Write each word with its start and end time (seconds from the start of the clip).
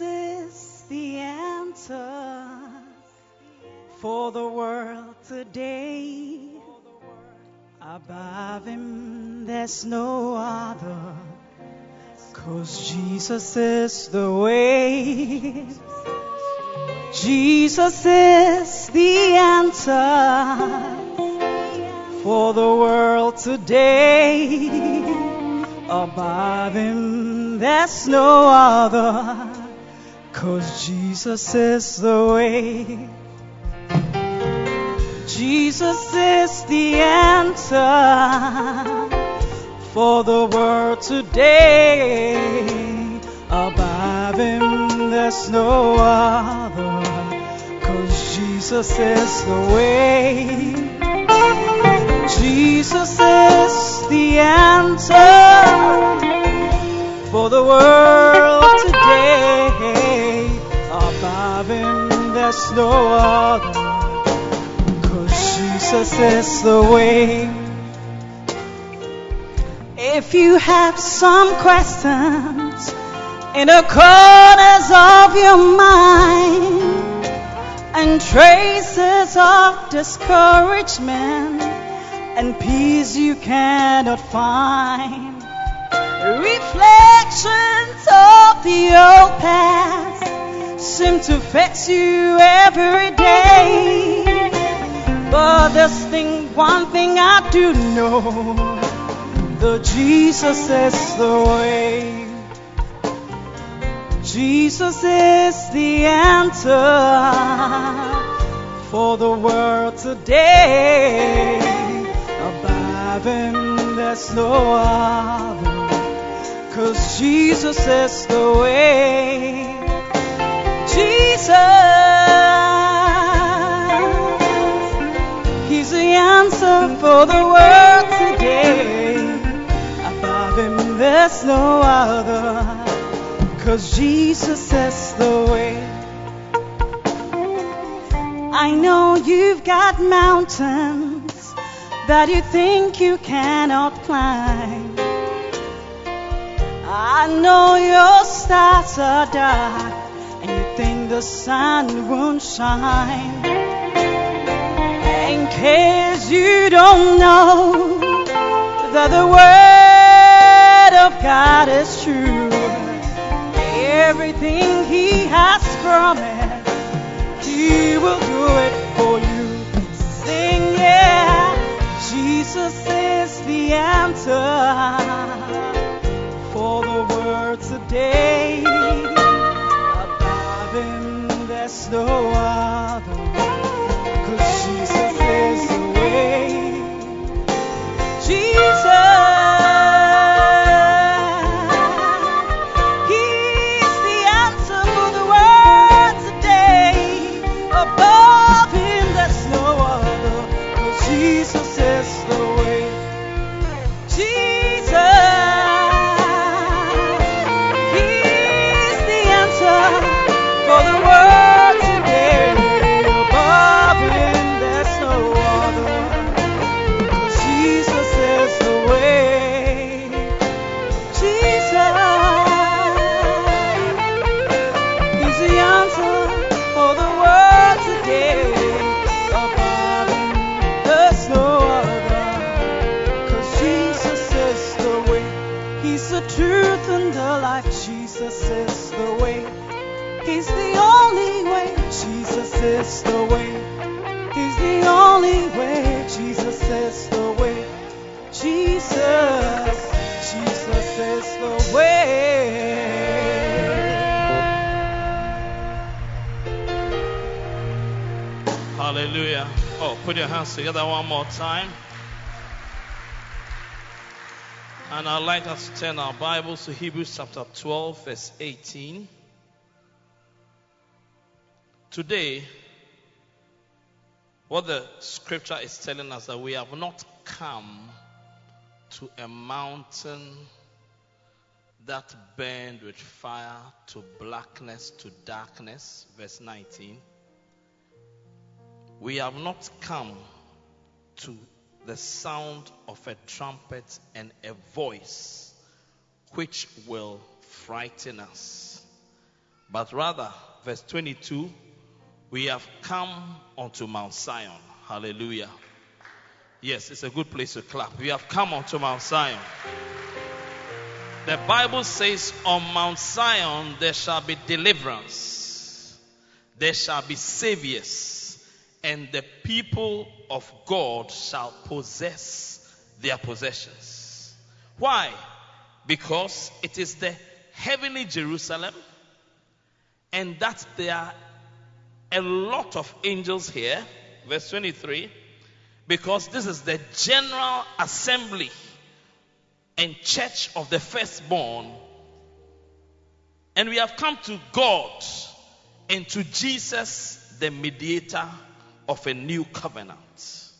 is 0.00 0.84
the 0.88 1.16
answer 1.18 2.48
for 3.98 4.32
the 4.32 4.46
world 4.46 5.14
today. 5.28 6.38
Above 7.80 8.66
him, 8.66 9.46
there's 9.46 9.84
no 9.84 10.36
other. 10.36 11.14
Cause 12.32 12.90
Jesus 12.90 13.56
is 13.56 14.08
the 14.08 14.32
way. 14.32 15.66
Jesus 17.12 18.04
is 18.04 18.88
the 18.88 19.36
answer 19.36 19.96
for 22.22 22.52
the 22.52 22.60
world 22.60 23.36
today. 23.38 24.68
Above 25.88 26.74
him, 26.74 27.58
there's 27.58 28.08
no 28.08 28.48
other. 28.48 29.45
Cause 30.36 30.86
Jesus 30.86 31.54
is 31.54 31.96
the 31.96 32.26
way. 32.30 33.08
Jesus 35.26 36.14
is 36.14 36.62
the 36.64 37.00
answer 37.00 37.78
for 39.94 40.24
the 40.24 40.44
world 40.44 41.00
today. 41.00 42.36
Above 43.48 44.36
him, 44.36 45.10
there's 45.10 45.48
no 45.48 45.96
other. 45.96 47.00
Cause 47.80 48.36
Jesus 48.36 48.90
is 48.98 49.44
the 49.44 49.60
way. 49.74 50.46
Jesus 52.38 53.12
is 53.18 54.08
the 54.10 54.38
answer 54.38 55.14
for 57.30 57.48
the 57.48 57.64
world 57.64 58.64
today. 58.84 59.65
No 62.76 63.08
other. 63.08 63.72
Cause 65.08 65.56
Jesus 65.56 66.12
is 66.20 66.62
the 66.62 66.82
way. 66.82 67.50
If 69.96 70.34
you 70.34 70.58
have 70.58 70.98
some 70.98 71.54
questions 71.62 72.92
in 73.56 73.68
the 73.68 73.82
corners 73.88 74.88
of 74.92 75.34
your 75.44 75.56
mind 75.78 77.26
and 77.96 78.20
traces 78.20 79.36
of 79.38 79.88
discouragement 79.90 81.62
and 82.36 82.60
peace 82.60 83.16
you 83.16 83.36
cannot 83.36 84.20
find. 84.20 85.34
Reflections 86.52 88.02
of 88.12 88.62
the 88.64 88.92
old 88.92 89.40
past 89.40 90.35
seem 90.86 91.20
to 91.20 91.40
face 91.40 91.88
you 91.88 92.38
every 92.38 93.10
day. 93.16 94.50
But 95.32 95.70
there's 95.70 96.04
thing, 96.06 96.54
one 96.54 96.86
thing 96.92 97.18
I 97.18 97.50
do 97.50 97.72
know 97.72 98.22
the 99.58 99.78
Jesus 99.80 100.70
is 100.70 101.16
the 101.16 101.44
way. 101.48 102.26
Jesus 104.22 105.02
is 105.02 105.70
the 105.70 106.06
answer 106.06 106.92
for 108.90 109.16
the 109.16 109.32
world 109.32 109.96
today. 109.96 111.58
Above 112.48 113.24
him, 113.24 113.96
there's 113.96 114.32
no 114.34 114.74
other. 114.76 116.74
Cause 116.74 117.18
Jesus 117.18 117.78
is 117.86 118.26
the 118.26 118.58
way. 118.60 119.75
Jesus, 120.96 121.52
He's 125.68 125.90
the 125.90 126.08
answer 126.36 126.96
for 127.02 127.26
the 127.26 127.42
world 127.54 128.06
today. 128.22 129.16
Above 130.10 130.58
him, 130.58 130.96
there's 130.96 131.44
no 131.44 131.82
other. 131.82 132.64
Cause 133.62 133.94
Jesus 133.94 134.72
is 134.72 135.12
the 135.18 135.46
way. 135.52 135.76
I 138.54 138.70
know 138.74 139.16
you've 139.16 139.64
got 139.64 140.00
mountains 140.00 141.52
that 142.08 142.30
you 142.30 142.40
think 142.40 143.00
you 143.00 143.18
cannot 143.18 143.92
climb. 144.04 144.96
I 146.88 147.28
know 147.42 147.76
your 147.76 148.24
stars 148.24 148.98
are 148.98 149.26
dark 149.30 150.05
the 151.16 151.22
sun 151.22 152.10
won't 152.10 152.42
shine. 152.42 153.42
In 155.30 155.46
case 155.46 156.30
you 156.30 156.68
don't 156.68 157.18
know 157.18 157.98
that 158.92 159.08
the 159.16 159.26
word 159.26 160.94
of 161.06 161.12
God 161.22 161.70
is 161.70 162.04
true, 162.04 162.50
everything 164.04 164.84
He 164.84 165.24
has 165.36 165.62
promised, 165.80 166.68
He 167.48 167.96
will 167.96 168.20
do 168.34 168.42
it 168.66 168.74
for 168.96 169.18
you. 169.18 169.46
Sing, 169.94 170.62
yeah, 170.74 171.56
Jesus 172.10 172.74
is 172.86 173.40
the 173.46 173.72
answer 173.72 174.46
for 176.52 176.82
the 176.82 177.00
world 177.14 177.62
today. 177.62 179.25
Above 181.88 181.94
him, 181.94 182.02
there's 182.02 182.08
no 182.08 182.30
other. 182.34 183.15
Put 260.06 260.16
your 260.16 260.28
hands 260.28 260.54
together 260.54 260.86
one 260.86 261.04
more 261.06 261.24
time. 261.24 261.68
And 264.92 265.08
I'd 265.08 265.24
like 265.24 265.48
us 265.48 265.68
to 265.68 265.80
turn 265.80 265.98
our 265.98 266.12
Bibles 266.12 266.66
to 266.66 266.72
Hebrews 266.72 267.16
chapter 267.16 267.44
12, 267.56 268.04
verse 268.04 268.30
18. 268.38 269.08
Today, 271.90 272.44
what 274.46 274.68
the 274.68 274.86
scripture 275.00 275.58
is 275.60 275.76
telling 275.76 276.12
us 276.12 276.26
that 276.26 276.38
we 276.38 276.52
have 276.52 276.72
not 276.78 277.04
come 277.24 277.88
to 278.90 279.10
a 279.18 279.26
mountain 279.26 280.36
that 281.86 282.14
burned 282.36 282.82
with 282.82 282.94
fire 282.94 283.58
to 283.88 284.04
blackness 284.20 284.90
to 284.90 285.10
darkness, 285.24 286.06
verse 286.16 286.40
19. 286.40 286.96
We 289.00 289.16
have 289.16 289.34
not 289.36 289.68
come 289.80 290.16
to 291.16 291.36
the 291.86 291.96
sound 291.96 292.70
of 292.88 293.06
a 293.06 293.14
trumpet 293.26 293.98
and 294.14 294.32
a 294.42 294.54
voice 294.74 295.54
which 296.32 296.68
will 296.86 297.20
frighten 297.40 298.20
us. 298.20 298.82
But 299.70 299.92
rather, 299.92 300.32
verse 300.64 300.82
22, 300.88 301.50
we 302.30 302.46
have 302.46 302.66
come 302.82 303.36
unto 303.56 303.86
Mount 303.86 304.14
Zion. 304.14 304.50
Hallelujah. 304.86 305.50
Yes, 306.60 306.90
it's 306.90 307.02
a 307.02 307.10
good 307.10 307.30
place 307.30 307.52
to 307.54 307.62
clap. 307.62 307.98
We 307.98 308.08
have 308.08 308.28
come 308.28 308.52
unto 308.52 308.78
Mount 308.78 309.02
Zion. 309.02 309.38
The 311.26 311.38
Bible 311.48 311.84
says, 311.84 312.32
On 312.44 312.62
Mount 312.72 312.98
Zion 312.98 313.74
there 313.80 313.92
shall 313.92 314.20
be 314.20 314.36
deliverance, 314.46 315.98
there 316.58 316.74
shall 316.74 317.02
be 317.02 317.16
saviors, 317.16 318.25
and 318.86 319.08
the 319.10 319.24
people 319.42 320.06
of 320.30 320.50
God 320.64 321.10
shall 321.10 321.52
possess 321.64 322.60
their 323.00 323.18
possessions. 323.18 324.32
Why? 324.78 325.10
Because 325.88 326.52
it 326.62 326.78
is 326.78 326.94
the 326.94 327.12
heavenly 327.52 328.04
Jerusalem, 328.04 328.74
and 330.12 330.38
that 330.38 330.64
there 330.76 330.94
are 330.94 331.12
a 332.12 332.20
lot 332.20 332.76
of 332.76 332.94
angels 333.02 333.50
here. 333.50 333.82
Verse 334.28 334.50
23 334.50 335.10
because 335.88 336.28
this 336.28 336.46
is 336.46 336.62
the 336.62 336.80
general 336.96 337.62
assembly 337.78 338.50
and 339.78 339.94
church 340.02 340.50
of 340.56 340.68
the 340.68 340.80
firstborn. 340.80 341.70
And 343.54 343.68
we 343.68 343.76
have 343.76 343.94
come 343.96 344.18
to 344.24 344.40
God 344.52 345.04
and 345.88 346.08
to 346.08 346.24
Jesus, 346.24 347.36
the 347.38 347.50
mediator 347.50 348.28
of 348.88 349.06
a 349.06 349.14
new 349.14 349.44
covenant. 349.44 350.50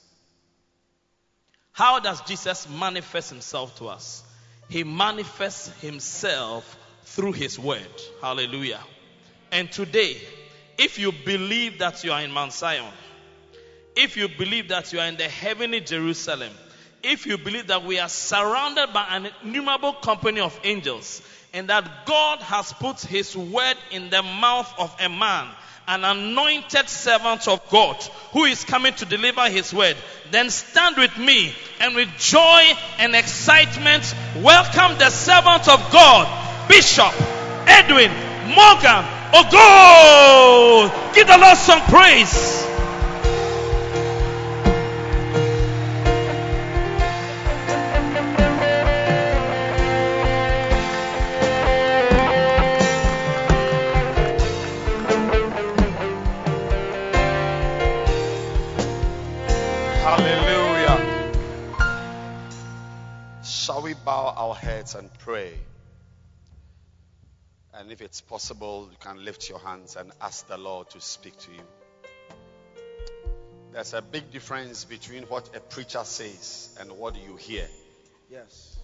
How 1.72 2.00
does 2.00 2.20
Jesus 2.22 2.68
manifest 2.68 3.30
himself 3.30 3.76
to 3.78 3.88
us? 3.88 4.24
He 4.68 4.82
manifests 4.82 5.68
himself 5.80 6.78
through 7.04 7.32
his 7.32 7.58
word. 7.58 7.86
Hallelujah. 8.20 8.80
And 9.52 9.70
today, 9.70 10.16
if 10.78 10.98
you 10.98 11.12
believe 11.12 11.78
that 11.78 12.02
you 12.02 12.12
are 12.12 12.22
in 12.22 12.30
Mount 12.30 12.52
Zion, 12.52 12.92
if 13.94 14.16
you 14.16 14.28
believe 14.28 14.68
that 14.68 14.92
you 14.92 15.00
are 15.00 15.06
in 15.06 15.16
the 15.16 15.28
heavenly 15.28 15.80
Jerusalem, 15.80 16.52
if 17.02 17.26
you 17.26 17.38
believe 17.38 17.68
that 17.68 17.84
we 17.84 17.98
are 17.98 18.08
surrounded 18.08 18.92
by 18.92 19.06
an 19.10 19.28
innumerable 19.42 19.92
company 19.92 20.40
of 20.40 20.58
angels, 20.64 21.22
and 21.52 21.68
that 21.68 22.04
God 22.04 22.40
has 22.40 22.72
put 22.72 23.00
his 23.00 23.36
word 23.36 23.76
in 23.90 24.10
the 24.10 24.22
mouth 24.22 24.72
of 24.78 24.94
a 25.00 25.08
man, 25.08 25.48
an 25.88 26.04
anointed 26.04 26.88
servant 26.88 27.46
of 27.48 27.68
God 27.70 27.96
who 28.32 28.44
is 28.44 28.64
coming 28.64 28.92
to 28.94 29.04
deliver 29.04 29.48
his 29.48 29.72
word, 29.72 29.96
then 30.30 30.50
stand 30.50 30.96
with 30.96 31.16
me 31.16 31.54
and 31.80 31.94
with 31.94 32.08
joy 32.18 32.62
and 32.98 33.14
excitement 33.14 34.14
welcome 34.36 34.98
the 34.98 35.10
servant 35.10 35.68
of 35.68 35.92
God, 35.92 36.68
Bishop 36.68 37.12
Edwin 37.66 38.10
Morgan 38.54 39.04
Ogo. 39.32 41.14
Give 41.14 41.26
the 41.26 41.38
Lord 41.38 41.56
some 41.56 41.80
praise. 41.82 42.75
Bow 64.04 64.34
our 64.36 64.54
heads 64.54 64.94
and 64.94 65.10
pray? 65.18 65.52
And 67.74 67.92
if 67.92 68.00
it's 68.00 68.20
possible, 68.20 68.88
you 68.90 68.96
can 69.00 69.24
lift 69.24 69.48
your 69.48 69.58
hands 69.58 69.96
and 69.96 70.10
ask 70.20 70.46
the 70.48 70.56
Lord 70.56 70.88
to 70.90 71.00
speak 71.00 71.38
to 71.38 71.52
you. 71.52 71.62
There's 73.72 73.92
a 73.92 74.00
big 74.00 74.30
difference 74.30 74.84
between 74.84 75.24
what 75.24 75.54
a 75.54 75.60
preacher 75.60 76.02
says 76.04 76.74
and 76.80 76.92
what 76.92 77.16
you 77.16 77.36
hear. 77.36 77.66
Yes. 78.30 78.78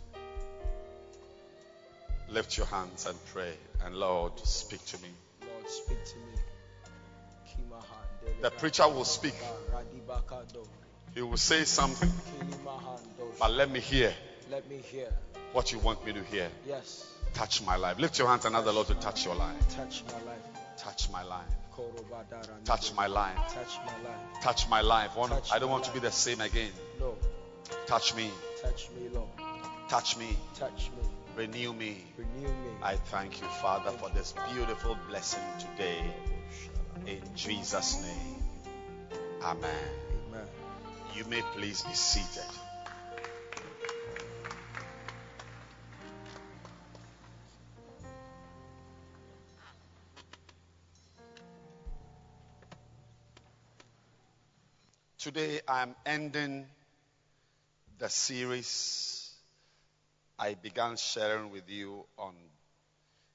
Lift 2.28 2.56
your 2.58 2.66
hands 2.66 3.06
and 3.06 3.16
pray, 3.32 3.54
and 3.84 3.94
Lord, 3.94 4.38
speak 4.40 4.84
to 4.86 5.02
me. 5.02 5.08
Lord, 5.40 5.68
speak 5.68 6.04
to 6.04 6.16
me. 6.16 6.42
The 8.40 8.50
preacher 8.50 8.88
will 8.88 9.04
speak, 9.04 9.34
he 11.14 11.22
will 11.22 11.36
say 11.36 11.64
something, 11.64 12.10
but 13.38 13.52
let 13.52 13.70
me 13.70 13.80
hear 13.80 14.12
Let 14.52 14.68
me 14.68 14.76
hear. 14.76 15.08
what 15.54 15.72
you 15.72 15.78
want 15.78 16.04
me 16.04 16.12
to 16.12 16.22
hear. 16.24 16.50
Yes. 16.68 17.10
Touch 17.32 17.62
my 17.64 17.76
life. 17.76 17.98
Lift 17.98 18.18
your 18.18 18.28
hands 18.28 18.44
and 18.44 18.54
ask 18.54 18.66
the 18.66 18.72
Lord 18.72 18.86
to 18.88 18.94
touch 18.96 19.24
your 19.24 19.34
life. 19.34 19.56
Touch 19.74 20.02
my 20.06 20.12
life. 20.30 20.76
Touch 20.76 21.10
my 21.10 21.22
life. 21.22 21.46
Touch 22.66 22.94
my 22.94 23.06
life. 23.06 23.34
Touch 23.54 23.78
my 23.86 23.96
life. 23.96 24.42
Touch 24.42 24.68
my 24.68 24.80
life. 24.82 25.16
One- 25.16 25.30
Touch 25.30 25.50
I 25.54 25.58
don't 25.58 25.70
want 25.70 25.84
to 25.84 25.92
be 25.92 26.00
the 26.00 26.10
same 26.12 26.42
again. 26.42 26.70
No. 27.00 27.16
Touch 27.86 28.14
me. 28.14 28.30
Touch 28.60 28.90
me, 28.90 29.08
Lord. 29.08 29.28
Touch 29.88 30.18
me. 30.18 30.36
Touch 30.58 30.90
me. 30.90 31.08
Renew 31.34 31.72
me. 31.72 32.04
Renew 32.18 32.48
me. 32.48 32.70
I 32.82 32.96
thank 32.96 33.40
you, 33.40 33.46
Father, 33.46 33.90
for 33.92 34.10
this 34.10 34.34
beautiful 34.52 34.98
blessing 35.08 35.40
today. 35.58 36.04
In 37.06 37.22
Jesus' 37.34 38.02
name. 38.02 38.36
Amen. 39.42 39.70
Amen. 40.28 40.46
You 41.14 41.24
may 41.24 41.40
please 41.56 41.82
be 41.82 41.94
seated. 41.94 42.50
Today 55.22 55.60
I'm 55.68 55.94
ending 56.04 56.66
the 58.00 58.08
series 58.08 59.32
I 60.36 60.54
began 60.54 60.96
sharing 60.96 61.52
with 61.52 61.70
you 61.70 62.04
on 62.18 62.34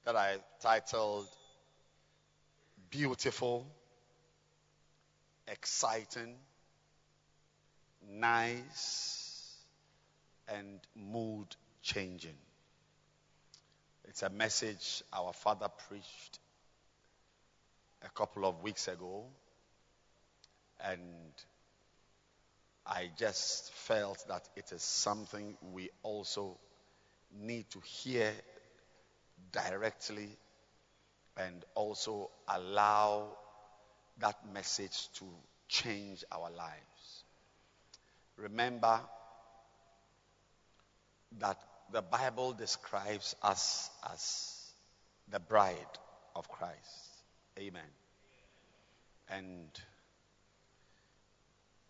that 0.04 0.14
I 0.14 0.36
titled 0.60 1.28
Beautiful, 2.90 3.66
Exciting, 5.50 6.34
Nice, 8.06 9.54
and 10.46 10.80
Mood 10.94 11.56
Changing. 11.82 12.36
It's 14.06 14.22
a 14.22 14.28
message 14.28 15.02
our 15.10 15.32
father 15.32 15.68
preached 15.88 16.38
a 18.04 18.10
couple 18.10 18.44
of 18.44 18.62
weeks 18.62 18.88
ago, 18.88 19.24
and 20.84 21.00
I 22.88 23.10
just 23.18 23.72
felt 23.74 24.24
that 24.28 24.48
it 24.56 24.72
is 24.72 24.82
something 24.82 25.56
we 25.72 25.90
also 26.02 26.56
need 27.38 27.68
to 27.70 27.80
hear 27.80 28.32
directly 29.52 30.28
and 31.36 31.64
also 31.74 32.30
allow 32.48 33.28
that 34.20 34.36
message 34.52 35.08
to 35.14 35.24
change 35.68 36.24
our 36.32 36.50
lives. 36.50 37.24
Remember 38.36 39.00
that 41.38 41.58
the 41.92 42.02
Bible 42.02 42.52
describes 42.52 43.36
us 43.42 43.90
as 44.10 44.72
the 45.30 45.40
bride 45.40 45.76
of 46.34 46.48
Christ. 46.48 46.78
Amen. 47.58 47.82
And 49.28 49.68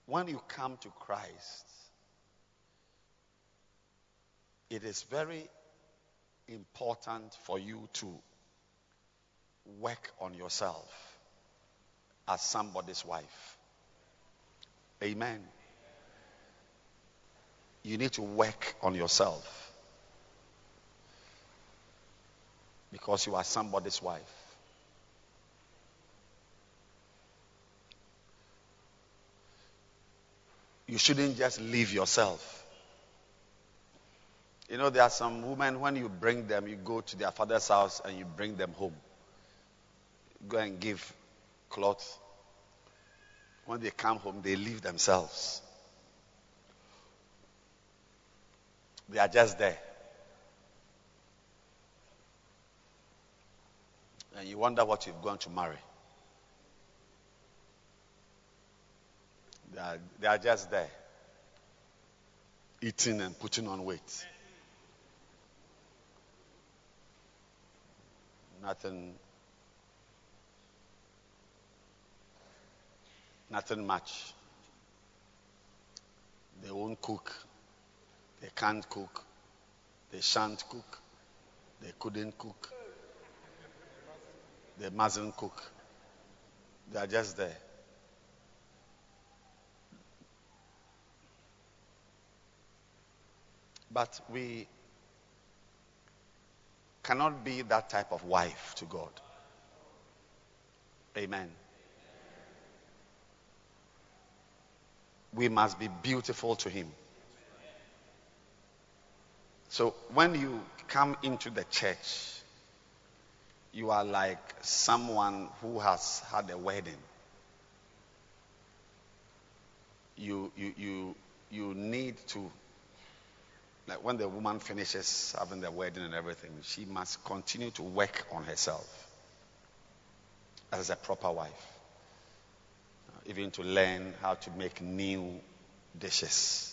when 0.08 0.26
you 0.26 0.40
come 0.48 0.78
to 0.80 0.88
Christ, 1.00 1.66
it 4.70 4.82
is 4.82 5.02
very 5.02 5.46
important 6.48 7.34
for 7.44 7.58
you 7.58 7.88
to 7.92 8.06
work 9.80 10.10
on 10.18 10.32
yourself 10.32 10.90
as 12.26 12.40
somebody's 12.40 13.04
wife. 13.04 13.56
Amen. 15.02 15.40
You 17.82 17.98
need 17.98 18.12
to 18.12 18.22
work 18.22 18.76
on 18.82 18.94
yourself 18.94 19.72
because 22.90 23.26
you 23.26 23.34
are 23.34 23.44
somebody's 23.44 24.00
wife. 24.00 24.37
You 30.88 30.96
shouldn't 30.96 31.36
just 31.36 31.60
leave 31.60 31.92
yourself. 31.92 32.64
You 34.70 34.78
know, 34.78 34.90
there 34.90 35.02
are 35.02 35.10
some 35.10 35.48
women, 35.48 35.80
when 35.80 35.96
you 35.96 36.08
bring 36.08 36.46
them, 36.46 36.66
you 36.66 36.76
go 36.76 37.02
to 37.02 37.16
their 37.16 37.30
father's 37.30 37.68
house 37.68 38.00
and 38.04 38.18
you 38.18 38.24
bring 38.24 38.56
them 38.56 38.72
home. 38.72 38.94
Go 40.48 40.58
and 40.58 40.80
give 40.80 41.12
clothes. 41.68 42.18
When 43.66 43.80
they 43.80 43.90
come 43.90 44.18
home, 44.18 44.40
they 44.42 44.56
leave 44.56 44.80
themselves. 44.80 45.60
They 49.10 49.18
are 49.18 49.28
just 49.28 49.58
there. 49.58 49.78
And 54.38 54.48
you 54.48 54.56
wonder 54.56 54.84
what 54.84 55.06
you've 55.06 55.20
gone 55.22 55.38
to 55.38 55.50
marry. 55.50 55.76
They 59.78 59.84
are, 59.84 59.98
they 60.20 60.26
are 60.26 60.38
just 60.38 60.72
there, 60.72 60.88
eating 62.82 63.20
and 63.20 63.38
putting 63.38 63.68
on 63.68 63.84
weight. 63.84 64.26
Nothing, 68.60 69.14
nothing 73.48 73.86
much. 73.86 74.32
They 76.60 76.72
won't 76.72 77.00
cook. 77.00 77.32
They 78.40 78.48
can't 78.56 78.88
cook. 78.90 79.24
They 80.10 80.20
shan't 80.20 80.64
cook. 80.68 80.98
They 81.80 81.92
couldn't 82.00 82.36
cook. 82.36 82.72
They 84.80 84.90
mustn't 84.90 85.36
cook. 85.36 85.62
They 86.92 86.98
are 86.98 87.06
just 87.06 87.36
there. 87.36 87.67
But 93.98 94.20
we 94.30 94.68
cannot 97.02 97.42
be 97.42 97.62
that 97.62 97.90
type 97.90 98.12
of 98.12 98.22
wife 98.22 98.76
to 98.76 98.84
God. 98.84 99.10
Amen. 101.16 101.50
We 105.34 105.48
must 105.48 105.80
be 105.80 105.88
beautiful 106.04 106.54
to 106.54 106.70
Him. 106.70 106.86
So 109.68 109.96
when 110.14 110.36
you 110.40 110.60
come 110.86 111.16
into 111.24 111.50
the 111.50 111.64
church, 111.64 112.34
you 113.72 113.90
are 113.90 114.04
like 114.04 114.54
someone 114.62 115.48
who 115.60 115.80
has 115.80 116.22
had 116.30 116.48
a 116.50 116.56
wedding. 116.56 117.02
You, 120.16 120.52
you, 120.56 120.72
you, 120.76 121.16
you 121.50 121.74
need 121.74 122.14
to, 122.28 122.48
like 123.88 124.04
when 124.04 124.18
the 124.18 124.28
woman 124.28 124.58
finishes 124.60 125.34
having 125.38 125.60
the 125.60 125.70
wedding 125.70 126.04
and 126.04 126.14
everything, 126.14 126.50
she 126.62 126.84
must 126.84 127.24
continue 127.24 127.70
to 127.72 127.82
work 127.82 128.26
on 128.32 128.44
herself 128.44 128.86
as 130.72 130.90
a 130.90 130.96
proper 130.96 131.30
wife. 131.30 131.66
Even 133.26 133.50
to 133.52 133.62
learn 133.62 134.14
how 134.22 134.34
to 134.34 134.50
make 134.52 134.80
new 134.80 135.40
dishes 135.98 136.68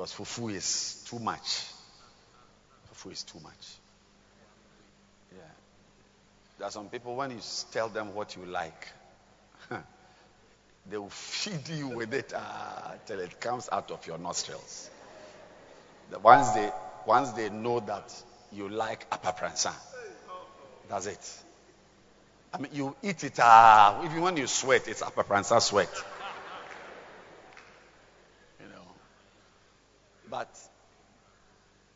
because 0.00 0.14
fufu 0.14 0.54
is 0.54 1.04
too 1.08 1.18
much. 1.18 1.64
Fufu 2.94 3.12
is 3.12 3.22
too 3.22 3.40
much. 3.40 3.68
Yeah. 5.32 5.42
There 6.58 6.68
are 6.68 6.70
some 6.70 6.88
people, 6.88 7.16
when 7.16 7.32
you 7.32 7.38
tell 7.70 7.88
them 7.88 8.14
what 8.14 8.36
you 8.36 8.46
like, 8.46 8.88
they 10.90 10.96
will 10.96 11.10
feed 11.10 11.68
you 11.68 11.88
with 11.88 12.14
it 12.14 12.32
uh, 12.34 12.92
till 13.06 13.20
it 13.20 13.40
comes 13.40 13.68
out 13.70 13.90
of 13.90 14.06
your 14.06 14.18
nostrils. 14.18 14.90
Once, 16.22 16.50
they, 16.50 16.70
once 17.06 17.30
they 17.32 17.50
know 17.50 17.80
that 17.80 18.12
you 18.52 18.68
like 18.68 19.08
apapransa, 19.10 19.72
that's 20.88 21.06
it. 21.06 21.42
I 22.52 22.58
mean, 22.58 22.70
you 22.72 22.96
eat 23.02 23.22
it, 23.22 23.38
uh, 23.38 24.00
even 24.04 24.22
when 24.22 24.36
you 24.36 24.46
sweat, 24.46 24.88
it's 24.88 25.02
apapransa 25.02 25.60
sweat. 25.62 25.90
You 28.60 28.66
know. 28.66 28.82
But 30.28 30.48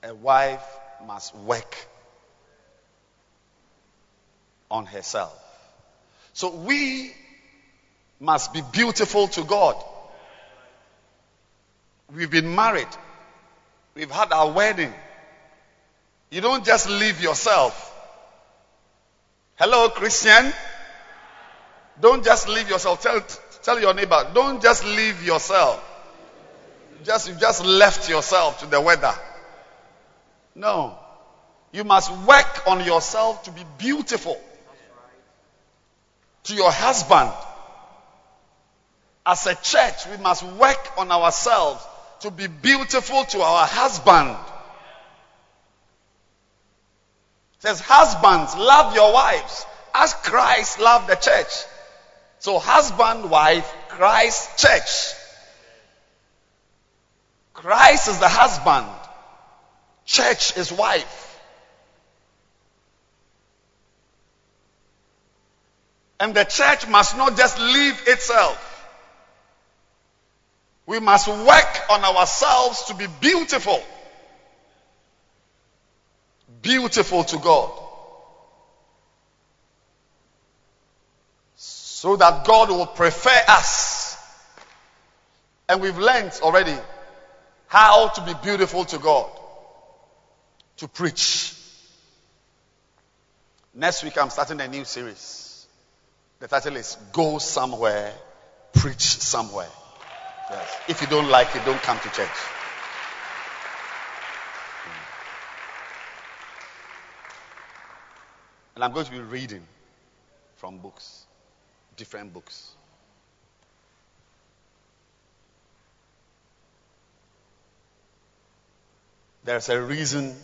a 0.05 0.15
wife 0.15 0.65
must 1.07 1.35
work 1.35 1.77
on 4.71 4.87
herself. 4.87 5.41
So 6.35 6.55
we 6.55 7.13
must 8.21 8.53
be 8.53 8.63
beautiful 8.73 9.29
to 9.29 9.45
God. 9.45 9.77
We've 12.15 12.31
been 12.31 12.55
married. 12.55 12.89
We've 13.95 14.11
had 14.11 14.33
our 14.33 14.51
wedding. 14.51 14.93
You 16.31 16.41
don't 16.41 16.65
just 16.65 16.89
leave 16.89 17.21
yourself. 17.21 17.93
Hello, 19.55 19.89
Christian. 19.89 20.53
Don't 22.01 22.25
just 22.25 22.49
leave 22.49 22.69
yourself. 22.69 23.01
Tell, 23.01 23.21
tell 23.63 23.81
your 23.81 23.95
neighbor, 23.95 24.29
don't 24.35 24.61
just 24.61 24.85
leave 24.85 25.25
yourself. 25.25 25.81
Just 27.05 27.29
you 27.29 27.35
just 27.35 27.65
left 27.65 28.09
yourself 28.09 28.61
to 28.61 28.67
the 28.67 28.81
weather. 28.81 29.15
No. 30.57 30.99
You 31.73 31.85
must 31.85 32.11
work 32.27 32.67
on 32.67 32.85
yourself 32.85 33.45
to 33.45 33.53
be 33.53 33.63
beautiful. 33.79 34.41
To 36.45 36.55
your 36.55 36.73
husband. 36.73 37.31
As 39.27 39.47
a 39.47 39.55
church, 39.55 40.07
we 40.11 40.17
must 40.17 40.43
work 40.43 40.99
on 40.99 41.11
ourselves 41.13 41.85
to 42.25 42.31
be 42.31 42.47
beautiful 42.47 43.23
to 43.23 43.43
our 43.43 43.67
husband. 43.67 44.31
It 47.57 47.63
says, 47.63 47.81
husbands, 47.81 48.57
love 48.57 48.95
your 48.95 49.13
wives 49.13 49.67
as 49.95 50.15
Christ 50.15 50.81
loved 50.81 51.07
the 51.11 51.17
church. 51.17 51.53
So 52.39 52.59
husband, 52.59 53.31
wife, 53.31 53.71
Christ, 53.89 54.59
church. 54.59 55.13
Christ 57.53 58.09
is 58.09 58.19
the 58.19 58.29
husband. 58.29 58.87
Church 60.07 60.57
is 60.57 60.73
wife. 60.73 61.39
And 66.19 66.35
the 66.35 66.45
church 66.45 66.89
must 66.89 67.19
not 67.19 67.37
just 67.37 67.59
leave 67.59 68.01
itself. 68.07 68.64
We 70.87 71.01
must 71.01 71.29
work 71.29 71.91
on 71.91 72.05
ourselves 72.05 72.85
to 72.85 72.95
be 72.95 73.07
beautiful. 73.21 73.83
Beautiful 76.61 77.25
to 77.25 77.39
God. 77.39 77.71
So 81.57 82.17
that 82.17 82.45
God 82.45 82.69
will 82.69 82.87
prefer 82.87 83.41
us. 83.49 84.19
And 85.69 85.81
we've 85.81 85.97
learned 85.97 86.33
already 86.43 86.77
how 87.67 88.09
to 88.09 88.21
be 88.23 88.35
beautiful 88.43 88.85
to 88.85 88.99
God. 88.99 89.31
To 90.79 90.89
preach. 90.89 91.55
Next 93.73 94.05
week 94.05 94.19
I'm 94.19 94.29
starting 94.29 94.61
a 94.61 94.69
new 94.69 94.85
series. 94.85 95.67
The 96.41 96.49
title 96.49 96.77
is 96.77 96.97
Go 97.13 97.39
Somewhere, 97.39 98.13
Preach 98.75 99.01
Somewhere. 99.01 99.71
Yes. 100.51 100.81
If 100.89 101.01
you 101.01 101.07
don't 101.07 101.29
like 101.29 101.55
it, 101.57 101.65
don't 101.65 101.81
come 101.83 101.99
to 102.01 102.11
church. 102.11 102.29
And 108.75 108.83
I'm 108.83 108.93
going 108.93 109.07
to 109.07 109.13
be 109.13 109.21
reading 109.21 109.63
from 110.57 110.79
books, 110.79 111.25
different 111.97 112.33
books. 112.33 112.73
There's 119.45 119.69
a 119.69 119.81
reason 119.81 120.35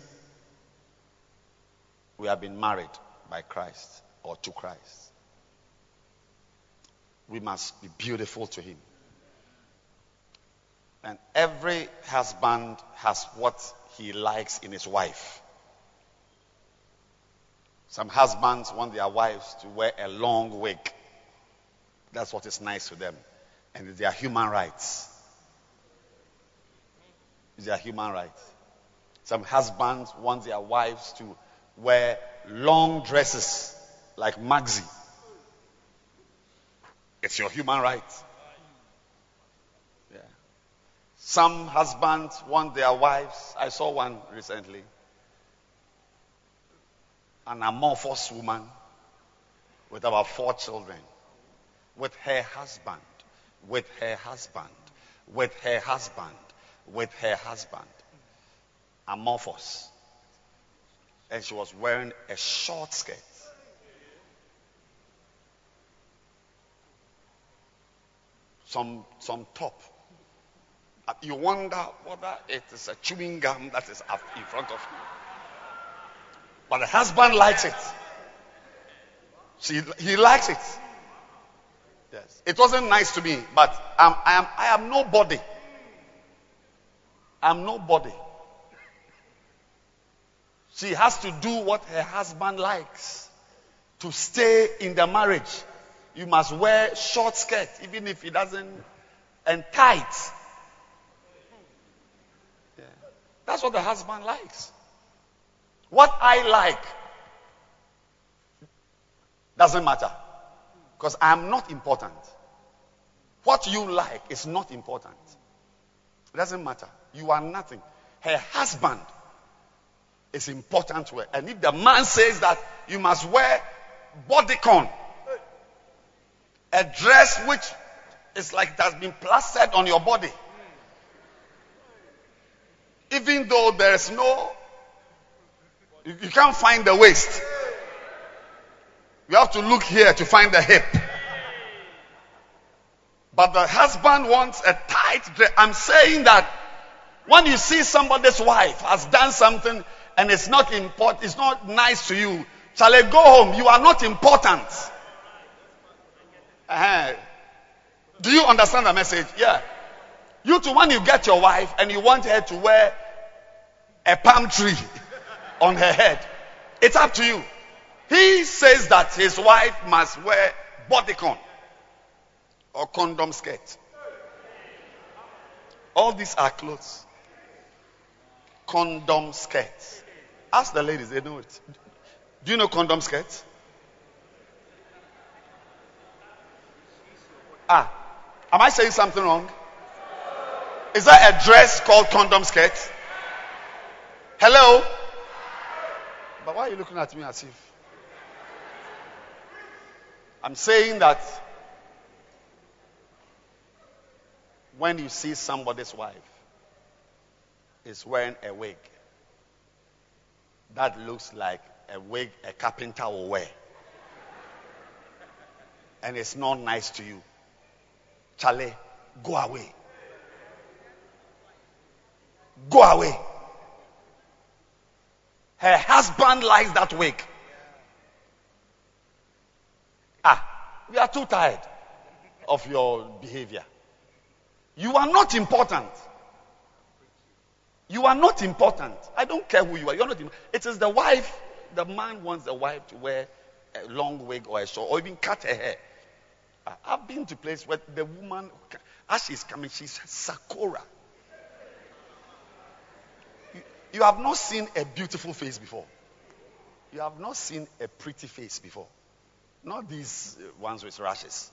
we 2.19 2.28
have 2.28 2.40
been 2.40 2.61
married 2.61 2.90
by 3.28 3.42
Christ 3.42 4.02
or 4.23 4.37
to 4.37 4.50
Christ. 4.52 5.11
we 7.30 7.38
must 7.38 7.80
be 7.80 7.88
beautiful 7.97 8.49
to 8.49 8.61
him. 8.61 8.76
And 11.02 11.19
every 11.35 11.88
husband 12.07 12.76
has 12.97 13.25
what 13.37 13.61
he 13.97 14.12
likes 14.12 14.59
in 14.59 14.73
his 14.73 14.87
wife. 14.87 15.40
Some 17.88 18.09
husbands 18.09 18.73
want 18.73 18.95
their 18.95 19.09
wives 19.09 19.54
to 19.62 19.69
wear 19.69 19.92
a 19.99 20.09
long 20.09 20.61
wig. 20.61 20.78
That's 22.12 22.33
what 22.33 22.47
is 22.47 22.61
nice 22.61 22.88
to 22.88 22.95
them. 22.95 23.16
And 23.75 23.88
it's 23.88 23.99
their 23.99 24.12
human 24.12 24.49
rights. 24.49 25.09
It's 27.57 27.66
their 27.66 27.78
human 27.78 28.12
rights. 28.12 28.42
Some 29.25 29.42
husbands 29.42 30.12
want 30.21 30.45
their 30.45 30.61
wives 30.61 31.12
to 31.14 31.37
wear 31.76 32.19
long 32.49 33.02
dresses 33.04 33.75
like 34.16 34.37
Maxi. 34.37 34.85
It's 37.23 37.38
your 37.38 37.50
human 37.50 37.80
right. 37.80 38.02
Some 41.23 41.67
husbands 41.67 42.43
want 42.49 42.75
their 42.75 42.95
wives. 42.95 43.55
I 43.59 43.69
saw 43.69 43.91
one 43.91 44.19
recently. 44.35 44.83
An 47.47 47.62
amorphous 47.62 48.33
woman 48.33 48.62
with 49.91 50.05
about 50.05 50.29
four 50.29 50.55
children. 50.55 50.99
With 51.97 52.15
her 52.17 52.43
husband. 52.43 53.03
With 53.69 53.87
her 54.00 54.17
husband. 54.17 54.71
With 55.33 55.53
her 55.61 55.79
husband. 55.79 56.37
With 56.87 57.12
her 57.21 57.37
husband. 57.37 57.85
Amorphous. 59.07 59.89
And 61.31 61.45
she 61.45 61.53
was 61.53 61.75
wearing 61.75 62.12
a 62.31 62.37
short 62.37 62.95
skirt. 62.95 63.17
some, 68.71 69.05
some 69.19 69.47
top. 69.53 69.83
Uh, 71.11 71.14
You 71.23 71.35
wonder 71.35 71.76
whether 72.05 72.37
it 72.49 72.62
is 72.73 72.88
a 72.88 72.95
chewing 73.02 73.40
gum 73.40 73.71
that 73.73 73.88
is 73.88 74.00
up 74.09 74.23
in 74.37 74.45
front 74.45 74.71
of 74.71 74.79
you. 74.79 74.99
But 76.69 76.79
the 76.79 76.87
husband 76.87 77.35
likes 77.35 77.64
it. 77.64 77.75
She, 79.59 79.81
he 79.99 80.17
likes 80.17 80.49
it. 80.49 80.59
Yes. 82.12 82.43
It 82.47 82.59
wasn't 82.59 82.88
nice 82.88 83.14
to 83.17 83.23
me, 83.23 83.38
but 83.57 83.71
I'm, 83.99 84.14
I 84.25 84.33
am, 84.35 84.47
I 84.57 84.67
am 84.67 84.88
nobody. 84.88 85.38
I'm 87.43 87.64
nobody. 87.64 88.12
She 90.76 90.88
has 90.90 91.19
to 91.19 91.33
do 91.40 91.62
what 91.64 91.85
her 91.87 92.02
husband 92.02 92.61
likes 92.61 93.29
to 94.00 94.12
stay 94.12 94.69
in 94.81 94.95
the 94.95 95.07
marriage. 95.09 95.62
You 96.14 96.26
must 96.26 96.52
wear 96.52 96.95
short 96.95 97.37
skirt, 97.37 97.69
even 97.83 98.07
if 98.07 98.23
he 98.23 98.31
doesn't, 98.31 98.85
and 99.47 99.64
tight. 99.73 100.33
Yeah. 102.79 102.85
That's 103.50 103.64
what 103.64 103.73
the 103.73 103.83
husband 103.83 104.25
likes. 104.25 104.71
What 105.88 106.16
I 106.21 106.49
like 106.49 106.85
doesn't 109.59 109.85
matter. 109.85 110.09
Because 110.97 111.16
I'm 111.21 111.50
not 111.50 111.69
important. 111.69 112.14
What 113.42 113.66
you 113.66 113.90
like 113.90 114.23
is 114.30 114.47
not 114.47 114.71
important. 114.71 115.17
It 116.32 116.36
doesn't 116.36 116.63
matter. 116.63 116.86
You 117.13 117.32
are 117.32 117.41
nothing. 117.41 117.82
Her 118.21 118.36
husband 118.52 119.00
is 120.32 120.47
important 120.47 121.08
to 121.08 121.17
her. 121.17 121.26
And 121.34 121.49
if 121.49 121.60
the 121.60 121.73
man 121.73 122.04
says 122.04 122.39
that 122.39 122.56
you 122.86 123.00
must 123.00 123.28
wear 123.28 123.60
bodycon, 124.30 124.89
a 126.73 126.84
dress 126.84 127.49
which 127.49 127.65
is 128.36 128.52
like 128.52 128.69
it 128.69 128.80
has 128.80 128.95
been 128.95 129.13
plastered 129.21 129.71
on 129.75 129.89
your 129.89 129.99
body, 129.99 130.30
even 133.10 133.49
though 133.49 133.75
there 133.76 133.94
is 133.94 134.10
no, 134.10 134.52
you, 136.04 136.14
you 136.23 136.28
can't 136.28 136.54
find 136.54 136.84
the 136.84 136.94
waist. 136.94 137.42
You 139.28 139.36
have 139.36 139.52
to 139.52 139.60
look 139.60 139.82
here 139.82 140.12
to 140.12 140.25
find 140.25 140.52
the 140.52 140.60
hip. 140.60 140.84
But 143.34 143.52
the 143.52 143.66
husband 143.66 144.28
wants 144.28 144.60
a 144.66 144.78
tight 144.88 145.34
dress. 145.36 145.52
I'm 145.56 145.73
saying 145.73 146.25
that 146.25 146.49
when 147.26 147.46
you 147.46 147.56
see 147.56 147.82
somebody's 147.82 148.40
wife 148.40 148.80
has 148.80 149.06
done 149.06 149.30
something 149.32 149.84
and 150.18 150.30
it's 150.30 150.49
not 150.49 150.73
important, 150.73 151.25
it's 151.25 151.36
not 151.36 151.68
nice 151.68 152.08
to 152.08 152.16
you, 152.16 152.44
shall 152.75 152.92
I 152.92 153.02
go 153.02 153.23
home? 153.23 153.54
You 153.54 153.68
are 153.68 153.80
not 153.80 154.02
important. 154.02 154.66
Uh-huh. 156.68 157.14
Do 158.20 158.30
you 158.30 158.42
understand 158.42 158.86
the 158.86 158.92
message? 158.92 159.26
Yeah. 159.38 159.62
You 160.43 160.61
too, 160.61 160.75
when 160.75 160.91
you 160.91 161.00
get 161.00 161.26
your 161.26 161.41
wife 161.41 161.75
and 161.79 161.91
you 161.91 162.00
want 162.00 162.25
her 162.25 162.41
to 162.41 162.57
wear 162.57 162.95
a 164.07 164.17
palm 164.17 164.49
tree 164.49 164.76
on 165.61 165.76
her 165.76 165.93
head, 165.93 166.26
it's 166.81 166.97
up 166.97 167.15
to 167.15 167.25
you. 167.25 167.43
He 168.09 168.45
says 168.45 168.89
that 168.89 169.15
his 169.15 169.39
wife 169.39 169.76
must 169.87 170.23
wear 170.23 170.53
bodycon 170.91 171.39
or 172.75 172.87
condom 172.87 173.33
skirt. 173.33 173.76
All 175.95 176.13
these 176.13 176.35
are 176.37 176.50
clothes. 176.50 177.07
Condom 178.67 179.33
skirts. 179.33 180.03
Ask 180.53 180.73
the 180.73 180.83
ladies, 180.83 181.11
they 181.11 181.21
know 181.21 181.39
it. 181.39 181.61
Do 182.45 182.53
you 182.53 182.59
know 182.59 182.69
condom 182.69 183.00
skirts? 183.00 183.45
Ah, 187.69 187.93
am 188.53 188.61
I 188.61 188.71
saying 188.71 188.91
something 188.93 189.23
wrong? 189.23 189.49
Is 190.95 191.05
that 191.05 191.35
a 191.35 191.45
dress 191.45 191.81
called 191.81 192.11
condom 192.11 192.45
skirt? 192.45 192.73
Hello? 194.41 194.83
But 196.45 196.57
why 196.57 196.67
are 196.67 196.71
you 196.71 196.76
looking 196.76 196.99
at 196.99 197.15
me 197.15 197.23
as 197.23 197.43
if? 197.43 197.73
I'm 200.43 200.55
saying 200.55 200.99
that 201.00 201.21
when 204.79 204.99
you 204.99 205.09
see 205.09 205.35
somebody's 205.35 205.95
wife 205.95 206.15
is 207.85 208.07
wearing 208.07 208.35
a 208.43 208.53
wig 208.55 208.76
that 210.75 210.99
looks 211.00 211.33
like 211.35 211.61
a 211.93 212.00
wig 212.00 212.31
a 212.49 212.53
carpenter 212.53 213.05
will 213.05 213.29
wear, 213.29 213.49
and 216.03 216.17
it's 216.17 216.37
not 216.37 216.61
nice 216.61 216.91
to 216.91 217.05
you, 217.05 217.23
Charlie, 218.39 218.75
go 219.23 219.37
away. 219.37 219.75
Go 222.68 222.82
away. 222.82 223.18
Her 225.56 225.76
husband 225.76 226.42
likes 226.42 226.73
that 226.73 226.92
wig. 226.94 227.23
Ah, 230.25 230.44
we 230.90 230.99
are 230.99 231.08
too 231.08 231.26
tired 231.26 231.60
of 232.49 232.66
your 232.70 233.04
behavior. 233.20 233.64
You 234.76 234.96
are 234.96 235.06
not 235.06 235.34
important. 235.34 235.90
You 237.88 238.06
are 238.06 238.14
not 238.14 238.42
important. 238.42 238.94
I 239.16 239.25
don't 239.25 239.49
care 239.49 239.64
who 239.64 239.76
you 239.76 239.88
are. 239.88 239.94
You're 239.94 240.06
not. 240.06 240.20
Im- 240.20 240.30
It 240.52 240.64
is 240.64 240.78
the 240.78 240.88
wife. 240.88 241.38
The 241.75 241.84
man 241.84 242.23
wants 242.23 242.44
the 242.44 242.54
wife 242.54 242.86
to 242.88 242.96
wear 242.96 243.28
a 243.75 243.88
long 243.88 244.26
wig 244.26 244.46
or 244.49 244.60
a 244.60 244.66
short, 244.66 244.90
or 244.90 244.99
even 244.99 245.16
cut 245.16 245.42
her 245.44 245.54
hair. 245.54 245.76
I've 246.84 247.06
been 247.08 247.26
to 247.26 247.36
places 247.36 247.66
where 247.66 247.80
the 247.94 248.04
woman, 248.04 248.50
as 249.08 249.25
she's 249.25 249.44
coming, 249.44 249.70
she's 249.70 250.00
Sakura. 250.04 250.82
You, 253.93 254.03
have 254.03 254.19
not 254.21 254.37
seen 254.37 254.69
a 254.76 254.85
beautiful 254.85 255.33
face 255.33 255.59
before. 255.59 255.85
You 256.93 257.00
have 257.00 257.19
not 257.21 257.37
seen 257.37 257.67
a 257.81 257.89
pretty 257.89 258.26
face 258.26 258.59
before. 258.59 258.87
Not 259.65 259.89
these 259.89 260.37
uh, 260.41 260.63
ones 260.63 260.83
with 260.83 260.99
rashes. 260.99 261.50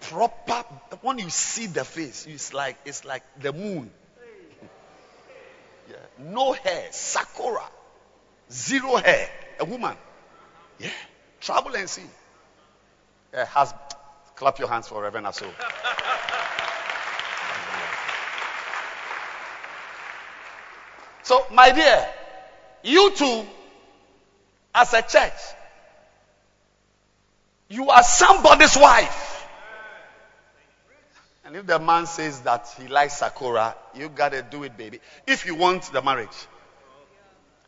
Proper. 0.00 0.64
When 1.00 1.18
you 1.18 1.30
see 1.30 1.66
the 1.66 1.84
face, 1.84 2.26
it's 2.26 2.52
like 2.52 2.76
it's 2.84 3.04
like 3.04 3.22
the 3.40 3.52
moon. 3.52 3.90
Yeah. 5.90 5.96
No 6.18 6.52
hair, 6.52 6.88
sakura, 6.90 7.64
zero 8.50 8.96
hair. 8.96 9.28
A 9.60 9.64
woman. 9.64 9.96
Yeah. 10.78 10.90
Travel 11.40 11.74
and 11.76 11.88
see. 11.88 12.02
Uh, 13.34 13.44
has 13.46 13.74
clap 14.34 14.58
your 14.58 14.68
hands 14.68 14.88
for 14.88 15.02
Reverend 15.02 15.26
Aso. 15.26 15.46
so, 21.22 21.46
my 21.52 21.70
dear, 21.70 22.08
you 22.82 23.12
too, 23.12 23.44
as 24.74 24.92
a 24.94 25.02
church, 25.02 25.32
you 27.68 27.88
are 27.90 28.02
somebody's 28.02 28.76
wife. 28.76 29.46
And 31.44 31.56
if 31.56 31.66
the 31.66 31.78
man 31.78 32.06
says 32.06 32.40
that 32.42 32.68
he 32.78 32.88
likes 32.88 33.18
Sakura, 33.18 33.74
you 33.94 34.08
gotta 34.08 34.42
do 34.42 34.62
it, 34.62 34.76
baby. 34.76 35.00
If 35.26 35.46
you 35.46 35.54
want 35.54 35.84
the 35.92 36.02
marriage. 36.02 36.46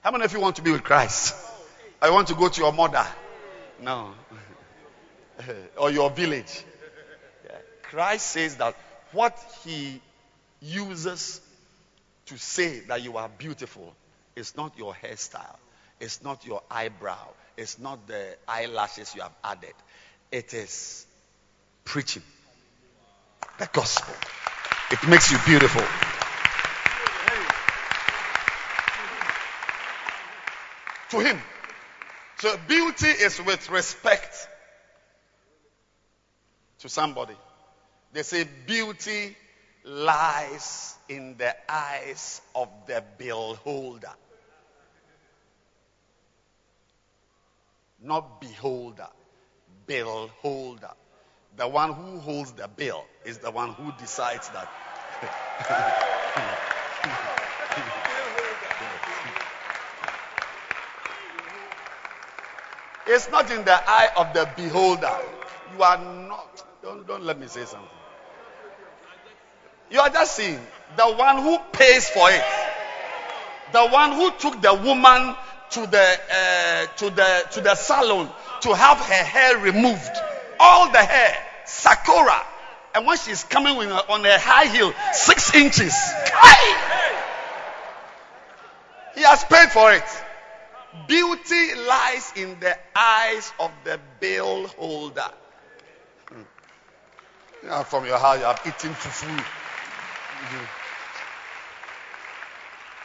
How 0.01 0.11
many 0.11 0.25
of 0.25 0.33
you 0.33 0.41
want 0.41 0.57
to 0.57 0.63
be 0.63 0.71
with 0.71 0.83
Christ? 0.83 1.35
I 2.01 2.11
want 2.11 2.29
to 2.29 2.35
go 2.35 2.49
to 2.49 2.61
your 2.61 2.73
mother. 2.73 3.07
No. 3.81 4.13
or 5.77 5.91
your 5.91 6.11
village. 6.11 6.65
Christ 7.83 8.27
says 8.27 8.57
that 8.57 8.77
what 9.13 9.39
he 9.65 10.01
uses 10.61 11.41
to 12.27 12.39
say 12.39 12.81
that 12.81 13.03
you 13.03 13.17
are 13.17 13.29
beautiful 13.29 13.95
is 14.37 14.57
not 14.57 14.77
your 14.79 14.95
hairstyle, 14.95 15.57
it's 16.01 16.23
not 16.23 16.45
your 16.47 16.63
eyebrow, 16.71 17.29
it's 17.57 17.79
not 17.79 18.07
the 18.07 18.37
eyelashes 18.49 19.15
you 19.15 19.23
have 19.23 19.35
added. 19.43 19.75
It 20.33 20.55
is 20.55 21.07
preaching 21.85 22.23
the 23.59 23.69
gospel. 23.73 24.15
It 24.91 25.09
makes 25.09 25.31
you 25.31 25.39
beautiful. 25.47 25.83
To 31.11 31.21
him. 31.21 31.41
So 32.39 32.57
beauty 32.67 33.07
is 33.07 33.41
with 33.41 33.71
respect 33.71 34.49
to 36.81 36.89
somebody. 36.89 37.37
They 38.13 38.23
say 38.23 38.47
beauty 38.67 39.37
lies 39.85 40.97
in 41.09 41.37
the 41.37 41.55
eyes 41.71 42.41
of 42.55 42.69
the 42.87 43.05
beholder. 43.19 44.15
Not 48.03 48.41
beholder, 48.41 49.09
beholder. 49.87 50.91
The 51.57 51.69
one 51.69 51.93
who 51.93 52.19
holds 52.19 52.53
the 52.53 52.69
bill 52.69 53.05
is 53.25 53.39
the 53.39 53.51
one 53.51 53.73
who 53.75 53.93
decides 53.99 54.49
that. 54.51 54.69
it's 63.07 63.31
not 63.31 63.51
in 63.51 63.65
the 63.65 63.73
eye 63.73 64.11
of 64.17 64.35
the 64.35 64.49
beholder. 64.57 65.17
You 65.75 65.83
are 65.83 65.99
not. 65.99 66.63
Don't, 66.83 67.07
don't 67.07 67.25
let 67.25 67.39
me 67.39 67.47
say 67.47 67.65
something. 67.65 67.89
You 69.95 70.01
are 70.01 70.11
just 70.11 70.35
seeing 70.35 70.59
the 70.97 71.07
one 71.07 71.41
who 71.41 71.57
pays 71.71 72.11
for 72.11 72.29
it. 72.29 72.43
The 73.71 73.87
one 73.87 74.11
who 74.11 74.33
took 74.33 74.61
the 74.61 74.75
woman 74.75 75.37
to 75.71 75.87
the 75.87 76.19
uh, 76.33 76.87
to 76.97 77.11
the 77.11 77.45
to 77.53 77.61
the 77.61 77.77
salon 77.77 78.29
to 78.63 78.75
have 78.75 78.99
her 78.99 79.25
hair 79.25 79.57
removed, 79.59 80.11
all 80.59 80.91
the 80.91 80.99
hair, 80.99 81.37
sakura, 81.65 82.43
and 82.97 83.07
when 83.07 83.17
she's 83.19 83.45
coming 83.45 83.77
with, 83.77 83.89
on 84.09 84.27
a 84.27 84.37
high 84.37 84.67
heel, 84.67 84.93
six 85.13 85.55
inches. 85.55 85.95
He 89.15 89.23
has 89.23 89.45
paid 89.45 89.69
for 89.71 89.93
it. 89.93 90.03
Beauty 91.07 91.75
lies 91.87 92.33
in 92.35 92.59
the 92.59 92.77
eyes 92.97 93.53
of 93.61 93.71
the 93.85 94.01
bill 94.19 94.67
holder. 94.67 95.31
Hmm. 96.29 97.83
from 97.85 98.07
your 98.07 98.19
house, 98.19 98.39
you 98.39 98.45
have 98.45 98.61
eaten 98.67 98.93
fufu. 98.93 99.45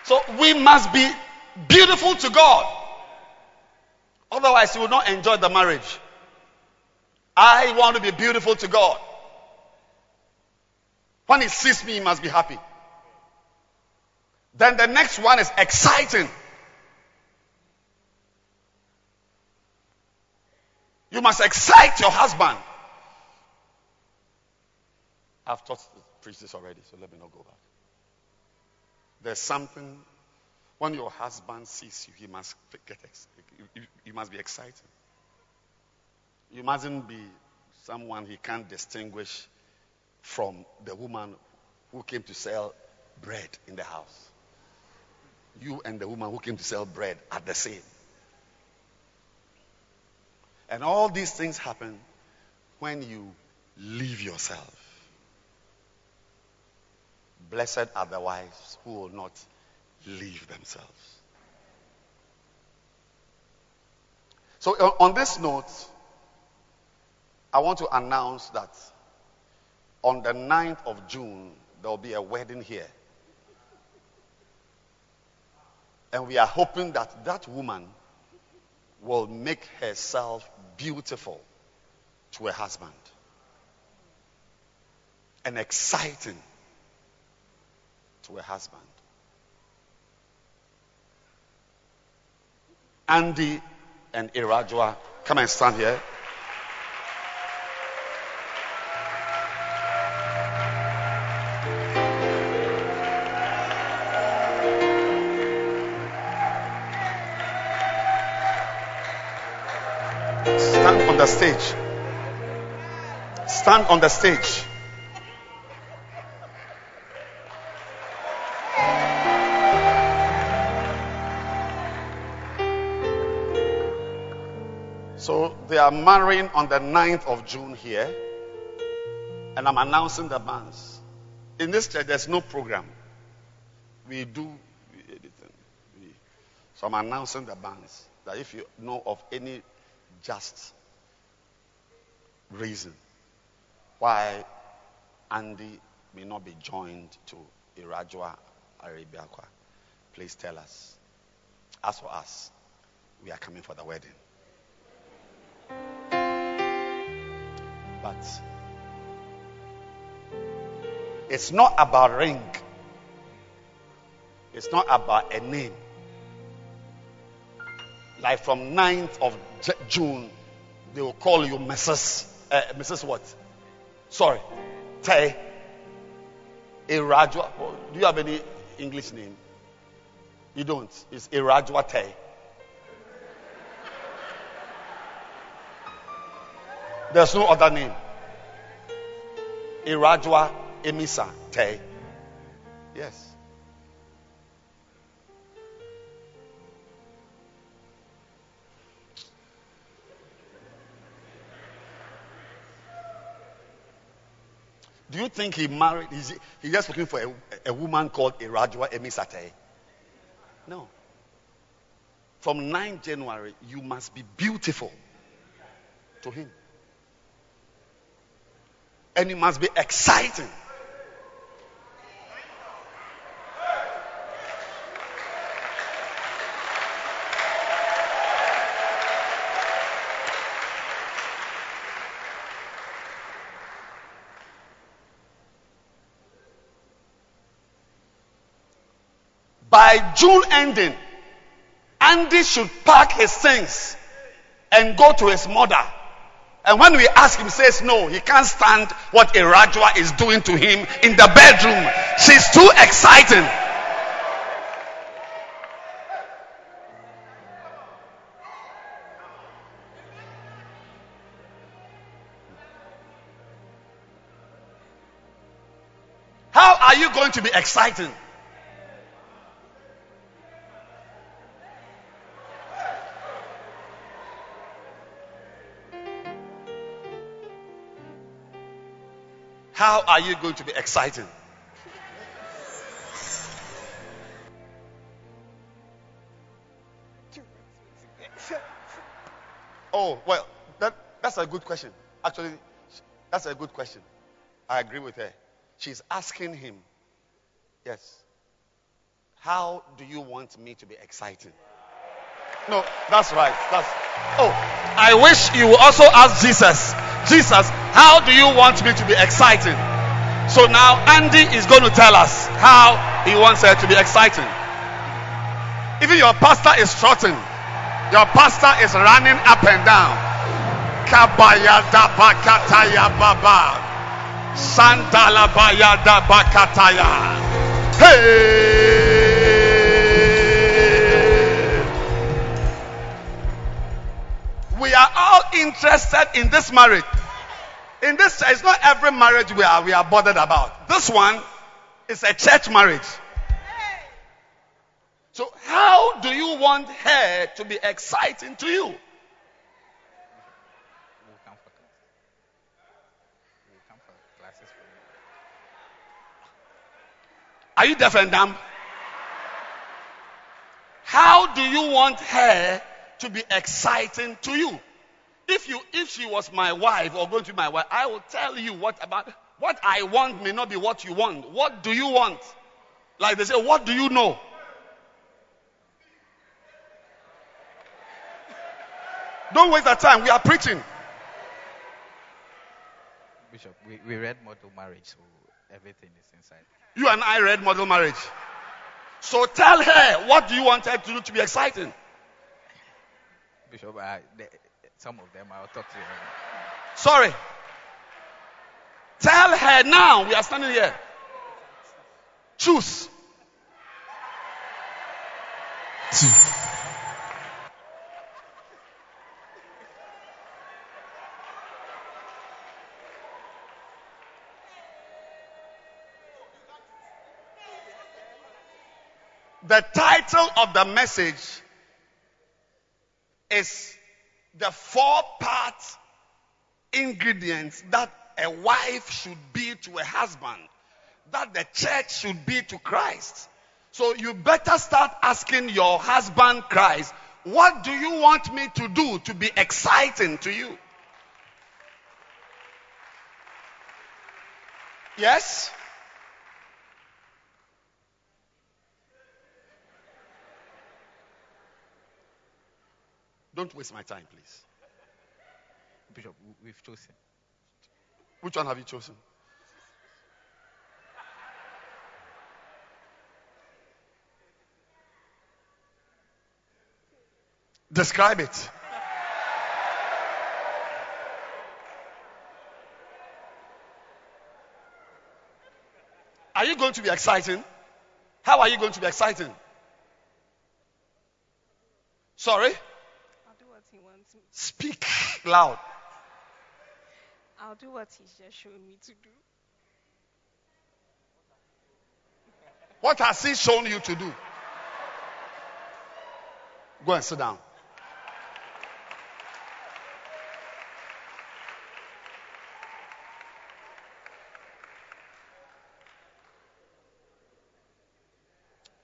So 0.04 0.20
we 0.39 0.54
must 0.54 0.92
be 0.92 1.12
beautiful 1.68 2.15
to 2.15 2.30
God. 2.30 2.65
Otherwise, 4.32 4.76
you 4.76 4.82
will 4.82 4.89
not 4.89 5.10
enjoy 5.10 5.38
the 5.38 5.50
marriage. 5.50 6.00
I 7.36 7.74
want 7.78 7.96
to 7.96 8.02
be 8.02 8.12
beautiful 8.12 8.56
to 8.56 8.68
God. 8.68 9.00
When 11.28 11.42
he 11.42 11.48
sees 11.48 11.86
me, 11.86 11.94
he 11.94 12.00
must 12.00 12.22
be 12.24 12.28
happy. 12.28 12.58
Then 14.56 14.78
the 14.78 14.88
next 14.88 15.20
one 15.20 15.39
is 15.39 15.52
exciting. 15.58 16.28
You 21.12 21.22
must 21.22 21.39
excite 21.39 22.00
your 22.00 22.12
husband. 22.12 22.58
I've 25.46 25.63
taught 25.65 25.80
preach 26.22 26.40
this 26.40 26.56
already, 26.56 26.82
so 26.90 26.98
let 27.00 27.12
me 27.12 27.18
not 27.20 27.32
go 27.32 27.40
back. 27.40 27.58
There's 29.22 29.40
something 29.40 30.00
when 30.80 30.94
your 30.94 31.10
husband 31.10 31.68
sees 31.68 32.08
you, 32.08 32.14
he 32.18 32.28
must 32.28 32.56
get 32.88 32.98
you 34.06 34.14
must 34.14 34.32
be 34.32 34.40
excited. 34.40 34.74
You 36.52 36.64
mustn't 36.64 37.08
be 37.08 37.20
someone 37.84 38.26
he 38.26 38.38
can't 38.38 38.68
distinguish 38.68 39.46
from 40.22 40.66
the 40.86 40.96
woman 40.96 41.36
who 41.92 42.02
came 42.04 42.24
to 42.24 42.34
sell 42.34 42.74
bread 43.22 43.50
in 43.68 43.76
the 43.76 43.84
house. 43.84 44.30
You 45.62 45.82
and 45.84 46.00
the 46.00 46.08
woman 46.08 46.32
who 46.32 46.40
came 46.40 46.56
to 46.56 46.64
sell 46.64 46.86
bread 46.86 47.18
are 47.30 47.42
the 47.46 47.54
same. 47.54 47.82
And 50.70 50.84
all 50.84 51.10
these 51.10 51.32
things 51.32 51.58
happen 51.58 52.00
when 52.80 53.02
you 53.02 53.32
leave 53.78 54.22
yourself. 54.22 54.79
Blessed 57.50 57.88
are 57.96 58.06
the 58.06 58.20
wives 58.20 58.78
who 58.84 58.94
will 58.94 59.10
not 59.10 59.32
leave 60.06 60.48
themselves. 60.48 61.16
So, 64.60 64.76
uh, 64.78 64.92
on 65.00 65.14
this 65.14 65.40
note, 65.40 65.72
I 67.54 67.60
want 67.60 67.80
to 67.80 67.88
announce 67.96 68.50
that 68.50 68.76
on 70.04 70.22
the 70.22 70.34
9th 70.34 70.86
of 70.86 71.08
June, 71.08 71.52
there 71.82 71.90
will 71.90 71.98
be 71.98 72.14
a 72.14 72.22
wedding 72.22 72.62
here. 72.62 72.88
And 76.12 76.28
we 76.28 76.38
are 76.38 76.48
hoping 76.48 76.92
that 76.94 77.26
that 77.26 77.48
woman 77.48 77.88
will 79.02 79.28
make 79.28 79.64
herself 79.80 80.50
beautiful 80.78 81.42
to 82.34 82.48
her 82.48 82.52
husband 82.52 82.92
and 85.46 85.58
exciting 85.58 86.38
to 88.30 88.38
a 88.38 88.42
husband. 88.42 88.82
Andy 93.08 93.62
and 94.13 94.32
Irajwa, 94.34 94.96
come 95.26 95.39
and 95.39 95.50
stand 95.50 95.76
here. 95.78 96.00
Stand 110.60 111.10
on 111.10 111.18
the 111.18 111.26
stage. 111.26 111.76
Stand 113.48 113.88
on 113.88 114.00
the 114.00 114.10
stage. 114.10 114.63
They 125.70 125.78
are 125.78 125.92
marrying 125.92 126.50
on 126.56 126.68
the 126.68 126.80
9th 126.80 127.26
of 127.28 127.46
June 127.46 127.76
here. 127.76 128.14
And 129.56 129.68
I'm 129.68 129.78
announcing 129.78 130.28
the 130.28 130.40
banns. 130.40 131.00
In 131.60 131.72
this 131.72 131.88
church, 131.88 132.08
there's 132.08 132.28
no 132.28 132.42
program. 132.42 132.86
We 134.08 134.26
do 134.26 134.48
anything. 135.08 135.32
So 136.76 136.88
I'm 136.88 136.94
announcing 136.96 137.46
the 137.46 137.56
banns. 137.56 138.06
That 138.26 138.38
if 138.38 138.54
you 138.54 138.66
know 138.80 139.04
of 139.06 139.22
any 139.32 139.62
just 140.24 140.74
reason 142.52 142.94
why 144.00 144.44
Andy 145.30 145.80
may 146.16 146.24
not 146.24 146.44
be 146.44 146.56
joined 146.62 147.10
to 147.28 147.36
Irajwa 147.80 148.36
Arabiakwa, 148.84 149.46
please 150.14 150.36
tell 150.36 150.58
us. 150.58 150.96
As 151.84 152.00
for 152.00 152.12
us, 152.12 152.52
we 153.24 153.32
are 153.32 153.38
coming 153.38 153.62
for 153.62 153.76
the 153.76 153.84
wedding. 153.84 154.12
But 158.02 158.42
it's 161.30 161.52
not 161.52 161.76
about 161.78 162.18
ring. 162.18 162.42
It's 164.54 164.72
not 164.72 164.88
about 164.90 165.34
a 165.34 165.40
name. 165.40 165.74
Like 168.22 168.44
from 168.44 168.72
9th 168.76 169.22
of 169.22 169.38
June, 169.88 170.30
they 170.94 171.02
will 171.02 171.14
call 171.14 171.46
you 171.46 171.58
Mrs. 171.58 172.28
Uh, 172.52 172.62
Mrs. 172.78 173.04
What? 173.04 173.22
Sorry, 174.10 174.40
Tay. 175.04 175.36
Irajwa. 176.88 177.50
Do 177.94 178.00
you 178.00 178.06
have 178.06 178.18
any 178.18 178.42
English 178.80 179.12
name? 179.12 179.36
You 180.56 180.64
don't. 180.64 181.06
It's 181.12 181.28
Irajwa 181.28 181.88
Tay. 181.88 182.14
There's 187.13 187.34
no 187.34 187.48
other 187.48 187.69
name. 187.69 187.91
Irajwa 189.86 190.52
Emisa 190.84 191.30
Te. 191.52 191.80
Yes. 192.95 193.30
Do 205.10 205.17
you 205.17 205.30
think 205.30 205.56
he 205.56 205.67
married? 205.67 206.10
He's, 206.12 206.34
just 206.63 206.89
looking 206.89 207.08
for 207.08 207.19
a, 207.19 207.34
a 207.69 207.74
woman 207.74 208.10
called 208.10 208.39
Irajua 208.39 208.93
Emisate? 208.93 209.52
No. 210.67 210.88
From 212.41 212.69
9 212.69 213.00
January, 213.02 213.56
you 213.67 213.82
must 213.82 214.13
be 214.13 214.24
beautiful 214.38 214.91
to 216.22 216.30
him. 216.30 216.52
And 219.20 219.30
it 219.30 219.38
must 219.38 219.60
be 219.60 219.68
exciting. 219.76 220.48
By 239.70 240.14
June 240.16 240.44
ending, 240.50 240.96
Andy 242.00 242.44
should 242.44 242.70
pack 242.86 243.12
his 243.12 243.34
things 243.34 243.98
and 244.72 244.98
go 244.98 245.12
to 245.12 245.28
his 245.28 245.46
mother. 245.46 245.84
And 246.70 246.80
when 246.80 246.96
we 246.96 247.08
ask 247.08 247.40
him, 247.40 247.50
says 247.50 247.82
no, 247.82 248.06
he 248.06 248.20
can't 248.20 248.46
stand 248.46 248.92
what 249.10 249.34
Irajua 249.34 249.98
is 249.98 250.12
doing 250.12 250.44
to 250.44 250.56
him 250.56 250.86
in 251.02 251.16
the 251.16 251.32
bedroom. 251.34 251.84
She's 252.20 252.48
too 252.52 252.70
exciting. 252.78 253.44
How 266.52 266.78
are 266.80 266.96
you 266.98 267.12
going 267.12 267.32
to 267.32 267.42
be 267.42 267.50
exciting? 267.52 268.12
How 279.89 280.04
are 280.08 280.19
you 280.19 280.36
going 280.36 280.54
to 280.54 280.63
be 280.63 280.71
exciting? 280.75 281.25
Oh, 289.91 290.21
well, 290.28 290.47
that, 290.78 290.95
that's 291.23 291.39
a 291.39 291.47
good 291.47 291.65
question. 291.65 291.89
Actually, 292.23 292.52
that's 293.32 293.47
a 293.47 293.56
good 293.56 293.73
question. 293.73 294.04
I 294.69 294.80
agree 294.82 294.99
with 294.99 295.15
her. 295.15 295.34
She's 295.80 296.04
asking 296.12 296.54
him, 296.54 296.75
Yes, 297.84 298.21
how 299.39 299.84
do 299.97 300.06
you 300.06 300.21
want 300.21 300.60
me 300.60 300.75
to 300.75 300.86
be 300.86 300.97
exciting? 301.02 301.54
No, 302.69 302.86
that's 303.10 303.34
right. 303.34 303.56
That's 303.71 304.09
oh, 304.38 304.52
I 304.98 305.14
wish 305.16 305.56
you 305.56 305.76
also 305.76 306.04
ask 306.04 306.42
Jesus. 306.42 306.94
Jesus, 307.30 307.70
how 307.94 308.20
do 308.26 308.34
you 308.34 308.48
want 308.56 308.84
me 308.84 308.94
to 308.94 309.06
be 309.06 309.14
exciting? 309.14 309.78
So 310.50 310.66
now 310.66 310.98
Andy 311.08 311.46
is 311.56 311.66
going 311.68 311.84
to 311.84 311.90
tell 311.92 312.16
us 312.16 312.48
how 312.58 313.22
he 313.24 313.36
wants 313.36 313.62
her 313.62 313.76
to 313.76 313.88
be 313.88 313.96
exciting. 313.96 314.48
Even 316.02 316.18
your 316.18 316.34
pastor 316.34 316.72
is 316.82 316.94
trotting. 317.00 317.36
Your 318.12 318.26
pastor 318.26 318.74
is 318.84 318.94
running 318.96 319.38
up 319.46 319.64
and 319.64 319.86
down. 319.86 320.18
Kabaya 321.06 321.86
da 321.92 322.08
bakataya 322.18 323.10
baba. 323.20 323.84
Sandala 324.56 325.54
baya 325.54 326.02
da 326.04 326.22
bakataya. 326.22 327.96
Hey! 328.00 328.88
We 334.80 334.94
are 334.94 335.12
all 335.15 335.42
interested 335.56 336.28
in 336.36 336.50
this 336.50 336.72
marriage. 336.72 337.04
In 338.02 338.15
this, 338.15 338.42
it's 338.46 338.63
not 338.63 338.80
every 338.82 339.12
marriage 339.12 339.54
we 339.54 339.63
are 339.63 339.84
we 339.84 339.92
are 339.92 340.06
bothered 340.06 340.38
about. 340.38 340.88
This 340.88 341.10
one 341.10 341.42
is 342.08 342.24
a 342.24 342.34
church 342.34 342.70
marriage. 342.70 343.08
So, 345.34 345.52
how 345.65 346.20
do 346.22 346.30
you 346.30 346.58
want 346.60 346.88
her 346.88 347.48
to 347.58 347.65
be 347.65 347.78
exciting 347.82 348.56
to 348.58 348.68
you? 348.68 348.94
Are 357.76 357.86
you 357.86 357.96
deaf 357.96 358.15
and 358.15 358.30
dumb? 358.30 358.56
How 361.04 361.54
do 361.54 361.62
you 361.62 361.92
want 361.92 362.20
her 362.20 362.82
to 363.20 363.30
be 363.30 363.44
exciting 363.52 364.38
to 364.42 364.52
you? 364.52 364.80
If 365.48 365.68
you 365.68 365.80
if 365.94 366.10
she 366.10 366.26
was 366.26 366.52
my 366.52 366.74
wife 366.74 367.16
or 367.16 367.28
going 367.28 367.44
to 367.46 367.54
be 367.54 367.58
my 367.58 367.70
wife, 367.70 367.86
I 367.90 368.06
will 368.08 368.24
tell 368.30 368.58
you 368.58 368.74
what 368.74 369.04
about 369.04 369.32
what 369.60 369.80
I 369.84 370.04
want 370.04 370.44
may 370.44 370.52
not 370.52 370.70
be 370.70 370.76
what 370.76 371.04
you 371.04 371.14
want. 371.14 371.50
What 371.52 371.84
do 371.84 371.92
you 371.92 372.10
want? 372.10 372.40
Like 373.20 373.38
they 373.38 373.44
say, 373.44 373.62
what 373.62 373.86
do 373.86 373.94
you 373.94 374.10
know? 374.10 374.38
Don't 379.54 379.72
waste 379.72 379.86
the 379.86 379.96
time. 379.96 380.24
We 380.24 380.30
are 380.30 380.40
preaching. 380.40 380.82
Bishop, 383.52 383.76
we, 383.88 384.00
we 384.08 384.16
read 384.16 384.38
model 384.46 384.72
marriage, 384.76 385.04
so 385.04 385.18
everything 385.74 386.10
is 386.20 386.28
inside. 386.38 386.60
You 386.96 387.10
and 387.10 387.24
I 387.24 387.42
read 387.42 387.64
model 387.64 387.86
marriage. 387.86 388.16
So 389.22 389.46
tell 389.46 389.82
her 389.82 390.28
what 390.28 390.48
do 390.48 390.56
you 390.56 390.64
want 390.64 390.86
her 390.86 390.98
to 390.98 391.14
do 391.14 391.22
to 391.22 391.34
be 391.34 391.42
exciting? 391.42 391.92
Bishop, 393.72 393.96
I, 393.98 394.22
the, 394.38 394.46
some 394.98 395.20
of 395.20 395.32
them 395.34 395.48
I'll 395.52 395.68
talk 395.68 395.90
to 395.92 395.98
you. 395.98 396.04
Sorry. 396.96 397.34
Tell 399.20 399.58
her 399.58 399.84
now. 399.84 400.28
We 400.28 400.34
are 400.34 400.44
standing 400.44 400.72
here. 400.72 400.94
Choose. 402.58 403.10
The 419.68 419.86
title 419.94 420.50
of 420.58 420.74
the 420.74 420.86
message 420.86 421.62
is 423.50 423.96
the 424.58 424.72
four 424.72 425.22
part 425.40 425.76
ingredients 426.94 427.84
that 427.92 428.12
a 428.38 428.50
wife 428.50 429.10
should 429.12 429.38
be 429.54 429.76
to 429.76 429.98
a 429.98 430.04
husband, 430.04 430.62
that 431.32 431.54
the 431.54 431.66
church 431.74 432.20
should 432.20 432.46
be 432.46 432.62
to 432.62 432.78
Christ. 432.80 433.50
So 433.92 434.16
you 434.16 434.34
better 434.34 434.78
start 434.78 435.12
asking 435.22 435.70
your 435.70 436.00
husband 436.00 436.64
Christ, 436.64 437.14
what 437.44 437.84
do 437.84 437.92
you 437.92 438.22
want 438.22 438.54
me 438.54 438.68
to 438.76 438.88
do 438.88 439.20
to 439.20 439.34
be 439.34 439.50
exciting 439.56 440.38
to 440.40 440.52
you? 440.52 440.78
Yes? 445.18 445.72
Don't 453.60 453.76
waste 453.76 453.93
my 453.93 454.04
time, 454.04 454.26
please. 454.32 454.63
Bishop, 456.13 456.34
we've 456.63 456.82
chosen. 456.82 457.12
Which 458.39 458.56
one 458.56 458.65
have 458.65 458.78
you 458.78 458.86
chosen? 458.86 459.15
Describe 467.91 468.39
it. 468.39 468.69
Are 476.56 476.63
you 476.63 476.78
going 476.78 476.93
to 476.93 477.02
be 477.02 477.10
exciting? 477.10 477.62
How 478.43 478.62
are 478.62 478.69
you 478.69 478.78
going 478.78 478.93
to 478.93 479.02
be 479.02 479.08
exciting? 479.08 479.54
Sorry? 482.38 482.72
Speak 484.52 485.06
loud. 485.46 485.80
I'll 487.62 487.76
do 487.76 487.92
what 487.92 488.08
he's 488.18 488.34
just 488.34 488.58
shown 488.58 488.86
me 488.86 488.98
to 489.06 489.12
do. 489.12 489.30
What 493.02 493.20
has 493.20 493.44
he 493.44 493.56
shown 493.56 493.86
you 493.86 494.00
to 494.00 494.16
do? 494.16 494.34
Go 497.06 497.14
and 497.14 497.24
sit 497.24 497.38
down. 497.38 497.58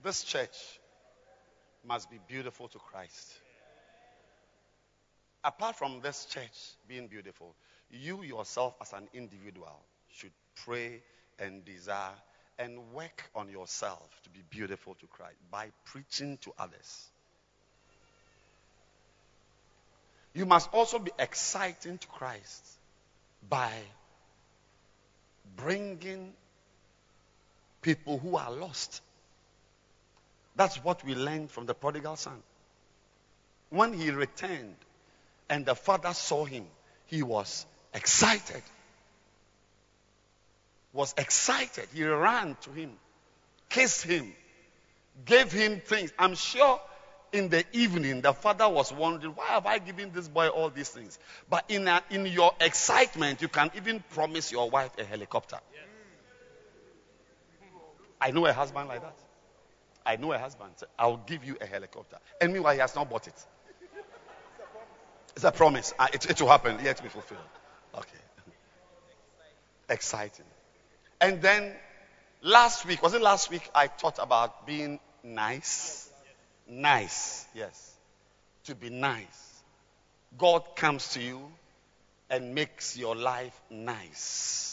This 0.03 0.23
church 0.23 0.79
must 1.83 2.11
be 2.11 2.19
beautiful 2.27 2.67
to 2.67 2.77
Christ. 2.77 3.39
Apart 5.45 5.75
from 5.75 6.01
this 6.01 6.25
church 6.25 6.73
being 6.87 7.07
beautiful, 7.07 7.53
you 7.91 8.23
yourself 8.23 8.73
as 8.81 8.93
an 8.93 9.07
individual 9.13 9.79
should 10.09 10.31
pray 10.65 11.03
and 11.37 11.63
desire 11.63 12.15
and 12.57 12.79
work 12.93 13.29
on 13.35 13.47
yourself 13.49 14.09
to 14.23 14.29
be 14.31 14.39
beautiful 14.49 14.95
to 14.95 15.05
Christ 15.05 15.37
by 15.51 15.67
preaching 15.85 16.39
to 16.41 16.53
others. 16.57 17.07
You 20.33 20.47
must 20.47 20.73
also 20.73 20.97
be 20.97 21.11
exciting 21.19 21.99
to 21.99 22.07
Christ 22.07 22.65
by 23.47 23.71
bringing 25.55 26.33
people 27.83 28.17
who 28.17 28.35
are 28.35 28.51
lost. 28.51 28.99
That's 30.55 30.83
what 30.83 31.03
we 31.03 31.13
learned 31.13 31.51
from 31.51 31.67
the 31.67 31.75
prodigal 31.75 32.15
son. 32.15 32.41
When 33.69 33.93
he 33.93 34.09
returned 34.09 34.75
and 35.49 35.65
the 35.65 35.75
father 35.75 36.13
saw 36.13 36.45
him, 36.45 36.65
he 37.07 37.23
was 37.23 37.65
excited. 37.93 38.61
Was 40.93 41.13
excited. 41.17 41.87
He 41.93 42.03
ran 42.03 42.55
to 42.61 42.71
him, 42.71 42.91
kissed 43.69 44.03
him, 44.03 44.33
gave 45.25 45.51
him 45.51 45.81
things. 45.81 46.13
I'm 46.17 46.35
sure 46.35 46.79
in 47.33 47.49
the 47.49 47.65
evening 47.73 48.21
the 48.21 48.33
father 48.33 48.67
was 48.69 48.93
wondering, 48.93 49.33
why 49.33 49.47
have 49.47 49.65
I 49.65 49.79
given 49.79 50.11
this 50.13 50.27
boy 50.27 50.47
all 50.47 50.69
these 50.69 50.89
things? 50.89 51.19
But 51.49 51.65
in, 51.69 51.87
a, 51.87 52.01
in 52.09 52.25
your 52.25 52.53
excitement, 52.61 53.41
you 53.41 53.49
can 53.49 53.71
even 53.75 54.03
promise 54.11 54.51
your 54.51 54.69
wife 54.69 54.91
a 54.97 55.03
helicopter. 55.03 55.59
I 58.19 58.31
know 58.31 58.45
a 58.45 58.53
husband 58.53 58.87
like 58.87 59.01
that. 59.01 59.17
I 60.05 60.15
know 60.15 60.31
a 60.31 60.39
husband. 60.39 60.71
I'll 60.97 61.17
give 61.17 61.43
you 61.43 61.57
a 61.59 61.65
helicopter. 61.65 62.17
And 62.39 62.53
meanwhile, 62.53 62.73
he 62.73 62.79
has 62.79 62.95
not 62.95 63.09
bought 63.09 63.27
it. 63.27 63.45
It's 65.35 65.43
a 65.43 65.51
promise. 65.51 65.93
It, 66.13 66.29
it 66.29 66.41
will 66.41 66.49
happen. 66.49 66.79
Yet 66.83 67.01
be 67.03 67.09
fulfilled. 67.09 67.41
Okay. 67.93 68.17
Exciting. 69.89 70.45
And 71.19 71.41
then 71.41 71.73
last 72.41 72.85
week, 72.85 73.03
was 73.03 73.13
it 73.13 73.21
last 73.21 73.49
week 73.51 73.69
I 73.73 73.87
taught 73.87 74.17
about 74.19 74.65
being 74.65 74.99
nice? 75.23 76.09
Nice, 76.67 77.45
yes. 77.53 77.93
To 78.65 78.75
be 78.75 78.89
nice. 78.89 79.63
God 80.37 80.75
comes 80.75 81.09
to 81.13 81.21
you 81.21 81.51
and 82.29 82.55
makes 82.55 82.97
your 82.97 83.15
life 83.15 83.59
nice. 83.69 84.71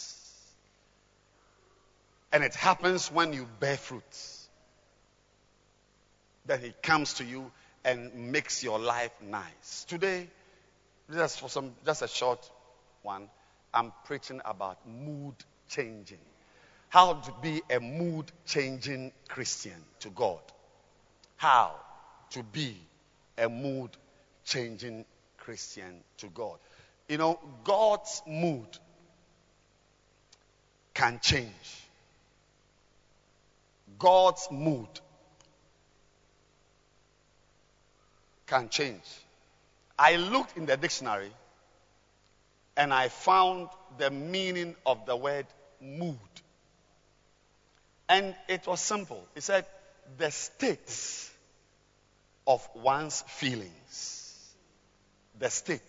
And 2.31 2.43
it 2.43 2.55
happens 2.55 3.11
when 3.11 3.33
you 3.33 3.47
bear 3.59 3.77
fruits. 3.77 4.47
That 6.45 6.61
He 6.61 6.73
comes 6.81 7.15
to 7.15 7.23
you 7.23 7.51
and 7.85 8.31
makes 8.31 8.63
your 8.63 8.79
life 8.79 9.11
nice. 9.21 9.85
Today, 9.87 10.27
just 11.11 11.39
for 11.39 11.49
some, 11.49 11.73
just 11.85 12.01
a 12.01 12.07
short 12.07 12.49
one, 13.01 13.29
I'm 13.73 13.91
preaching 14.05 14.41
about 14.45 14.77
mood 14.87 15.35
changing. 15.67 16.19
How 16.89 17.13
to 17.13 17.33
be 17.41 17.61
a 17.69 17.79
mood 17.79 18.31
changing 18.45 19.11
Christian 19.27 19.83
to 20.01 20.09
God. 20.09 20.41
How 21.37 21.73
to 22.31 22.43
be 22.43 22.77
a 23.37 23.49
mood 23.49 23.89
changing 24.45 25.05
Christian 25.37 26.03
to 26.17 26.27
God. 26.27 26.57
You 27.09 27.17
know, 27.17 27.39
God's 27.63 28.21
mood 28.27 28.67
can 30.93 31.19
change. 31.21 31.49
God's 33.97 34.47
mood 34.51 34.87
can 38.45 38.69
change. 38.69 39.01
I 39.97 40.15
looked 40.15 40.57
in 40.57 40.65
the 40.65 40.77
dictionary 40.77 41.31
and 42.75 42.93
I 42.93 43.09
found 43.09 43.69
the 43.97 44.09
meaning 44.09 44.75
of 44.85 45.05
the 45.05 45.15
word 45.15 45.45
mood. 45.79 46.17
And 48.09 48.35
it 48.47 48.65
was 48.67 48.81
simple. 48.81 49.25
It 49.35 49.43
said, 49.43 49.65
the 50.17 50.31
states 50.31 51.31
of 52.45 52.67
one's 52.75 53.21
feelings. 53.27 54.53
The 55.39 55.49
state 55.49 55.81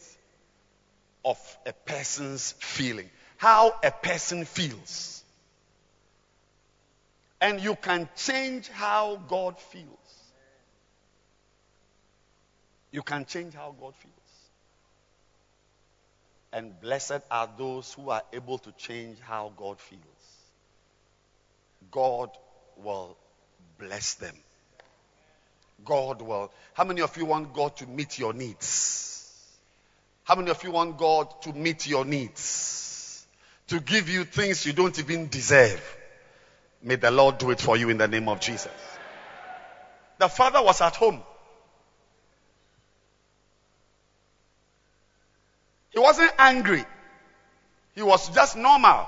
of 1.25 1.39
a 1.67 1.73
person's 1.73 2.53
feeling. 2.61 3.11
How 3.37 3.75
a 3.83 3.91
person 3.91 4.45
feels. 4.45 5.25
And 7.41 7.61
you 7.61 7.77
can 7.77 8.09
change 8.17 8.69
how 8.69 9.17
God 9.29 9.59
feels. 9.59 10.04
You 12.95 13.03
can 13.03 13.25
change 13.25 13.55
how 13.55 13.75
God 13.81 13.93
feels. 13.97 14.15
And 16.53 16.81
blessed 16.81 17.23
are 17.29 17.51
those 17.59 17.93
who 17.93 18.11
are 18.11 18.23
able 18.33 18.59
to 18.59 18.71
change 18.71 19.19
how 19.19 19.53
God 19.57 19.81
feels. 19.81 20.01
God 21.91 22.31
will 22.77 23.17
bless 23.81 24.15
them. 24.15 24.37
God 25.85 26.23
will. 26.23 26.53
How 26.75 26.85
many 26.85 27.01
of 27.01 27.17
you 27.17 27.25
want 27.25 27.53
God 27.53 27.77
to 27.79 27.87
meet 27.89 28.21
your 28.21 28.33
needs? 28.33 29.45
How 30.23 30.37
many 30.37 30.53
of 30.53 30.63
you 30.63 30.71
want 30.71 30.97
God 30.97 31.43
to 31.43 31.53
meet 31.53 31.89
your 31.89 32.05
needs? 32.05 33.27
To 33.69 33.81
give 33.81 34.09
you 34.09 34.23
things 34.23 34.65
you 34.67 34.73
don't 34.73 34.97
even 35.01 35.27
deserve? 35.27 35.83
May 36.81 36.95
the 36.95 37.11
Lord 37.11 37.39
do 37.39 37.51
it 37.51 37.61
for 37.61 37.77
you 37.77 37.89
in 37.89 37.99
the 37.99 38.07
name 38.07 38.29
of 38.29 38.39
Jesus. 38.39 38.71
The 40.21 40.29
father 40.29 40.63
was 40.63 40.81
at 40.81 40.95
home. 40.95 41.25
He 45.95 46.01
wasn't 46.01 46.33
angry. 46.39 46.85
He 47.95 48.03
was 48.03 48.29
just 48.31 48.57
normal. 48.57 49.07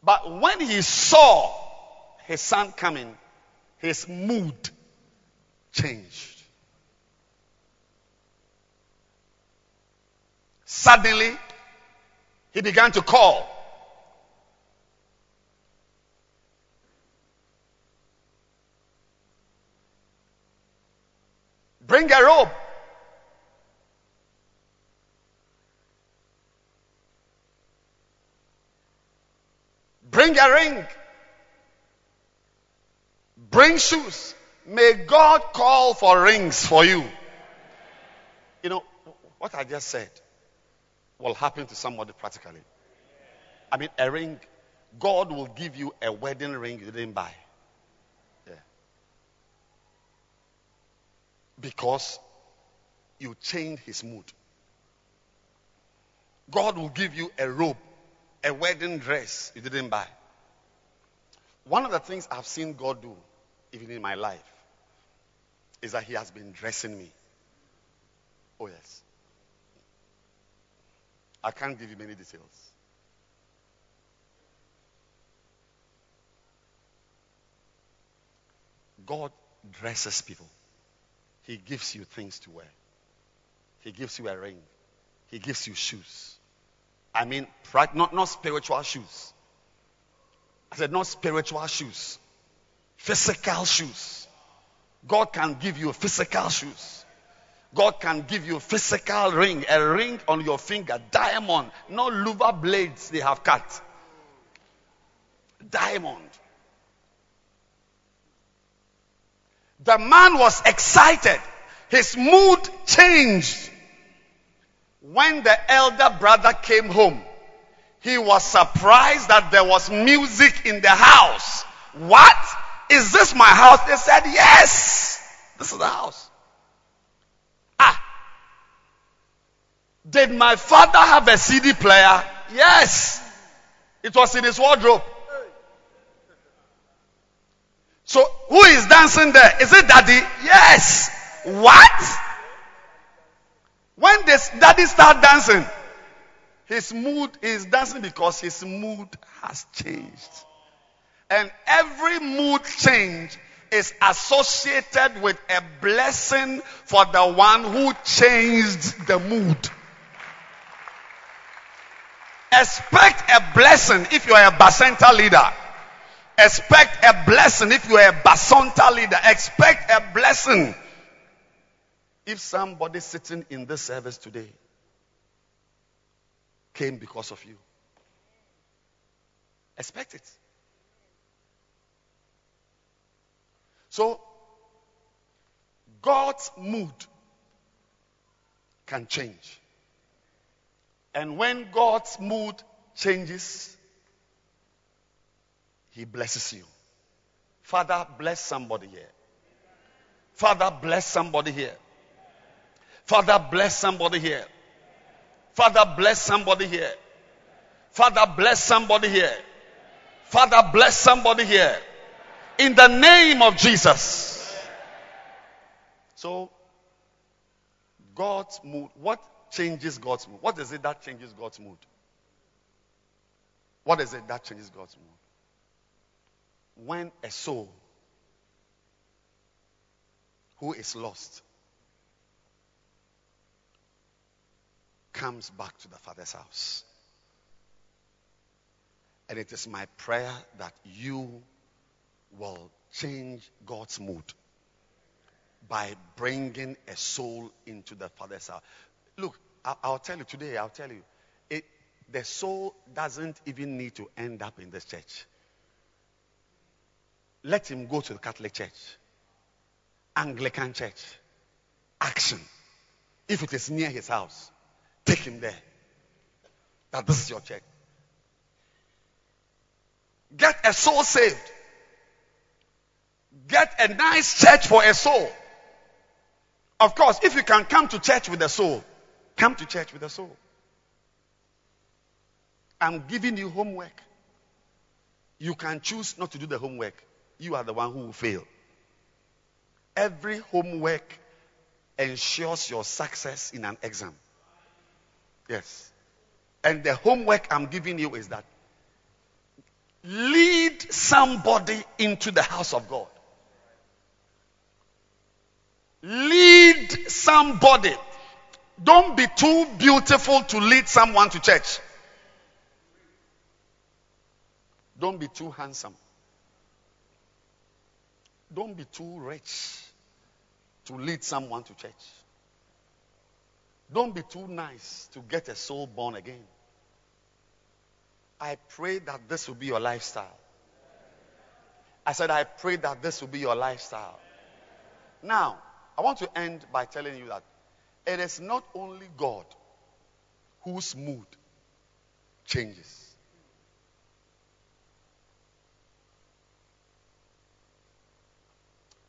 But 0.00 0.40
when 0.40 0.60
he 0.60 0.80
saw 0.80 1.52
his 2.26 2.40
son 2.40 2.70
coming, 2.70 3.18
his 3.78 4.06
mood 4.06 4.54
changed. 5.72 6.40
Suddenly, 10.64 11.36
he 12.52 12.60
began 12.60 12.92
to 12.92 13.02
call. 13.02 13.48
Bring 21.84 22.10
a 22.12 22.22
robe. 22.22 22.48
Bring 30.12 30.38
a 30.38 30.52
ring. 30.52 30.86
Bring 33.50 33.78
shoes. 33.78 34.34
May 34.66 34.92
God 35.06 35.42
call 35.52 35.94
for 35.94 36.22
rings 36.22 36.64
for 36.64 36.84
you. 36.84 37.02
You 38.62 38.70
know, 38.70 38.84
what 39.38 39.54
I 39.54 39.64
just 39.64 39.88
said 39.88 40.10
will 41.18 41.34
happen 41.34 41.66
to 41.66 41.74
somebody 41.74 42.12
practically. 42.12 42.60
I 43.72 43.78
mean, 43.78 43.88
a 43.98 44.10
ring, 44.10 44.38
God 45.00 45.32
will 45.32 45.46
give 45.46 45.76
you 45.76 45.94
a 46.02 46.12
wedding 46.12 46.52
ring 46.52 46.78
you 46.78 46.90
didn't 46.90 47.12
buy. 47.12 47.32
Yeah. 48.46 48.54
Because 51.58 52.18
you 53.18 53.34
changed 53.40 53.82
his 53.84 54.04
mood. 54.04 54.24
God 56.50 56.76
will 56.76 56.90
give 56.90 57.14
you 57.14 57.32
a 57.38 57.48
robe, 57.48 57.78
a 58.44 58.52
wedding 58.52 58.98
dress 58.98 59.52
you 59.54 59.62
didn't 59.62 59.88
buy. 59.88 60.06
One 61.64 61.84
of 61.84 61.92
the 61.92 62.00
things 62.00 62.26
I've 62.30 62.46
seen 62.46 62.74
God 62.74 63.02
do, 63.02 63.14
even 63.72 63.90
in 63.90 64.02
my 64.02 64.14
life, 64.14 64.42
is 65.80 65.92
that 65.92 66.04
He 66.04 66.14
has 66.14 66.30
been 66.30 66.52
dressing 66.52 66.96
me. 66.96 67.12
Oh, 68.58 68.66
yes. 68.66 69.02
I 71.44 71.50
can't 71.50 71.78
give 71.78 71.90
you 71.90 71.96
many 71.96 72.14
details. 72.14 72.70
God 79.04 79.32
dresses 79.80 80.22
people. 80.22 80.46
He 81.42 81.56
gives 81.56 81.94
you 81.94 82.04
things 82.04 82.38
to 82.40 82.50
wear. 82.50 82.70
He 83.80 83.90
gives 83.90 84.18
you 84.18 84.28
a 84.28 84.38
ring. 84.38 84.58
He 85.28 85.40
gives 85.40 85.66
you 85.66 85.74
shoes. 85.74 86.36
I 87.14 87.24
mean, 87.24 87.46
not, 87.94 88.14
not 88.14 88.24
spiritual 88.24 88.82
shoes. 88.82 89.32
I 90.70 90.76
said, 90.76 90.92
not 90.92 91.06
spiritual 91.06 91.66
shoes. 91.66 92.18
Physical 92.96 93.64
shoes. 93.64 94.26
God 95.06 95.26
can 95.32 95.54
give 95.60 95.78
you 95.78 95.92
physical 95.92 96.48
shoes. 96.48 97.04
God 97.74 98.00
can 98.00 98.22
give 98.22 98.46
you 98.46 98.60
physical 98.60 99.32
ring, 99.32 99.64
a 99.68 99.84
ring 99.84 100.20
on 100.28 100.42
your 100.42 100.58
finger, 100.58 101.00
diamond, 101.10 101.70
not 101.88 102.12
lover 102.12 102.52
blades 102.52 103.10
they 103.10 103.20
have 103.20 103.42
cut. 103.42 103.82
Diamond. 105.70 106.28
The 109.84 109.98
man 109.98 110.38
was 110.38 110.62
excited. 110.64 111.40
His 111.88 112.16
mood 112.16 112.60
changed. 112.86 113.70
When 115.02 115.42
the 115.42 115.70
elder 115.70 116.16
brother 116.18 116.52
came 116.52 116.88
home, 116.88 117.20
he 118.00 118.18
was 118.18 118.44
surprised 118.44 119.28
that 119.28 119.50
there 119.50 119.64
was 119.64 119.90
music 119.90 120.64
in 120.64 120.80
the 120.80 120.90
house. 120.90 121.64
What? 121.94 122.36
Is 122.90 123.12
this 123.12 123.34
my 123.34 123.48
house? 123.48 123.80
They 123.84 123.96
said, 123.96 124.22
yes. 124.26 125.18
This 125.58 125.72
is 125.72 125.78
the 125.78 125.86
house. 125.86 126.30
Ah. 127.78 128.00
Did 130.08 130.30
my 130.32 130.56
father 130.56 130.98
have 130.98 131.26
a 131.28 131.36
CD 131.36 131.72
player? 131.72 132.24
Yes. 132.54 133.20
It 134.02 134.14
was 134.14 134.34
in 134.36 134.44
his 134.44 134.58
wardrobe. 134.58 135.02
So 138.04 138.24
who 138.48 138.60
is 138.64 138.86
dancing 138.86 139.32
there? 139.32 139.56
Is 139.62 139.72
it 139.72 139.88
daddy? 139.88 140.20
Yes. 140.44 141.10
What? 141.44 142.21
When 144.02 144.26
this 144.26 144.50
daddy 144.58 144.84
start 144.86 145.22
dancing, 145.22 145.64
his 146.64 146.92
mood 146.92 147.30
is 147.40 147.66
dancing 147.66 148.02
because 148.02 148.40
his 148.40 148.64
mood 148.64 149.08
has 149.42 149.64
changed. 149.72 150.44
And 151.30 151.48
every 151.68 152.18
mood 152.18 152.64
change 152.64 153.38
is 153.70 153.94
associated 154.02 155.22
with 155.22 155.40
a 155.48 155.62
blessing 155.80 156.62
for 156.84 157.04
the 157.04 157.22
one 157.32 157.62
who 157.62 157.92
changed 158.04 159.06
the 159.06 159.20
mood. 159.20 159.70
Expect 162.50 163.30
a 163.30 163.52
blessing 163.54 164.04
if 164.10 164.26
you 164.26 164.34
are 164.34 164.48
a 164.48 164.50
Bacenta 164.50 165.16
leader. 165.16 165.48
Expect 166.36 167.04
a 167.04 167.22
blessing 167.24 167.70
if 167.70 167.88
you 167.88 167.98
are 167.98 168.08
a 168.08 168.12
Bacenta 168.12 168.92
leader. 168.92 169.18
Expect 169.26 169.92
a 169.92 170.12
blessing 170.12 170.74
if 172.24 172.38
somebody 172.38 173.00
sitting 173.00 173.44
in 173.50 173.66
this 173.66 173.82
service 173.82 174.18
today 174.18 174.48
came 176.74 176.96
because 176.98 177.30
of 177.30 177.44
you. 177.44 177.56
Expect 179.76 180.14
it. 180.14 180.30
So, 183.90 184.20
God's 186.00 186.50
mood 186.56 186.92
can 188.86 189.06
change. 189.06 189.60
And 191.14 191.36
when 191.36 191.66
God's 191.72 192.18
mood 192.18 192.54
changes, 192.94 193.76
He 195.90 196.04
blesses 196.04 196.52
you. 196.52 196.64
Father, 197.62 198.06
bless 198.18 198.40
somebody 198.40 198.88
here. 198.88 199.10
Father, 200.34 200.72
bless 200.80 201.06
somebody 201.06 201.52
here. 201.52 201.76
Father, 203.12 203.46
bless 203.50 203.76
somebody 203.76 204.18
here. 204.18 204.46
Father, 205.52 205.84
bless 205.98 206.22
somebody 206.22 206.66
here. 206.66 206.94
Father, 207.90 208.24
bless 208.38 208.64
somebody 208.64 209.10
here. 209.10 209.36
Father, 210.24 210.70
bless 210.72 210.96
somebody 210.96 211.44
here. 211.44 211.76
In 212.58 212.74
the 212.74 212.88
name 212.88 213.42
of 213.42 213.58
Jesus. 213.58 214.58
So, 216.14 216.48
God's 218.14 218.58
mood. 218.64 218.88
What 218.94 219.22
changes 219.50 219.98
God's 219.98 220.26
mood? 220.26 220.38
What 220.40 220.58
is 220.58 220.72
it 220.72 220.82
that 220.82 221.02
changes 221.02 221.34
God's 221.34 221.60
mood? 221.60 221.76
What 223.84 224.00
is 224.00 224.14
it 224.14 224.26
that 224.28 224.42
changes 224.42 224.70
God's 224.70 224.96
mood? 224.96 226.86
When 226.86 227.12
a 227.22 227.30
soul 227.30 227.68
who 230.60 230.72
is 230.72 230.96
lost 230.96 231.42
comes 235.12 235.50
back 235.50 235.76
to 235.78 235.88
the 235.88 235.96
Father's 235.96 236.32
house. 236.32 236.84
And 239.28 239.38
it 239.38 239.52
is 239.52 239.66
my 239.66 239.86
prayer 239.96 240.32
that 240.58 240.74
you 240.84 241.42
will 242.38 242.70
change 242.92 243.50
God's 243.64 243.98
mood 244.00 244.24
by 245.68 245.94
bringing 246.16 246.76
a 246.88 246.96
soul 246.96 247.50
into 247.66 247.94
the 247.94 248.08
Father's 248.10 248.48
house. 248.48 248.62
Look, 249.16 249.38
I'll 249.64 249.98
tell 249.98 250.18
you 250.18 250.24
today, 250.24 250.56
I'll 250.56 250.68
tell 250.68 250.90
you, 250.90 251.02
it, 251.48 251.64
the 252.10 252.24
soul 252.24 252.74
doesn't 252.92 253.40
even 253.46 253.78
need 253.78 253.94
to 253.96 254.10
end 254.16 254.42
up 254.42 254.58
in 254.58 254.70
this 254.70 254.84
church. 254.84 255.26
Let 257.44 257.70
him 257.70 257.86
go 257.86 258.00
to 258.00 258.12
the 258.12 258.18
Catholic 258.18 258.52
Church, 258.52 258.98
Anglican 260.16 260.72
Church, 260.72 261.02
Action, 262.00 262.40
if 263.28 263.42
it 263.42 263.52
is 263.52 263.70
near 263.70 263.88
his 263.88 264.08
house. 264.08 264.50
Take 265.04 265.20
him 265.20 265.40
there. 265.40 265.56
That 266.90 267.06
this 267.06 267.22
is 267.22 267.30
your 267.30 267.40
church. 267.40 267.62
Get 270.36 270.60
a 270.64 270.72
soul 270.72 271.02
saved. 271.04 271.50
Get 273.48 273.74
a 273.78 273.94
nice 273.94 274.40
church 274.40 274.66
for 274.66 274.82
a 274.84 274.94
soul. 274.94 275.30
Of 276.80 276.94
course, 276.94 277.20
if 277.22 277.34
you 277.34 277.42
can 277.42 277.64
come 277.64 277.88
to 277.88 277.98
church 277.98 278.28
with 278.28 278.42
a 278.42 278.48
soul, 278.48 278.82
come 279.36 279.54
to 279.56 279.66
church 279.66 279.92
with 279.92 280.02
a 280.02 280.08
soul. 280.08 280.36
I'm 282.80 283.04
giving 283.06 283.36
you 283.36 283.48
homework. 283.48 284.02
You 285.38 285.54
can 285.54 285.80
choose 285.80 286.18
not 286.18 286.32
to 286.32 286.38
do 286.38 286.46
the 286.46 286.58
homework. 286.58 287.02
You 287.38 287.54
are 287.54 287.64
the 287.64 287.72
one 287.72 287.92
who 287.92 288.00
will 288.00 288.12
fail. 288.12 288.44
Every 289.96 290.38
homework 290.38 291.18
ensures 291.98 292.68
your 292.70 292.84
success 292.84 293.52
in 293.52 293.64
an 293.64 293.76
exam. 293.82 294.14
Yes. 295.48 295.90
And 296.64 296.84
the 296.84 296.94
homework 296.94 297.48
I'm 297.50 297.66
giving 297.66 297.98
you 297.98 298.14
is 298.14 298.28
that 298.28 298.44
lead 300.04 300.92
somebody 300.92 301.82
into 301.98 302.30
the 302.30 302.42
house 302.42 302.74
of 302.74 302.88
God. 302.88 303.06
Lead 306.02 307.10
somebody. 307.10 307.94
Don't 308.82 309.16
be 309.16 309.26
too 309.36 309.66
beautiful 309.78 310.42
to 310.42 310.58
lead 310.58 310.88
someone 310.88 311.30
to 311.30 311.40
church. 311.40 311.78
Don't 314.98 315.18
be 315.18 315.28
too 315.28 315.50
handsome. 315.50 315.94
Don't 318.54 318.76
be 318.76 318.84
too 318.84 319.20
rich 319.20 319.80
to 320.86 320.94
lead 320.94 321.22
someone 321.22 321.62
to 321.62 321.74
church. 321.74 321.92
Don't 323.92 324.14
be 324.14 324.22
too 324.22 324.48
nice 324.48 325.08
to 325.12 325.20
get 325.20 325.48
a 325.48 325.54
soul 325.54 325.86
born 325.86 326.14
again. 326.14 326.44
I 328.40 328.56
pray 328.70 328.98
that 329.00 329.28
this 329.28 329.46
will 329.46 329.54
be 329.54 329.66
your 329.66 329.80
lifestyle. 329.80 330.36
I 332.04 332.12
said, 332.12 332.30
I 332.30 332.44
pray 332.44 332.76
that 332.76 333.02
this 333.02 333.20
will 333.20 333.28
be 333.28 333.38
your 333.38 333.54
lifestyle. 333.54 334.18
Now, 335.22 335.58
I 335.96 336.02
want 336.02 336.18
to 336.18 336.38
end 336.38 336.64
by 336.72 336.86
telling 336.86 337.16
you 337.16 337.28
that 337.28 337.44
it 338.06 338.18
is 338.18 338.40
not 338.40 338.64
only 338.74 339.06
God 339.16 339.44
whose 340.62 340.96
mood 340.96 341.26
changes. 342.44 343.14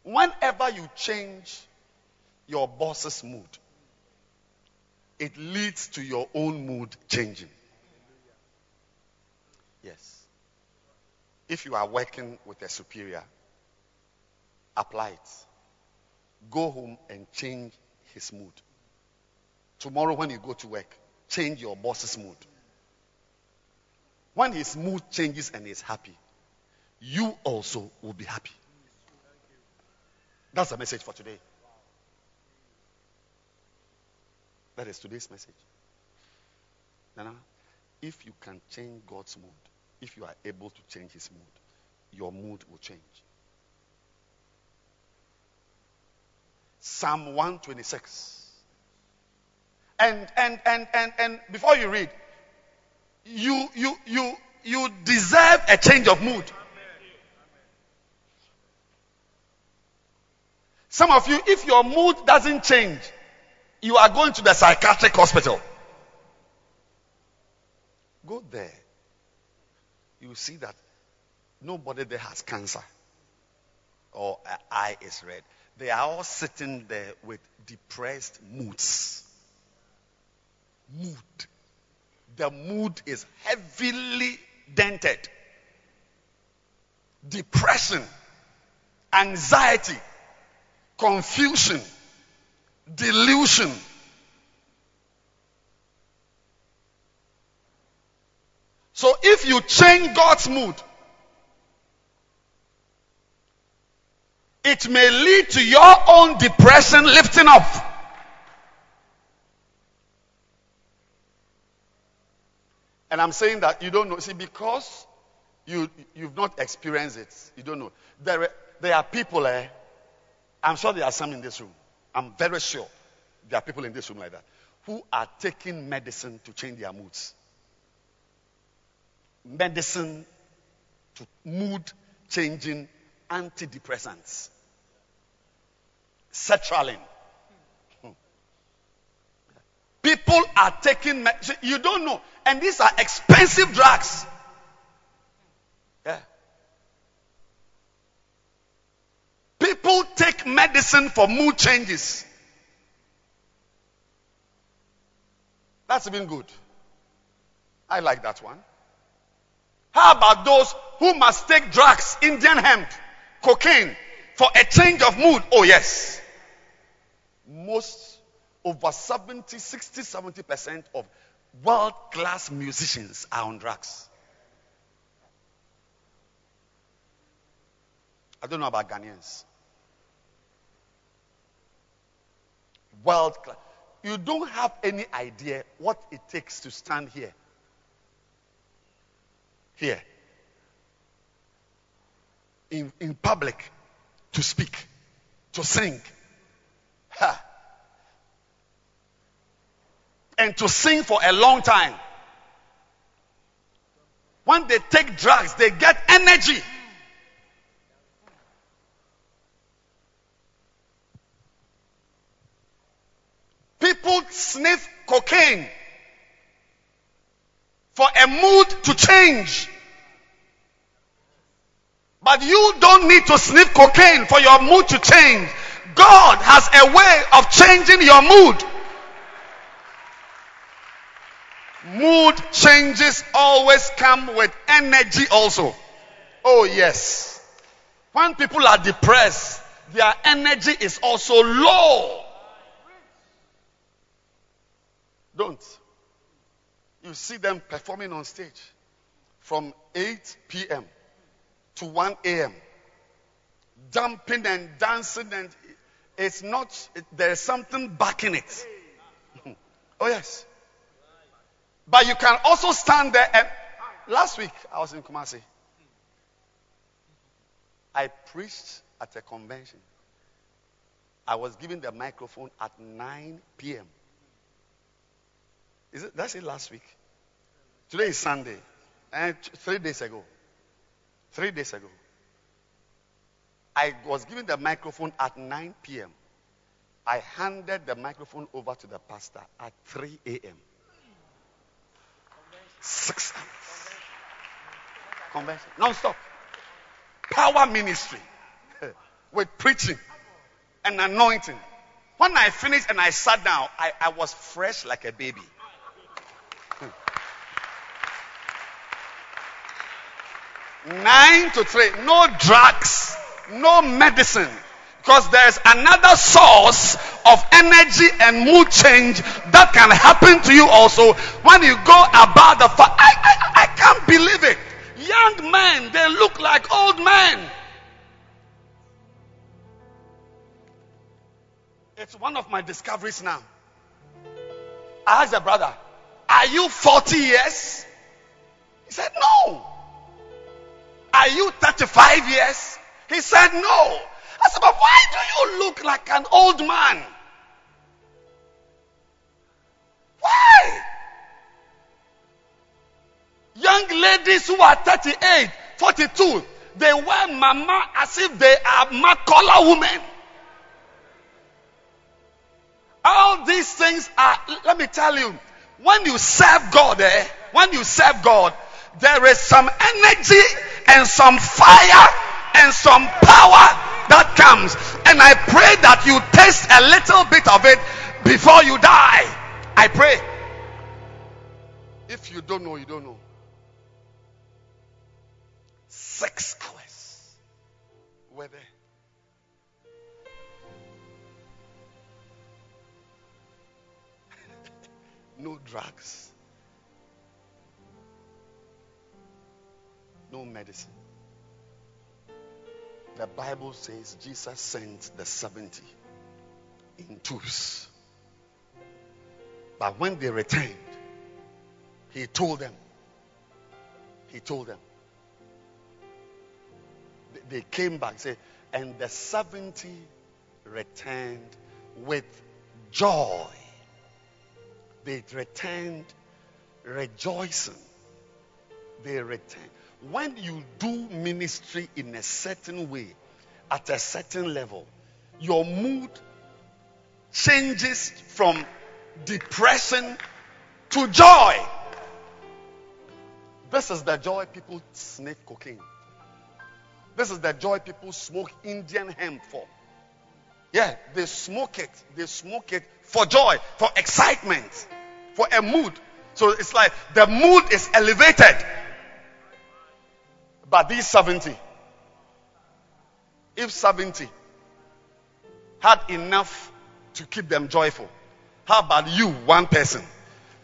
Whenever 0.03 0.69
you 0.69 0.87
change 0.95 1.61
your 2.45 2.67
boss's 2.67 3.23
mood, 3.23 3.47
it 5.23 5.37
leads 5.37 5.87
to 5.87 6.03
your 6.03 6.27
own 6.35 6.67
mood 6.67 6.93
changing. 7.07 7.47
Yes. 9.81 10.25
If 11.47 11.63
you 11.63 11.75
are 11.75 11.87
working 11.87 12.37
with 12.45 12.61
a 12.61 12.67
superior, 12.67 13.23
apply 14.75 15.11
it. 15.11 15.29
Go 16.51 16.71
home 16.71 16.97
and 17.09 17.25
change 17.31 17.71
his 18.13 18.33
mood. 18.33 18.51
Tomorrow, 19.79 20.13
when 20.15 20.29
you 20.29 20.39
go 20.39 20.51
to 20.51 20.67
work, 20.67 20.93
change 21.29 21.61
your 21.61 21.77
boss's 21.77 22.17
mood. 22.17 22.35
When 24.33 24.51
his 24.51 24.75
mood 24.75 25.03
changes 25.09 25.51
and 25.53 25.65
he's 25.65 25.79
happy, 25.79 26.17
you 26.99 27.33
also 27.45 27.89
will 28.01 28.11
be 28.11 28.25
happy. 28.25 28.51
That's 30.53 30.71
the 30.71 30.77
message 30.77 31.01
for 31.01 31.13
today. 31.13 31.39
That 34.75 34.87
is 34.87 34.99
today's 34.99 35.29
message. 35.29 35.53
Nana, 37.15 37.33
if 38.01 38.25
you 38.25 38.33
can 38.41 38.59
change 38.71 39.01
God's 39.07 39.37
mood, 39.37 39.51
if 40.01 40.17
you 40.17 40.25
are 40.25 40.35
able 40.43 40.71
to 40.71 40.81
change 40.89 41.11
his 41.11 41.29
mood, 41.31 41.41
your 42.11 42.31
mood 42.31 42.63
will 42.69 42.79
change. 42.79 42.99
Psalm 46.79 47.35
126. 47.35 48.41
And 49.99 50.27
and 50.35 50.59
and 50.65 50.87
and 50.93 51.13
and 51.19 51.39
before 51.51 51.77
you 51.77 51.87
read, 51.87 52.09
you 53.25 53.69
you 53.75 53.95
you 54.05 54.35
you 54.63 54.89
deserve 55.05 55.61
a 55.69 55.77
change 55.77 56.07
of 56.07 56.21
mood. 56.21 56.43
Some 60.89 61.11
of 61.11 61.27
you, 61.27 61.39
if 61.47 61.65
your 61.65 61.83
mood 61.83 62.17
doesn't 62.25 62.63
change, 62.63 62.99
you 63.83 63.97
are 63.97 64.07
going 64.07 64.31
to 64.31 64.41
the 64.41 64.53
psychiatric 64.53 65.13
hospital. 65.13 65.59
Go 68.25 68.41
there. 68.49 68.71
You 70.21 70.29
will 70.29 70.35
see 70.35 70.55
that 70.55 70.73
nobody 71.61 72.05
there 72.05 72.17
has 72.17 72.41
cancer 72.43 72.83
or 74.13 74.39
an 74.49 74.57
eye 74.71 74.95
is 75.01 75.21
red. 75.27 75.41
They 75.77 75.89
are 75.89 75.99
all 75.99 76.23
sitting 76.23 76.85
there 76.87 77.11
with 77.25 77.41
depressed 77.67 78.39
moods. 78.41 79.21
Mood. 80.97 81.17
The 82.37 82.51
mood 82.51 83.01
is 83.05 83.25
heavily 83.43 84.39
dented. 84.73 85.27
Depression, 87.27 88.01
anxiety, 89.11 89.99
confusion, 90.97 91.81
delusion. 92.93 93.71
So 98.93 99.13
if 99.21 99.47
you 99.47 99.59
change 99.61 100.15
God's 100.15 100.47
mood, 100.47 100.75
it 104.63 104.87
may 104.87 105.09
lead 105.09 105.49
to 105.51 105.65
your 105.65 105.95
own 106.07 106.37
depression 106.37 107.05
lifting 107.05 107.47
up. 107.47 107.65
And 113.11 113.21
I'm 113.21 113.31
saying 113.31 113.59
that 113.59 113.83
you 113.83 113.91
don't 113.91 114.09
know. 114.09 114.17
See, 114.19 114.33
because 114.33 115.05
you, 115.65 115.89
you've 116.15 116.35
not 116.35 116.59
experienced 116.59 117.17
it, 117.17 117.51
you 117.55 117.63
don't 117.63 117.79
know. 117.79 117.91
There, 118.23 118.49
there 118.81 118.95
are 118.95 119.03
people, 119.03 119.45
eh, 119.45 119.67
I'm 120.63 120.77
sure 120.77 120.93
there 120.93 121.03
are 121.03 121.11
some 121.11 121.31
in 121.33 121.41
this 121.41 121.61
room. 121.61 121.73
I'm 122.15 122.33
very 122.37 122.59
sure 122.59 122.87
there 123.49 123.57
are 123.57 123.61
people 123.61 123.85
in 123.85 123.93
this 123.93 124.09
room 124.09 124.19
like 124.19 124.31
that 124.31 124.43
who 124.85 125.01
are 125.11 125.27
taking 125.39 125.89
medicine 125.89 126.39
to 126.43 126.53
change 126.53 126.79
their 126.79 126.93
moods. 126.93 127.33
Medicine 129.45 130.25
to 131.15 131.27
mood 131.45 131.91
changing 132.29 132.87
antidepressants. 133.29 134.49
Sertraline. 136.31 136.97
Hmm. 138.01 138.09
People 140.01 140.41
are 140.57 140.75
taking 140.81 141.23
medicine. 141.23 141.55
You 141.61 141.79
don't 141.79 142.05
know. 142.05 142.21
And 142.45 142.61
these 142.61 142.79
are 142.79 142.91
expensive 142.97 143.73
drugs. 143.73 144.25
People 149.83 150.03
take 150.15 150.47
medicine 150.47 151.09
for 151.09 151.27
mood 151.27 151.57
changes. 151.57 152.25
That's 155.89 156.09
been 156.09 156.25
good. 156.25 156.45
I 157.89 157.99
like 157.99 158.23
that 158.23 158.41
one. 158.41 158.57
How 159.91 160.13
about 160.13 160.45
those 160.45 160.73
who 160.99 161.13
must 161.15 161.49
take 161.49 161.71
drugs, 161.71 162.17
Indian 162.21 162.57
hemp, 162.57 162.87
cocaine, 163.43 163.95
for 164.35 164.47
a 164.55 164.63
change 164.63 165.01
of 165.01 165.17
mood? 165.19 165.43
Oh, 165.51 165.63
yes. 165.63 166.21
Most, 167.45 168.19
over 168.63 168.91
70, 168.91 169.59
60, 169.59 170.01
70% 170.01 170.83
of 170.95 171.05
world 171.61 171.93
class 172.11 172.49
musicians 172.49 173.27
are 173.31 173.43
on 173.43 173.57
drugs. 173.57 174.09
I 178.41 178.47
don't 178.47 178.61
know 178.61 178.67
about 178.67 178.89
Ghanaians. 178.89 179.43
World 183.03 183.35
class. 183.43 183.57
You 184.03 184.17
don't 184.17 184.49
have 184.49 184.73
any 184.83 185.05
idea 185.13 185.63
what 185.77 186.01
it 186.11 186.21
takes 186.29 186.61
to 186.61 186.71
stand 186.71 187.09
here. 187.09 187.33
Here. 189.75 190.01
In, 192.69 192.91
in 192.99 193.13
public. 193.15 193.71
To 194.33 194.43
speak. 194.43 194.75
To 195.53 195.63
sing. 195.63 196.01
Ha. 197.09 197.45
And 200.37 200.57
to 200.57 200.67
sing 200.67 201.03
for 201.03 201.19
a 201.23 201.31
long 201.31 201.61
time. 201.61 201.93
When 204.43 204.67
they 204.67 204.79
take 204.89 205.17
drugs, 205.17 205.53
they 205.53 205.69
get 205.69 205.97
energy. 206.09 206.61
People 213.83 214.21
sniff 214.29 214.87
cocaine 215.05 215.67
for 217.91 218.07
a 218.23 218.27
mood 218.27 218.69
to 218.83 218.93
change. 218.93 219.67
But 222.21 222.41
you 222.43 222.75
don't 222.79 223.09
need 223.09 223.25
to 223.25 223.37
sniff 223.37 223.73
cocaine 223.73 224.25
for 224.25 224.39
your 224.39 224.61
mood 224.61 224.87
to 224.87 224.99
change. 224.99 225.49
God 225.95 226.37
has 226.39 226.69
a 226.81 226.95
way 226.95 227.23
of 227.33 227.49
changing 227.51 228.01
your 228.01 228.21
mood. 228.21 228.63
Mood 231.99 232.35
changes 232.53 233.21
always 233.33 233.91
come 233.97 234.33
with 234.33 234.55
energy 234.69 235.25
also. 235.29 235.75
Oh 236.45 236.63
yes. 236.63 237.45
When 238.13 238.33
people 238.35 238.65
are 238.65 238.77
depressed, 238.77 239.61
their 239.91 240.13
energy 240.23 240.71
is 240.79 241.01
also 241.03 241.43
low. 241.43 242.22
Don't. 245.35 245.79
You 247.03 247.13
see 247.13 247.37
them 247.37 247.61
performing 247.67 248.13
on 248.13 248.23
stage 248.23 248.61
from 249.39 249.73
8 249.93 250.37
p.m. 250.47 250.85
to 251.75 251.85
1 251.85 252.15
a.m. 252.25 252.53
Jumping 253.91 254.45
and 254.45 254.69
dancing, 254.77 255.33
and 255.33 255.49
it's 256.17 256.43
not, 256.43 256.89
there's 257.15 257.39
something 257.39 257.89
backing 257.89 258.35
it. 258.35 258.67
oh, 259.99 260.07
yes. 260.07 260.45
But 261.87 262.07
you 262.07 262.15
can 262.15 262.39
also 262.45 262.71
stand 262.71 263.13
there 263.13 263.29
and 263.33 263.47
last 264.07 264.37
week 264.37 264.51
I 264.73 264.79
was 264.79 264.93
in 264.93 265.03
Kumasi. 265.03 265.41
I 267.93 268.07
preached 268.07 268.81
at 269.01 269.15
a 269.15 269.21
convention. 269.21 269.79
I 271.27 271.35
was 271.35 271.55
given 271.55 271.79
the 271.79 271.91
microphone 271.91 272.49
at 272.59 272.71
9 272.79 273.41
p.m. 273.57 273.85
Is 275.93 276.03
it, 276.03 276.17
that's 276.17 276.33
it 276.35 276.43
last 276.43 276.71
week. 276.71 276.83
Today 277.89 278.05
is 278.05 278.17
Sunday. 278.17 278.57
And 279.13 279.35
three 279.39 279.77
days 279.77 280.01
ago. 280.01 280.23
Three 281.31 281.51
days 281.51 281.71
ago. 281.73 281.87
I 283.75 283.93
was 284.05 284.25
given 284.25 284.45
the 284.47 284.57
microphone 284.57 285.13
at 285.19 285.37
9 285.37 285.75
p.m. 285.83 286.09
I 287.05 287.17
handed 287.35 287.85
the 287.85 287.95
microphone 287.95 288.47
over 288.53 288.73
to 288.75 288.87
the 288.87 288.97
pastor 288.97 289.41
at 289.59 289.73
3 289.85 290.19
a.m. 290.25 290.57
Six 292.81 293.33
hours. 293.35 293.89
Convention. 295.31 295.69
Non-stop. 295.79 296.15
Power 297.31 297.67
ministry. 297.67 298.19
With 299.31 299.47
preaching 299.57 299.97
and 300.85 300.99
anointing. 300.99 301.57
When 302.17 302.35
I 302.37 302.49
finished 302.49 302.89
and 302.89 302.99
I 302.99 303.09
sat 303.09 303.43
down, 303.43 303.67
I, 303.77 303.91
I 303.99 304.09
was 304.09 304.33
fresh 304.33 304.85
like 304.85 305.05
a 305.05 305.11
baby. 305.11 305.41
Nine 310.85 311.51
to 311.51 311.63
three. 311.63 311.91
No 312.03 312.27
drugs. 312.39 313.15
No 313.51 313.81
medicine. 313.81 314.49
Because 315.01 315.29
there's 315.31 315.59
another 315.65 316.15
source 316.15 316.95
of 317.25 317.43
energy 317.51 318.07
and 318.21 318.45
mood 318.45 318.71
change 318.71 319.21
that 319.51 319.71
can 319.73 319.91
happen 319.91 320.41
to 320.43 320.53
you 320.53 320.65
also 320.67 321.13
when 321.43 321.61
you 321.61 321.75
go 321.75 322.03
about 322.07 322.59
the 322.59 322.69
I, 322.69 322.95
I, 322.99 323.63
I 323.63 323.65
can't 323.75 324.07
believe 324.07 324.43
it. 324.43 324.57
Young 325.05 325.51
men, 325.51 325.91
they 325.91 326.07
look 326.09 326.39
like 326.39 326.73
old 326.73 327.03
men. 327.03 327.39
It's 331.97 332.17
one 332.17 332.37
of 332.37 332.49
my 332.49 332.61
discoveries 332.61 333.21
now. 333.21 333.41
I 335.05 335.23
asked 335.23 335.31
the 335.33 335.41
brother, 335.41 335.73
Are 336.29 336.45
you 336.45 336.69
40 336.69 337.17
years? 337.17 337.85
He 338.85 338.93
said, 338.93 339.09
No. 339.19 339.72
Are 341.13 341.29
you 341.29 341.51
35 341.51 342.29
years? 342.29 342.79
He 343.09 343.21
said, 343.21 343.49
No. 343.53 343.61
I 343.61 344.49
said, 344.49 344.59
But 344.59 344.75
why 344.75 344.97
do 345.11 345.51
you 345.53 345.59
look 345.65 345.83
like 345.83 346.09
an 346.09 346.25
old 346.31 346.59
man? 346.59 347.03
Why? 350.19 350.81
Young 353.55 353.87
ladies 353.89 354.47
who 354.47 354.59
are 354.59 354.75
38, 354.75 355.51
42, 355.77 356.43
they 356.77 356.93
wear 356.93 357.27
mama 357.27 357.83
as 357.97 358.17
if 358.17 358.39
they 358.39 358.55
are 358.65 358.87
Makola 358.87 359.69
women. 359.69 360.01
All 363.05 363.45
these 363.45 363.71
things 363.73 364.09
are, 364.17 364.39
let 364.65 364.77
me 364.77 364.87
tell 364.87 365.17
you, 365.17 365.37
when 365.81 366.05
you 366.05 366.17
serve 366.17 366.71
God, 366.71 367.01
eh, 367.01 367.27
when 367.51 367.73
you 367.73 367.83
serve 367.83 368.23
God, 368.23 368.53
there 368.99 369.25
is 369.25 369.39
some 369.39 369.69
energy 369.79 370.41
and 370.87 371.07
some 371.07 371.37
fire 371.37 372.07
and 372.55 372.73
some 372.73 373.07
power 373.21 373.65
that 374.09 374.33
comes. 374.35 374.75
And 375.05 375.21
I 375.21 375.33
pray 375.33 375.75
that 375.81 376.05
you 376.05 376.19
taste 376.31 376.67
a 376.69 376.81
little 376.81 377.25
bit 377.29 377.47
of 377.47 377.65
it 377.65 377.79
before 378.23 378.63
you 378.63 378.77
die. 378.77 379.25
I 379.75 379.87
pray. 379.87 380.19
If 382.09 382.31
you 382.31 382.41
don't 382.41 382.63
know, 382.63 382.75
you 382.75 382.85
don't 382.85 383.03
know. 383.03 383.17
Six 385.87 386.55
hours. 386.61 387.35
Were 388.35 388.47
there. 388.47 388.59
no 395.43 395.59
drugs. 395.65 396.32
No 400.33 400.43
medicine. 400.43 400.89
The 403.17 403.27
Bible 403.27 403.73
says 403.73 404.17
Jesus 404.19 404.59
sent 404.59 405.11
the 405.15 405.25
70 405.25 405.83
in 406.97 407.19
twos. 407.19 407.87
But 409.77 409.99
when 409.99 410.17
they 410.17 410.31
returned, 410.31 410.73
he 412.09 412.25
told 412.25 412.61
them, 412.61 412.73
he 414.29 414.39
told 414.39 414.65
them, 414.65 414.79
they 417.49 417.61
came 417.69 417.99
back, 417.99 418.19
say, 418.19 418.35
and 418.73 418.97
the 418.97 419.09
70 419.09 419.87
returned 420.65 421.45
with 421.97 422.25
joy. 422.89 423.45
They 425.03 425.23
returned 425.31 426.05
rejoicing. 426.83 427.75
They 429.03 429.21
returned. 429.21 429.69
When 430.11 430.35
you 430.37 430.63
do 430.79 431.07
ministry 431.09 431.89
in 431.95 432.13
a 432.15 432.23
certain 432.23 432.89
way, 432.89 433.15
at 433.71 433.89
a 433.89 433.97
certain 433.97 434.53
level, 434.53 434.85
your 435.39 435.63
mood 435.65 436.09
changes 437.31 438.09
from 438.27 438.65
depression 439.25 440.17
to 440.89 441.07
joy. 441.07 441.57
This 443.71 443.89
is 443.91 444.03
the 444.03 444.17
joy 444.17 444.45
people 444.45 444.81
sniff 444.91 445.37
cocaine. 445.45 445.79
This 447.15 447.31
is 447.31 447.39
the 447.39 447.53
joy 447.53 447.79
people 447.79 448.11
smoke 448.11 448.51
Indian 448.63 449.07
hemp 449.09 449.41
for. 449.45 449.65
Yeah, 450.73 450.95
they 451.13 451.25
smoke 451.27 451.79
it. 451.79 451.89
They 452.15 452.25
smoke 452.25 452.73
it 452.73 452.83
for 453.03 453.25
joy, 453.25 453.57
for 453.77 453.89
excitement, 453.95 454.87
for 455.35 455.47
a 455.51 455.61
mood. 455.61 455.93
So 456.33 456.49
it's 456.49 456.73
like 456.73 456.91
the 457.13 457.27
mood 457.27 457.71
is 457.71 457.89
elevated. 457.93 458.55
But 460.73 460.89
these 460.89 461.07
70, 461.07 461.55
if 463.55 463.69
70 463.69 464.27
had 465.77 465.99
enough 466.09 466.71
to 467.13 467.27
keep 467.27 467.47
them 467.47 467.67
joyful, 467.67 468.09
how 468.65 468.79
about 468.79 469.07
you, 469.07 469.27
one 469.45 469.67
person? 469.67 470.01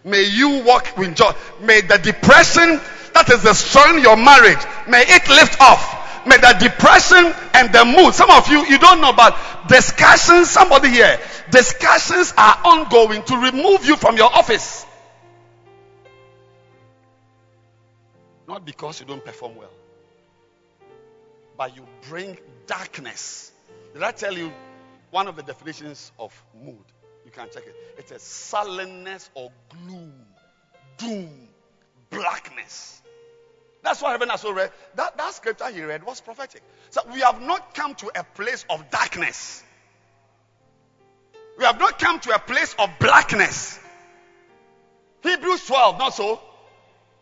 May 0.03 0.23
you 0.23 0.63
walk 0.63 0.97
with 0.97 1.15
joy. 1.15 1.31
May 1.61 1.81
the 1.81 1.99
depression 1.99 2.81
that 3.13 3.29
is 3.29 3.43
destroying 3.43 4.01
your 4.01 4.17
marriage, 4.17 4.57
may 4.87 5.03
it 5.03 5.29
lift 5.29 5.61
off. 5.61 6.25
May 6.25 6.37
the 6.37 6.57
depression 6.59 7.31
and 7.53 7.71
the 7.71 7.85
mood. 7.85 8.15
Some 8.15 8.31
of 8.31 8.49
you, 8.49 8.65
you 8.65 8.79
don't 8.79 9.01
know 9.01 9.11
about 9.11 9.67
discussions. 9.67 10.49
Somebody 10.49 10.89
here, 10.89 11.19
discussions 11.51 12.33
are 12.35 12.59
ongoing 12.65 13.21
to 13.25 13.37
remove 13.37 13.85
you 13.85 13.95
from 13.95 14.17
your 14.17 14.33
office. 14.33 14.87
Not 18.47 18.65
because 18.65 18.99
you 19.01 19.05
don't 19.05 19.23
perform 19.23 19.55
well, 19.55 19.69
but 21.59 21.75
you 21.75 21.85
bring 22.07 22.37
darkness. 22.67 23.51
Did 23.93 24.01
I 24.01 24.13
tell 24.13 24.33
you 24.33 24.49
one 25.11 25.27
of 25.27 25.35
the 25.35 25.43
definitions 25.43 26.09
of 26.17 26.33
mood? 26.55 26.85
You 27.25 27.31
can 27.31 27.49
check 27.53 27.63
it. 27.67 27.75
It's 27.97 28.11
a 28.11 28.19
sullenness 28.19 29.29
or 29.33 29.51
gloom, 29.69 30.13
doom, 30.97 31.49
blackness. 32.09 33.01
That's 33.83 34.01
what 34.01 34.11
Reverend 34.11 34.31
also 34.31 34.53
read. 34.53 34.71
That, 34.95 35.17
that 35.17 35.33
scripture 35.33 35.69
he 35.69 35.81
read 35.81 36.05
was 36.05 36.21
prophetic. 36.21 36.61
So 36.91 37.01
we 37.13 37.19
have 37.19 37.41
not 37.41 37.75
come 37.75 37.93
to 37.95 38.11
a 38.17 38.23
place 38.23 38.65
of 38.69 38.89
darkness. 38.89 39.61
We 41.57 41.65
have 41.65 41.77
not 41.77 41.99
come 41.99 42.21
to 42.21 42.35
a 42.35 42.39
place 42.39 42.73
of 42.79 42.89
blackness. 43.01 43.77
Hebrews 45.23 45.65
12, 45.65 45.99
not 45.99 46.13
so. 46.13 46.39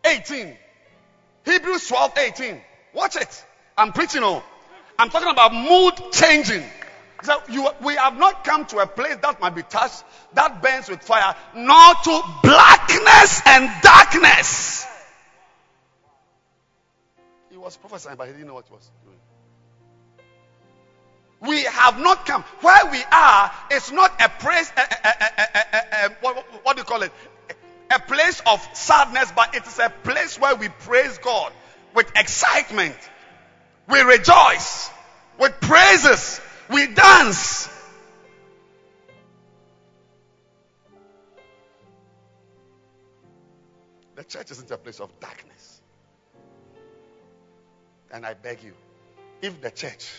18. 0.04 0.56
Hebrews 1.44 1.88
12, 1.88 2.12
18. 2.18 2.60
Watch 2.94 3.16
it. 3.16 3.44
I'm 3.78 3.92
preaching 3.92 4.24
on. 4.24 4.42
I'm 4.98 5.08
talking 5.08 5.30
about 5.30 5.54
mood 5.54 6.12
changing. 6.12 6.64
So 7.22 7.40
you, 7.48 7.68
we 7.82 7.94
have 7.94 8.18
not 8.18 8.44
come 8.44 8.66
to 8.66 8.78
a 8.78 8.86
place 8.86 9.16
that 9.22 9.40
might 9.40 9.54
be 9.54 9.62
touched, 9.62 10.04
that 10.34 10.60
burns 10.60 10.88
with 10.88 11.00
fire, 11.00 11.34
nor 11.54 11.94
to 12.04 12.22
blackness 12.42 13.42
and 13.46 13.70
darkness. 13.82 14.86
He 17.50 17.56
was 17.56 17.76
prophesying, 17.76 18.16
but 18.16 18.26
he 18.26 18.32
didn't 18.32 18.48
know 18.48 18.54
what 18.54 18.66
he 18.66 18.74
was 18.74 18.90
doing. 19.04 19.16
We 21.40 21.62
have 21.62 22.00
not 22.00 22.26
come. 22.26 22.42
Where 22.60 22.90
we 22.90 23.02
are 23.12 23.52
is 23.70 23.92
not 23.92 24.12
a 24.20 24.28
place, 24.28 24.72
a, 24.76 24.80
a, 24.80 26.06
a, 26.06 26.10
what, 26.20 26.36
what 26.64 26.76
do 26.76 26.80
you 26.80 26.84
call 26.84 27.02
it? 27.02 27.12
A 27.90 28.00
place 28.00 28.42
of 28.44 28.60
sadness, 28.74 29.32
but 29.34 29.54
it 29.54 29.64
is 29.66 29.78
a 29.78 29.88
place 30.02 30.38
where 30.38 30.56
we 30.56 30.68
praise 30.68 31.18
God 31.18 31.52
with 31.94 32.10
excitement. 32.16 32.96
We 33.88 34.00
rejoice 34.00 34.90
with 35.38 35.58
praises. 35.60 36.40
We 36.70 36.88
dance. 36.88 37.68
The 44.14 44.24
church 44.24 44.50
isn't 44.50 44.70
a 44.70 44.76
place 44.76 45.00
of 45.00 45.18
darkness. 45.20 45.80
And 48.12 48.26
I 48.26 48.34
beg 48.34 48.62
you, 48.62 48.72
if 49.40 49.60
the 49.60 49.70
church 49.70 50.10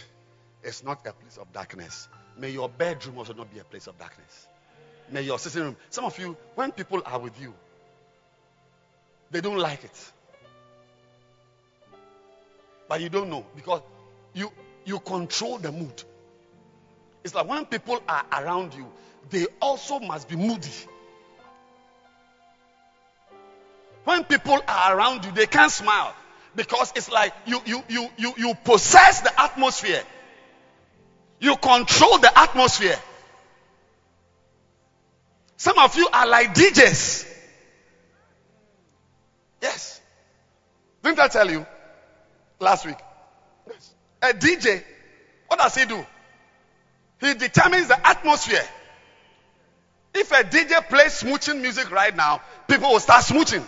is 0.64 0.84
not 0.84 1.06
a 1.06 1.14
place 1.14 1.38
of 1.38 1.52
darkness, 1.54 2.08
may 2.38 2.50
your 2.50 2.70
bedroom 2.70 3.18
also 3.18 3.34
not 3.34 3.54
be 3.54 3.60
a 3.60 3.64
place 3.64 3.88
of 3.88 3.98
darkness. 3.98 4.48
May 5.12 5.24
your 5.24 5.38
sitting 5.40 5.64
room, 5.64 5.76
some 5.90 6.06
of 6.06 6.18
you, 6.18 6.38
when 6.56 6.72
people 6.72 7.02
are 7.06 7.20
with 7.20 7.40
you, 7.42 7.54
they 9.32 9.42
don't 9.42 9.58
like 9.58 9.84
it. 9.84 10.12
But 12.90 13.02
you 13.02 13.10
don't 13.10 13.30
know 13.30 13.46
because 13.56 13.82
you 14.34 14.52
you 14.84 15.00
control 15.00 15.60
the 15.60 15.72
mood. 15.72 16.04
It's 17.24 17.36
like 17.36 17.48
when 17.48 17.66
people 17.66 18.02
are 18.10 18.26
around 18.34 18.74
you, 18.74 18.88
they 19.30 19.46
also 19.62 20.00
must 20.00 20.28
be 20.28 20.36
moody. 20.36 20.72
When 24.06 24.24
people 24.24 24.60
are 24.68 24.98
around 24.98 25.24
you, 25.24 25.32
they 25.32 25.46
can't 25.46 25.72
smile 25.72 26.16
because 26.56 26.92
it's 26.96 27.12
like 27.12 27.32
you 27.46 27.62
you 27.64 27.84
you 27.88 28.10
you, 28.18 28.34
you 28.36 28.54
possess 28.64 29.22
the 29.22 29.40
atmosphere. 29.40 30.02
You 31.40 31.56
control 31.58 32.18
the 32.18 32.38
atmosphere. 32.38 32.98
Some 35.58 35.78
of 35.78 35.96
you 35.96 36.10
are 36.12 36.26
like 36.28 36.56
DJs. 36.56 37.32
Yes. 39.62 40.02
Didn't 41.04 41.20
I 41.20 41.28
tell 41.28 41.50
you 41.52 41.66
last 42.60 42.86
week? 42.86 42.98
A 44.22 44.28
DJ, 44.28 44.84
what 45.48 45.60
does 45.60 45.76
he 45.76 45.86
do? 45.86 46.06
He 47.22 47.34
determines 47.34 47.88
the 47.88 48.08
atmosphere. 48.08 48.64
If 50.14 50.32
a 50.32 50.44
DJ 50.44 50.88
plays 50.88 51.22
smooching 51.22 51.62
music 51.62 51.92
right 51.92 52.16
now, 52.16 52.42
people 52.68 52.90
will 52.90 53.00
start 53.00 53.24
smooching. 53.24 53.64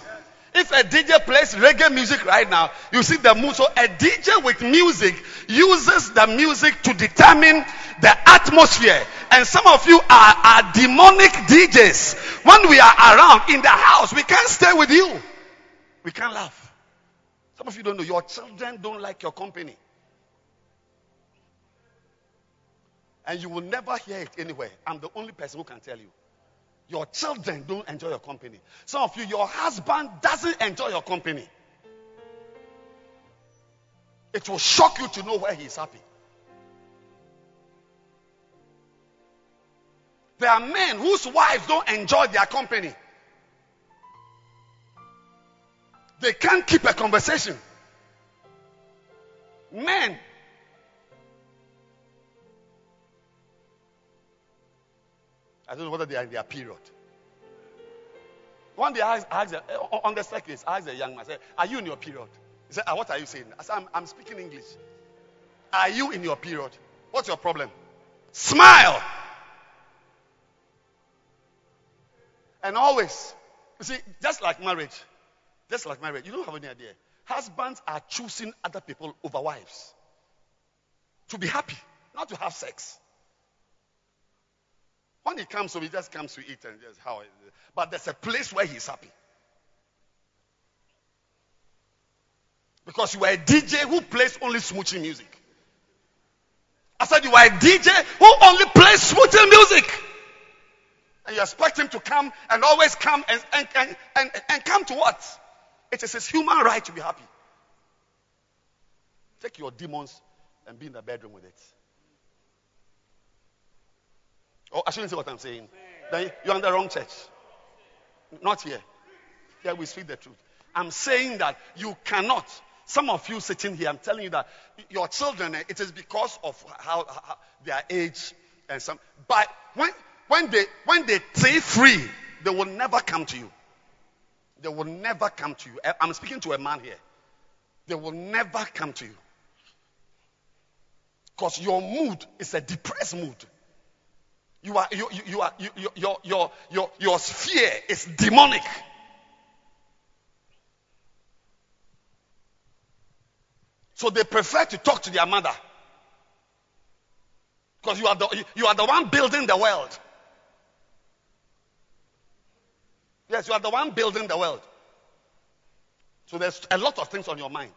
If 0.54 0.72
a 0.72 0.84
DJ 0.84 1.24
plays 1.24 1.54
reggae 1.54 1.94
music 1.94 2.26
right 2.26 2.50
now, 2.50 2.72
you 2.92 3.04
see 3.04 3.18
the 3.18 3.34
mood. 3.36 3.56
So 3.56 3.66
a 3.66 3.88
DJ 3.88 4.44
with 4.44 4.62
music 4.62 5.16
uses 5.48 6.12
the 6.12 6.28
music 6.28 6.82
to 6.84 6.94
determine 6.94 7.64
the 8.02 8.30
atmosphere. 8.30 9.02
And 9.32 9.48
some 9.48 9.66
of 9.68 9.88
you 9.88 9.98
are, 10.10 10.36
are 10.44 10.72
demonic 10.74 11.32
DJs. 11.32 12.46
When 12.46 12.70
we 12.70 12.80
are 12.80 12.94
around 12.94 13.50
in 13.50 13.62
the 13.62 13.70
house, 13.70 14.14
we 14.14 14.24
can't 14.24 14.50
stay 14.50 14.74
with 14.74 14.90
you. 14.90 15.10
We 16.04 16.12
can't 16.12 16.34
laugh. 16.34 16.61
Some 17.62 17.68
of 17.68 17.78
you 17.78 17.84
don't 17.84 17.96
know. 17.96 18.04
Your 18.04 18.24
children 18.24 18.80
don't 18.82 19.00
like 19.02 19.22
your 19.22 19.34
company. 19.34 19.78
And 23.28 23.40
you 23.40 23.50
will 23.50 23.62
never 23.62 23.96
hear 23.98 24.18
it 24.18 24.32
anywhere. 24.40 24.72
I'm 24.88 25.00
the 25.00 25.12
only 25.14 25.32
person 25.32 25.60
who 25.60 25.64
can 25.64 25.80
tell 25.80 25.96
you. 25.96 26.10
Your 26.88 27.06
children 27.06 27.64
don't 27.68 27.88
enjoy 27.88 28.10
your 28.10 28.18
company. 28.18 28.60
Some 28.88 29.04
of 29.04 29.16
you, 29.16 29.26
your 29.26 29.46
husband 29.46 30.10
doesn't 30.24 30.60
enjoy 30.60 30.88
your 30.88 31.04
company. 31.04 31.48
It 34.34 34.50
will 34.50 34.58
shock 34.58 34.98
you 34.98 35.08
to 35.10 35.24
know 35.24 35.38
where 35.38 35.54
he 35.54 35.66
is 35.66 35.76
happy. 35.76 36.00
There 40.40 40.50
are 40.50 40.60
men 40.60 40.98
whose 40.98 41.28
wives 41.28 41.68
don't 41.68 41.88
enjoy 41.90 42.26
their 42.26 42.48
company. 42.48 42.92
They 46.22 46.34
can't 46.34 46.66
keep 46.66 46.84
a 46.84 46.94
conversation. 46.94 47.58
Men. 49.72 50.18
I 55.68 55.76
don't 55.76 55.86
know 55.86 55.90
whether 55.90 56.06
they 56.06 56.16
are 56.16 56.24
in 56.24 56.30
their 56.30 56.44
period. 56.44 56.78
One 58.76 58.94
day 58.94 59.02
I 59.02 59.18
asked, 59.18 59.28
I 59.32 59.42
asked 59.42 59.56
on 60.04 60.16
the 60.16 60.24
staircase, 60.24 60.64
I 60.68 60.78
asked 60.78 60.88
a 60.88 60.96
young 60.96 61.12
man, 61.12 61.22
I 61.22 61.24
said, 61.24 61.40
Are 61.58 61.66
you 61.66 61.80
in 61.80 61.86
your 61.86 61.98
period? 61.98 62.28
He 62.68 62.74
said, 62.74 62.84
ah, 62.88 62.96
What 62.96 63.10
are 63.10 63.18
you 63.18 63.26
saying? 63.26 63.46
I 63.58 63.64
said, 63.64 63.78
I'm, 63.78 63.88
I'm 63.94 64.06
speaking 64.06 64.38
English. 64.38 64.66
Are 65.74 65.90
you 65.90 66.12
in 66.12 66.24
your 66.24 66.36
period? 66.36 66.72
What's 67.12 67.28
your 67.28 67.38
problem? 67.38 67.70
Smile. 68.32 69.02
And 72.64 72.78
always, 72.78 73.34
you 73.80 73.86
see, 73.86 73.98
just 74.22 74.42
like 74.44 74.62
marriage, 74.64 75.02
just 75.72 75.86
like 75.86 76.02
marriage, 76.02 76.26
you 76.26 76.34
don't 76.34 76.46
have 76.46 76.56
any 76.56 76.68
idea. 76.68 76.92
Husbands 77.24 77.82
are 77.88 78.02
choosing 78.10 78.54
other 78.64 78.82
people 78.82 79.16
over 79.24 79.42
wives 79.42 79.94
to 81.30 81.38
be 81.38 81.48
happy, 81.48 81.78
not 82.14 82.28
to 82.30 82.36
have 82.36 82.54
sex. 82.54 83.00
When 85.24 85.38
he 85.38 85.46
comes 85.46 85.74
home, 85.74 85.84
he 85.84 85.90
just 85.90 86.12
comes 86.12 86.34
to 86.36 86.42
eat 86.42 86.58
and 86.66 86.82
just 86.82 87.00
how. 87.00 87.22
But 87.74 87.90
there's 87.90 88.08
a 88.08 88.14
place 88.14 88.52
where 88.52 88.66
he's 88.66 88.86
happy. 88.86 89.10
Because 92.86 93.16
you 93.16 93.24
are 93.24 93.32
a 93.32 93.38
DJ 93.38 93.88
who 93.88 94.02
plays 94.02 94.38
only 94.42 94.60
smooching 94.60 95.02
music. 95.02 95.38
I 97.00 97.06
said 97.06 97.24
you 97.24 97.34
are 97.34 97.46
a 97.46 97.50
DJ 97.50 97.90
who 98.20 98.34
only 98.42 98.66
plays 98.66 99.14
smooching 99.14 99.50
music. 99.50 100.04
And 101.28 101.36
you 101.36 101.42
expect 101.42 101.80
him 101.80 101.88
to 101.90 102.00
come 102.00 102.34
and 102.50 102.64
always 102.64 102.96
come 102.96 103.24
and, 103.30 103.42
and, 103.54 103.68
and, 103.76 103.96
and, 104.18 104.32
and 104.50 104.66
come 104.66 104.84
to 104.86 104.96
what? 104.96 105.40
It 105.92 106.04
is 106.04 106.14
his 106.14 106.28
human 106.28 106.60
right 106.60 106.84
to 106.86 106.92
be 106.92 107.02
happy. 107.02 107.24
Take 109.42 109.60
your 109.60 109.72
demons 109.72 110.22
and 110.68 110.78
be 110.78 110.86
in 110.88 110.94
the 110.94 111.02
bedroom 111.02 111.34
with 111.34 111.44
it. 111.44 111.62
Oh, 114.72 114.84
I 114.86 114.92
shouldn't 114.92 115.10
say 115.10 115.16
what 115.16 115.28
I'm 115.28 115.40
saying. 115.40 115.68
You're 116.46 116.56
in 116.56 116.62
the 116.62 116.72
wrong 116.72 116.88
church. 116.88 117.12
Not 118.42 118.62
here. 118.62 118.80
Here 119.64 119.76
we 119.76 119.86
speak 119.86 120.08
the 120.08 120.16
truth. 120.16 120.38
I'm 120.74 120.92
saying 120.92 121.40
that 121.40 121.58
you 121.76 121.98
cannot. 122.06 122.48
Some 122.86 123.10
of 123.10 123.28
you 123.30 123.40
sitting 123.40 123.76
here, 123.76 123.90
I'm 123.90 123.98
telling 123.98 124.24
you 124.24 124.30
that 124.32 124.48
your 124.90 125.08
children, 125.08 125.56
eh, 125.56 125.64
it 125.70 125.80
is 125.80 125.92
because 125.92 126.38
of 126.44 126.64
how, 126.80 127.06
how 127.08 127.38
their 127.64 127.84
age 127.90 128.34
and 128.70 128.82
some. 128.82 129.00
But 129.28 129.48
when 129.76 129.92
when 130.28 130.50
they 130.50 130.66
when 130.86 131.06
they 131.06 131.20
stay 131.34 131.60
free, 131.60 132.02
they 132.44 132.52
will 132.52 132.66
never 132.66 133.00
come 133.00 133.26
to 133.26 133.38
you. 133.38 133.52
They 134.62 134.70
will 134.70 134.86
never 134.86 135.30
come 135.30 135.56
to 135.56 135.70
you. 135.70 135.80
Eh, 135.84 135.94
I'm 136.00 136.14
speaking 136.14 136.40
to 136.42 136.54
a 136.54 136.58
man 136.58 136.80
here. 136.82 136.98
They 137.88 137.96
will 137.96 138.12
never 138.12 138.60
come 138.74 138.94
to 138.94 139.06
you. 139.06 139.16
Because 141.36 141.60
your 141.60 141.82
mood 141.82 142.24
is 142.40 142.54
a 142.54 142.62
depressed 142.62 143.16
mood. 143.16 143.36
You 144.62 144.78
are, 144.78 144.88
you, 144.92 145.10
you, 145.12 145.22
you 145.26 145.42
are, 145.42 145.54
you, 145.58 145.70
your, 145.96 146.18
your, 146.24 146.52
your, 146.70 146.92
your 147.00 147.20
sphere 147.20 147.72
is 147.90 148.06
demonic. 148.06 148.62
So 153.96 154.12
they 154.12 154.24
prefer 154.24 154.66
to 154.66 154.78
talk 154.78 155.02
to 155.04 155.12
their 155.12 155.26
mother. 155.26 155.52
Because 157.82 158.00
you 158.00 158.06
are 158.06 158.16
the, 158.16 158.46
you 158.56 158.68
are 158.68 158.76
the 158.76 158.86
one 158.86 159.10
building 159.10 159.48
the 159.48 159.58
world. 159.58 159.98
Yes, 163.32 163.48
you 163.48 163.54
are 163.54 163.60
the 163.62 163.70
one 163.70 163.92
building 163.92 164.28
the 164.28 164.38
world. 164.38 164.62
So 166.26 166.38
there's 166.38 166.62
a 166.70 166.78
lot 166.78 167.00
of 167.00 167.08
things 167.08 167.30
on 167.30 167.38
your 167.38 167.50
mind. 167.50 167.72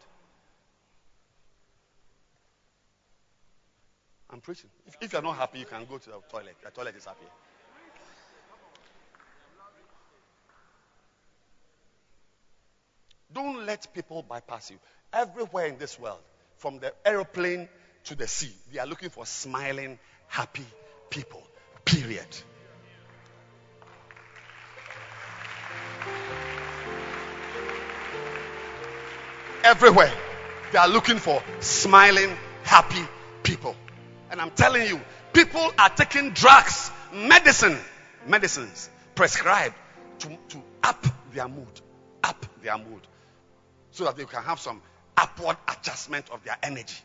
I'm 4.29 4.41
preaching. 4.41 4.69
If, 4.85 4.97
if, 4.99 5.13
you're 5.13 5.21
not 5.21 5.37
happy, 5.37 5.59
you 5.59 5.65
can 5.65 5.85
go 5.85 5.97
to 5.97 6.09
the 6.09 6.19
toilet. 6.29 6.57
The 6.61 6.71
toilet 6.71 6.95
is 6.97 7.05
happy. 7.05 7.25
Don't 13.31 13.65
let 13.65 13.93
people 13.93 14.23
bypass 14.23 14.71
you. 14.71 14.77
Everywhere 15.13 15.67
in 15.67 15.77
this 15.77 15.97
world, 15.97 16.19
from 16.57 16.79
the 16.79 16.93
aeroplane 17.05 17.69
to 18.05 18.15
the 18.15 18.27
sea, 18.27 18.51
they 18.73 18.79
are 18.79 18.87
looking 18.87 19.09
for 19.09 19.25
smiling, 19.25 19.99
happy 20.27 20.65
people. 21.09 21.43
Period. 21.85 22.27
Everywhere, 29.65 30.13
they 30.71 30.77
are 30.77 30.87
looking 30.87 31.17
for 31.17 31.41
smiling, 31.59 32.29
happy 32.61 33.01
people. 33.41 33.75
And 34.29 34.39
I'm 34.39 34.51
telling 34.51 34.87
you, 34.87 35.01
people 35.33 35.73
are 35.79 35.89
taking 35.89 36.33
drugs, 36.33 36.91
medicine, 37.11 37.75
medicines 38.27 38.91
prescribed 39.15 39.73
to, 40.19 40.37
to 40.49 40.61
up 40.83 41.03
their 41.33 41.47
mood, 41.47 41.81
up 42.23 42.45
their 42.61 42.77
mood, 42.77 43.07
so 43.89 44.03
that 44.03 44.15
they 44.15 44.25
can 44.25 44.43
have 44.43 44.59
some 44.59 44.83
upward 45.17 45.57
adjustment 45.67 46.29
of 46.29 46.43
their 46.43 46.57
energy. 46.61 47.01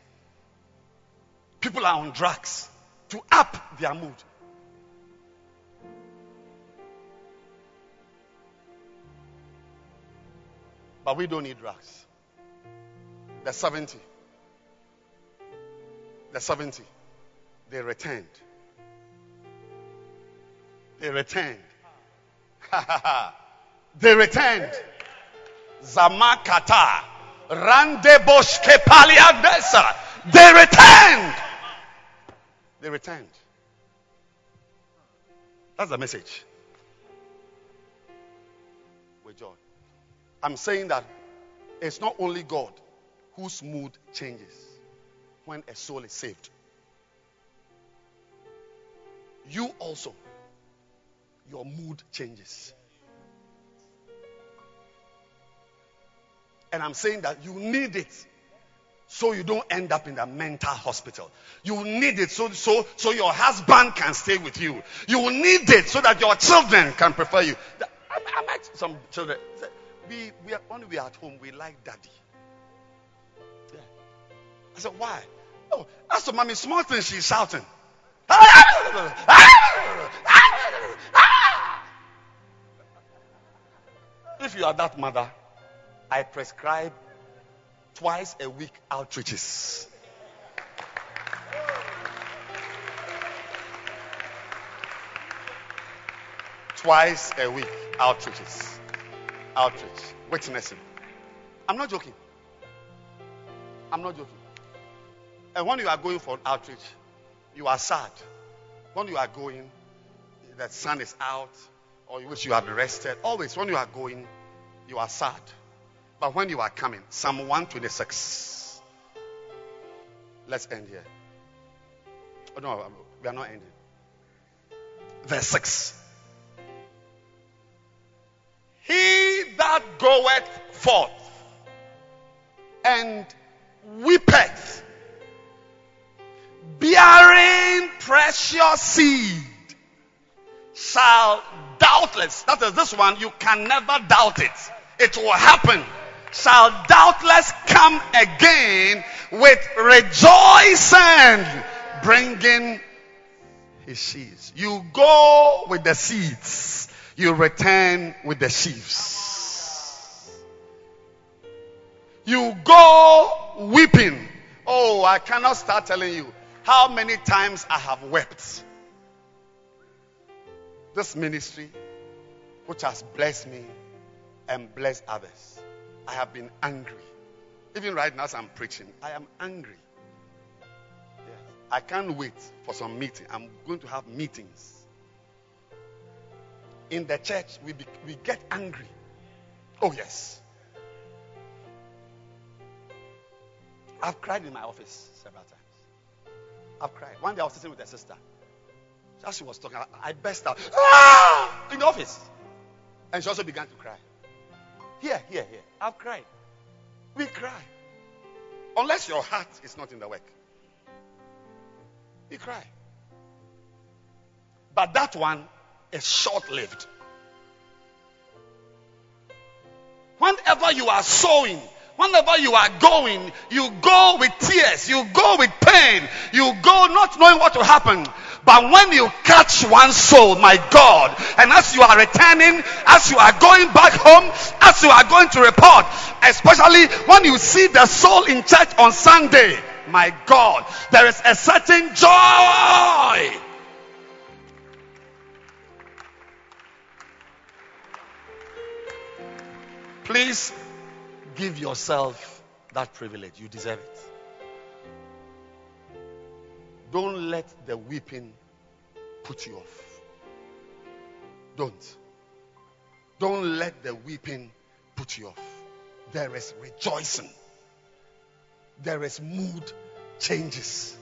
People 1.63 1.87
are 1.87 1.99
on 1.99 2.11
drugs 2.11 2.69
to 3.09 3.23
up 3.33 3.79
their 3.81 3.95
mood. 3.95 4.13
But 11.07 11.17
we 11.17 11.27
don't 11.27 11.45
need 11.45 11.57
drugs. 11.59 12.05
The 13.45 13.53
70. 13.53 13.99
The 16.33 16.41
70 16.41 16.85
they 17.71 17.81
returned. 17.81 18.27
They 20.99 21.11
returned. 21.11 21.59
they 24.01 24.15
returned. 24.15 24.73
Zamakata. 25.83 27.05
Randebosh 27.49 28.61
Kepaliadesa. 28.63 29.97
They 30.33 30.53
returned. 30.53 31.35
They 32.81 32.91
returned. 32.91 33.27
That's 35.77 35.91
the 35.91 35.99
message. 35.99 36.45
With 39.25 39.39
joy. 39.39 39.53
I'm 40.43 40.57
saying 40.57 40.89
that 40.89 41.05
it's 41.81 42.01
not 42.01 42.17
only 42.19 42.43
God 42.43 42.73
whose 43.41 43.63
mood 43.63 43.93
changes 44.13 44.55
when 45.45 45.63
a 45.69 45.75
soul 45.75 46.05
is 46.05 46.13
saved. 46.13 46.51
you 49.51 49.71
also, 49.79 50.15
your 51.51 51.65
mood 51.65 52.03
changes. 52.13 52.73
And 56.73 56.83
I'm 56.83 56.95
saying 56.95 57.23
that 57.23 57.45
you 57.45 57.55
need 57.55 57.97
it 57.97 58.27
so 59.09 59.33
you 59.33 59.43
don't 59.43 59.65
end 59.71 59.91
up 59.91 60.07
in 60.07 60.19
a 60.19 60.27
mental 60.27 60.71
hospital. 60.71 61.31
You 61.65 61.83
need 61.83 62.21
it 62.21 62.31
so, 62.31 62.49
so, 62.51 62.87
so 62.97 63.11
your 63.11 63.33
husband 63.33 63.97
can 63.97 64.15
stay 64.15 64.39
with 64.39 64.61
you. 64.61 64.83
You 65.09 65.31
need 65.33 65.69
it 65.69 65.89
so 65.89 66.01
that 66.01 66.21
your 66.21 66.37
children 66.37 66.93
can 66.93 67.13
prefer 67.13 67.41
you. 67.41 67.57
I, 68.09 68.47
met 68.47 68.71
some 68.75 68.97
children. 69.11 69.39
We, 70.09 70.31
we 70.47 70.55
are, 70.55 70.61
when 70.69 70.89
we 70.89 70.99
are 70.99 71.09
at 71.09 71.17
home, 71.17 71.39
we 71.43 71.51
like 71.51 71.83
daddy. 71.83 72.11
I 74.81 74.83
said, 74.85 74.99
why? 74.99 75.23
Oh, 75.71 75.87
that's 76.11 76.25
the 76.25 76.33
mommy 76.33 76.55
small 76.55 76.83
thing 76.83 77.03
she's 77.03 77.27
shouting. 77.27 77.61
If 84.41 84.57
you 84.57 84.65
are 84.65 84.73
that 84.73 84.99
mother, 84.99 85.31
I 86.11 86.23
prescribe 86.23 86.95
twice 87.95 88.35
a 88.41 88.49
week 88.49 88.73
outreaches. 88.91 89.87
Twice 96.77 97.33
a 97.39 97.51
week 97.51 97.69
outreaches. 97.99 98.79
Outreach. 99.55 99.91
Witnessing. 100.31 100.79
I'm 101.69 101.77
not 101.77 101.91
joking. 101.91 102.15
I'm 103.93 104.01
not 104.01 104.17
joking. 104.17 104.40
And 105.55 105.67
when 105.67 105.79
you 105.79 105.89
are 105.89 105.97
going 105.97 106.19
for 106.19 106.39
outreach, 106.47 106.79
you 107.55 107.67
are 107.67 107.79
sad. 107.79 108.11
When 108.95 109.09
you 109.09 109.17
are 109.17 109.29
going, 109.29 109.71
the 110.57 110.69
sun 110.69 111.01
is 111.01 111.15
out, 111.21 111.55
or 112.07 112.21
you 112.21 112.29
wish 112.29 112.45
you 112.45 112.53
had 112.53 112.69
rested. 112.69 113.17
Always, 113.23 113.57
when 113.57 113.69
you 113.69 113.77
are 113.77 113.87
going, 113.87 114.27
you 114.89 114.99
are 114.99 115.09
sad. 115.09 115.41
But 116.21 116.35
when 116.35 116.49
you 116.49 116.61
are 116.61 116.71
coming, 116.71 117.01
Psalm 117.09 117.39
126. 117.39 118.81
Let's 120.49 120.69
end 120.71 120.89
here. 120.89 121.05
Oh, 122.57 122.61
no, 122.61 122.83
um, 122.83 122.93
we 123.23 123.29
are 123.29 123.33
not 123.33 123.47
ending. 123.47 123.63
verse 125.27 125.47
6. 125.47 125.97
He 128.83 129.45
that 129.57 129.83
goeth 129.99 130.49
forth 130.73 131.11
and 132.85 133.25
weepeth, 133.99 134.83
bearing 136.79 137.91
precious 138.01 138.81
seed, 138.81 139.43
shall 140.75 141.43
doubtless, 141.79 142.43
that 142.45 142.63
is 142.63 142.73
this 142.73 142.95
one, 142.97 143.19
you 143.21 143.31
can 143.39 143.65
never 143.65 143.99
doubt 144.09 144.39
it. 144.39 144.51
It 144.99 145.17
will 145.17 145.33
happen. 145.33 145.83
Shall 146.33 146.71
doubtless 146.87 147.53
come 147.67 148.01
again 148.15 149.05
with 149.33 149.69
rejoicing, 149.77 151.47
bringing 152.03 152.81
his 153.87 153.99
sheaves. 154.01 154.53
You 154.55 154.85
go 154.93 155.65
with 155.69 155.83
the 155.85 155.95
seeds, 155.95 156.89
you 157.17 157.33
return 157.35 158.15
with 158.25 158.39
the 158.39 158.49
sheaves. 158.49 160.31
You 162.25 162.55
go 162.63 163.57
weeping. 163.59 164.29
Oh, 164.67 165.05
I 165.05 165.19
cannot 165.19 165.55
start 165.55 165.87
telling 165.87 166.15
you 166.15 166.33
how 166.63 166.89
many 166.89 167.17
times 167.17 167.67
I 167.69 167.79
have 167.79 168.03
wept. 168.05 168.65
This 170.95 171.17
ministry, 171.17 171.71
which 172.67 172.83
has 172.83 173.03
blessed 173.17 173.49
me 173.49 173.65
and 174.49 174.75
blessed 174.75 175.05
others, 175.09 175.61
I 176.07 176.15
have 176.15 176.33
been 176.33 176.51
angry. 176.63 176.95
Even 177.77 177.95
right 177.95 178.15
now, 178.15 178.25
as 178.25 178.35
I'm 178.35 178.49
preaching, 178.55 178.89
I 179.03 179.11
am 179.13 179.27
angry. 179.39 179.77
Yes. 180.61 181.39
I 181.71 181.81
can't 181.81 182.17
wait 182.17 182.35
for 182.65 182.75
some 182.75 182.99
meeting. 182.99 183.27
I'm 183.31 183.49
going 183.67 183.79
to 183.81 183.87
have 183.87 184.09
meetings. 184.09 184.75
In 186.91 187.07
the 187.07 187.19
church, 187.19 187.59
we, 187.65 187.73
be, 187.73 187.85
we 188.05 188.17
get 188.25 188.41
angry. 188.51 188.89
Oh, 189.81 189.93
yes. 189.93 190.41
I've 194.03 194.21
cried 194.21 194.45
in 194.45 194.53
my 194.53 194.63
office 194.63 195.09
several 195.23 195.45
times. 195.45 195.60
I've 196.81 196.95
cried. 196.95 197.17
One 197.21 197.35
day 197.35 197.43
I 197.43 197.45
was 197.45 197.53
sitting 197.53 197.71
with 197.71 197.81
a 197.81 197.87
sister. 197.87 198.15
As 199.27 199.37
she 199.37 199.45
was 199.45 199.59
talking, 199.59 199.79
I, 200.03 200.13
burst 200.13 200.47
out 200.47 200.59
ah! 200.75 201.69
in 201.73 201.79
the 201.79 201.87
office. 201.87 202.19
And 203.13 203.23
she 203.23 203.29
also 203.29 203.43
began 203.43 203.67
to 203.67 203.75
cry. 203.75 203.97
Here, 205.01 205.21
here, 205.29 205.47
here. 205.51 205.61
I've 205.81 205.99
cried. 205.99 206.25
We 207.15 207.27
cry. 207.27 207.63
Unless 208.77 209.09
your 209.09 209.23
heart 209.23 209.49
is 209.63 209.77
not 209.77 209.93
in 209.93 209.99
the 209.99 210.09
work. 210.09 210.23
We 212.31 212.39
cry. 212.39 212.65
But 214.75 214.95
that 214.95 215.17
one 215.17 215.45
is 215.93 216.09
short 216.09 216.51
lived. 216.51 216.87
Whenever 220.19 220.73
you 220.73 220.87
are 220.87 221.03
sowing, 221.03 221.61
whenever 222.01 222.39
you 222.39 222.55
are 222.55 222.71
going, 222.81 223.31
you 223.51 223.71
go 223.83 224.17
with 224.19 224.33
tears, 224.41 224.89
you 224.89 225.05
go 225.13 225.37
with 225.39 225.53
pain, 225.61 226.03
you 226.33 226.55
go 226.63 226.87
not 226.91 227.19
knowing 227.21 227.39
what 227.39 227.55
will 227.55 227.65
happen. 227.65 228.07
But 228.43 228.73
when 228.73 228.93
you 228.93 229.07
catch 229.23 229.65
one 229.65 229.93
soul, 229.93 230.37
my 230.37 230.57
God, 230.71 231.15
and 231.37 231.53
as 231.53 231.75
you 231.75 231.83
are 231.83 231.99
returning, 231.99 232.63
as 232.87 233.11
you 233.11 233.19
are 233.19 233.39
going 233.39 233.71
back 233.75 233.93
home, 233.93 234.33
as 234.63 234.83
you 234.83 234.89
are 234.89 235.05
going 235.05 235.29
to 235.29 235.41
report, 235.43 235.85
especially 236.23 236.87
when 237.07 237.25
you 237.27 237.37
see 237.37 237.67
the 237.67 237.85
soul 237.85 238.25
in 238.25 238.43
church 238.45 238.71
on 238.79 238.93
Sunday, 238.93 239.59
my 239.89 240.15
God, 240.25 240.65
there 240.91 241.07
is 241.07 241.21
a 241.27 241.35
certain 241.35 241.95
joy. 241.95 243.37
Please 250.05 250.53
give 251.41 251.59
yourself 251.59 252.43
that 252.75 252.93
privilege. 252.93 253.33
You 253.41 253.49
deserve 253.49 253.79
it. 253.79 253.99
Don't 256.93 257.31
let 257.31 257.47
the 257.67 257.79
weeping 257.79 258.35
put 259.25 259.47
you 259.47 259.57
off. 259.57 260.01
Don't. 261.57 261.97
Don't 263.19 263.57
let 263.57 263.83
the 263.83 263.95
weeping 263.95 264.51
put 264.97 265.17
you 265.17 265.29
off. 265.29 265.41
There 266.13 266.37
is 266.37 266.53
rejoicing. 266.61 267.31
There 268.83 269.03
is 269.03 269.19
mood 269.23 269.73
changes. 270.19 270.95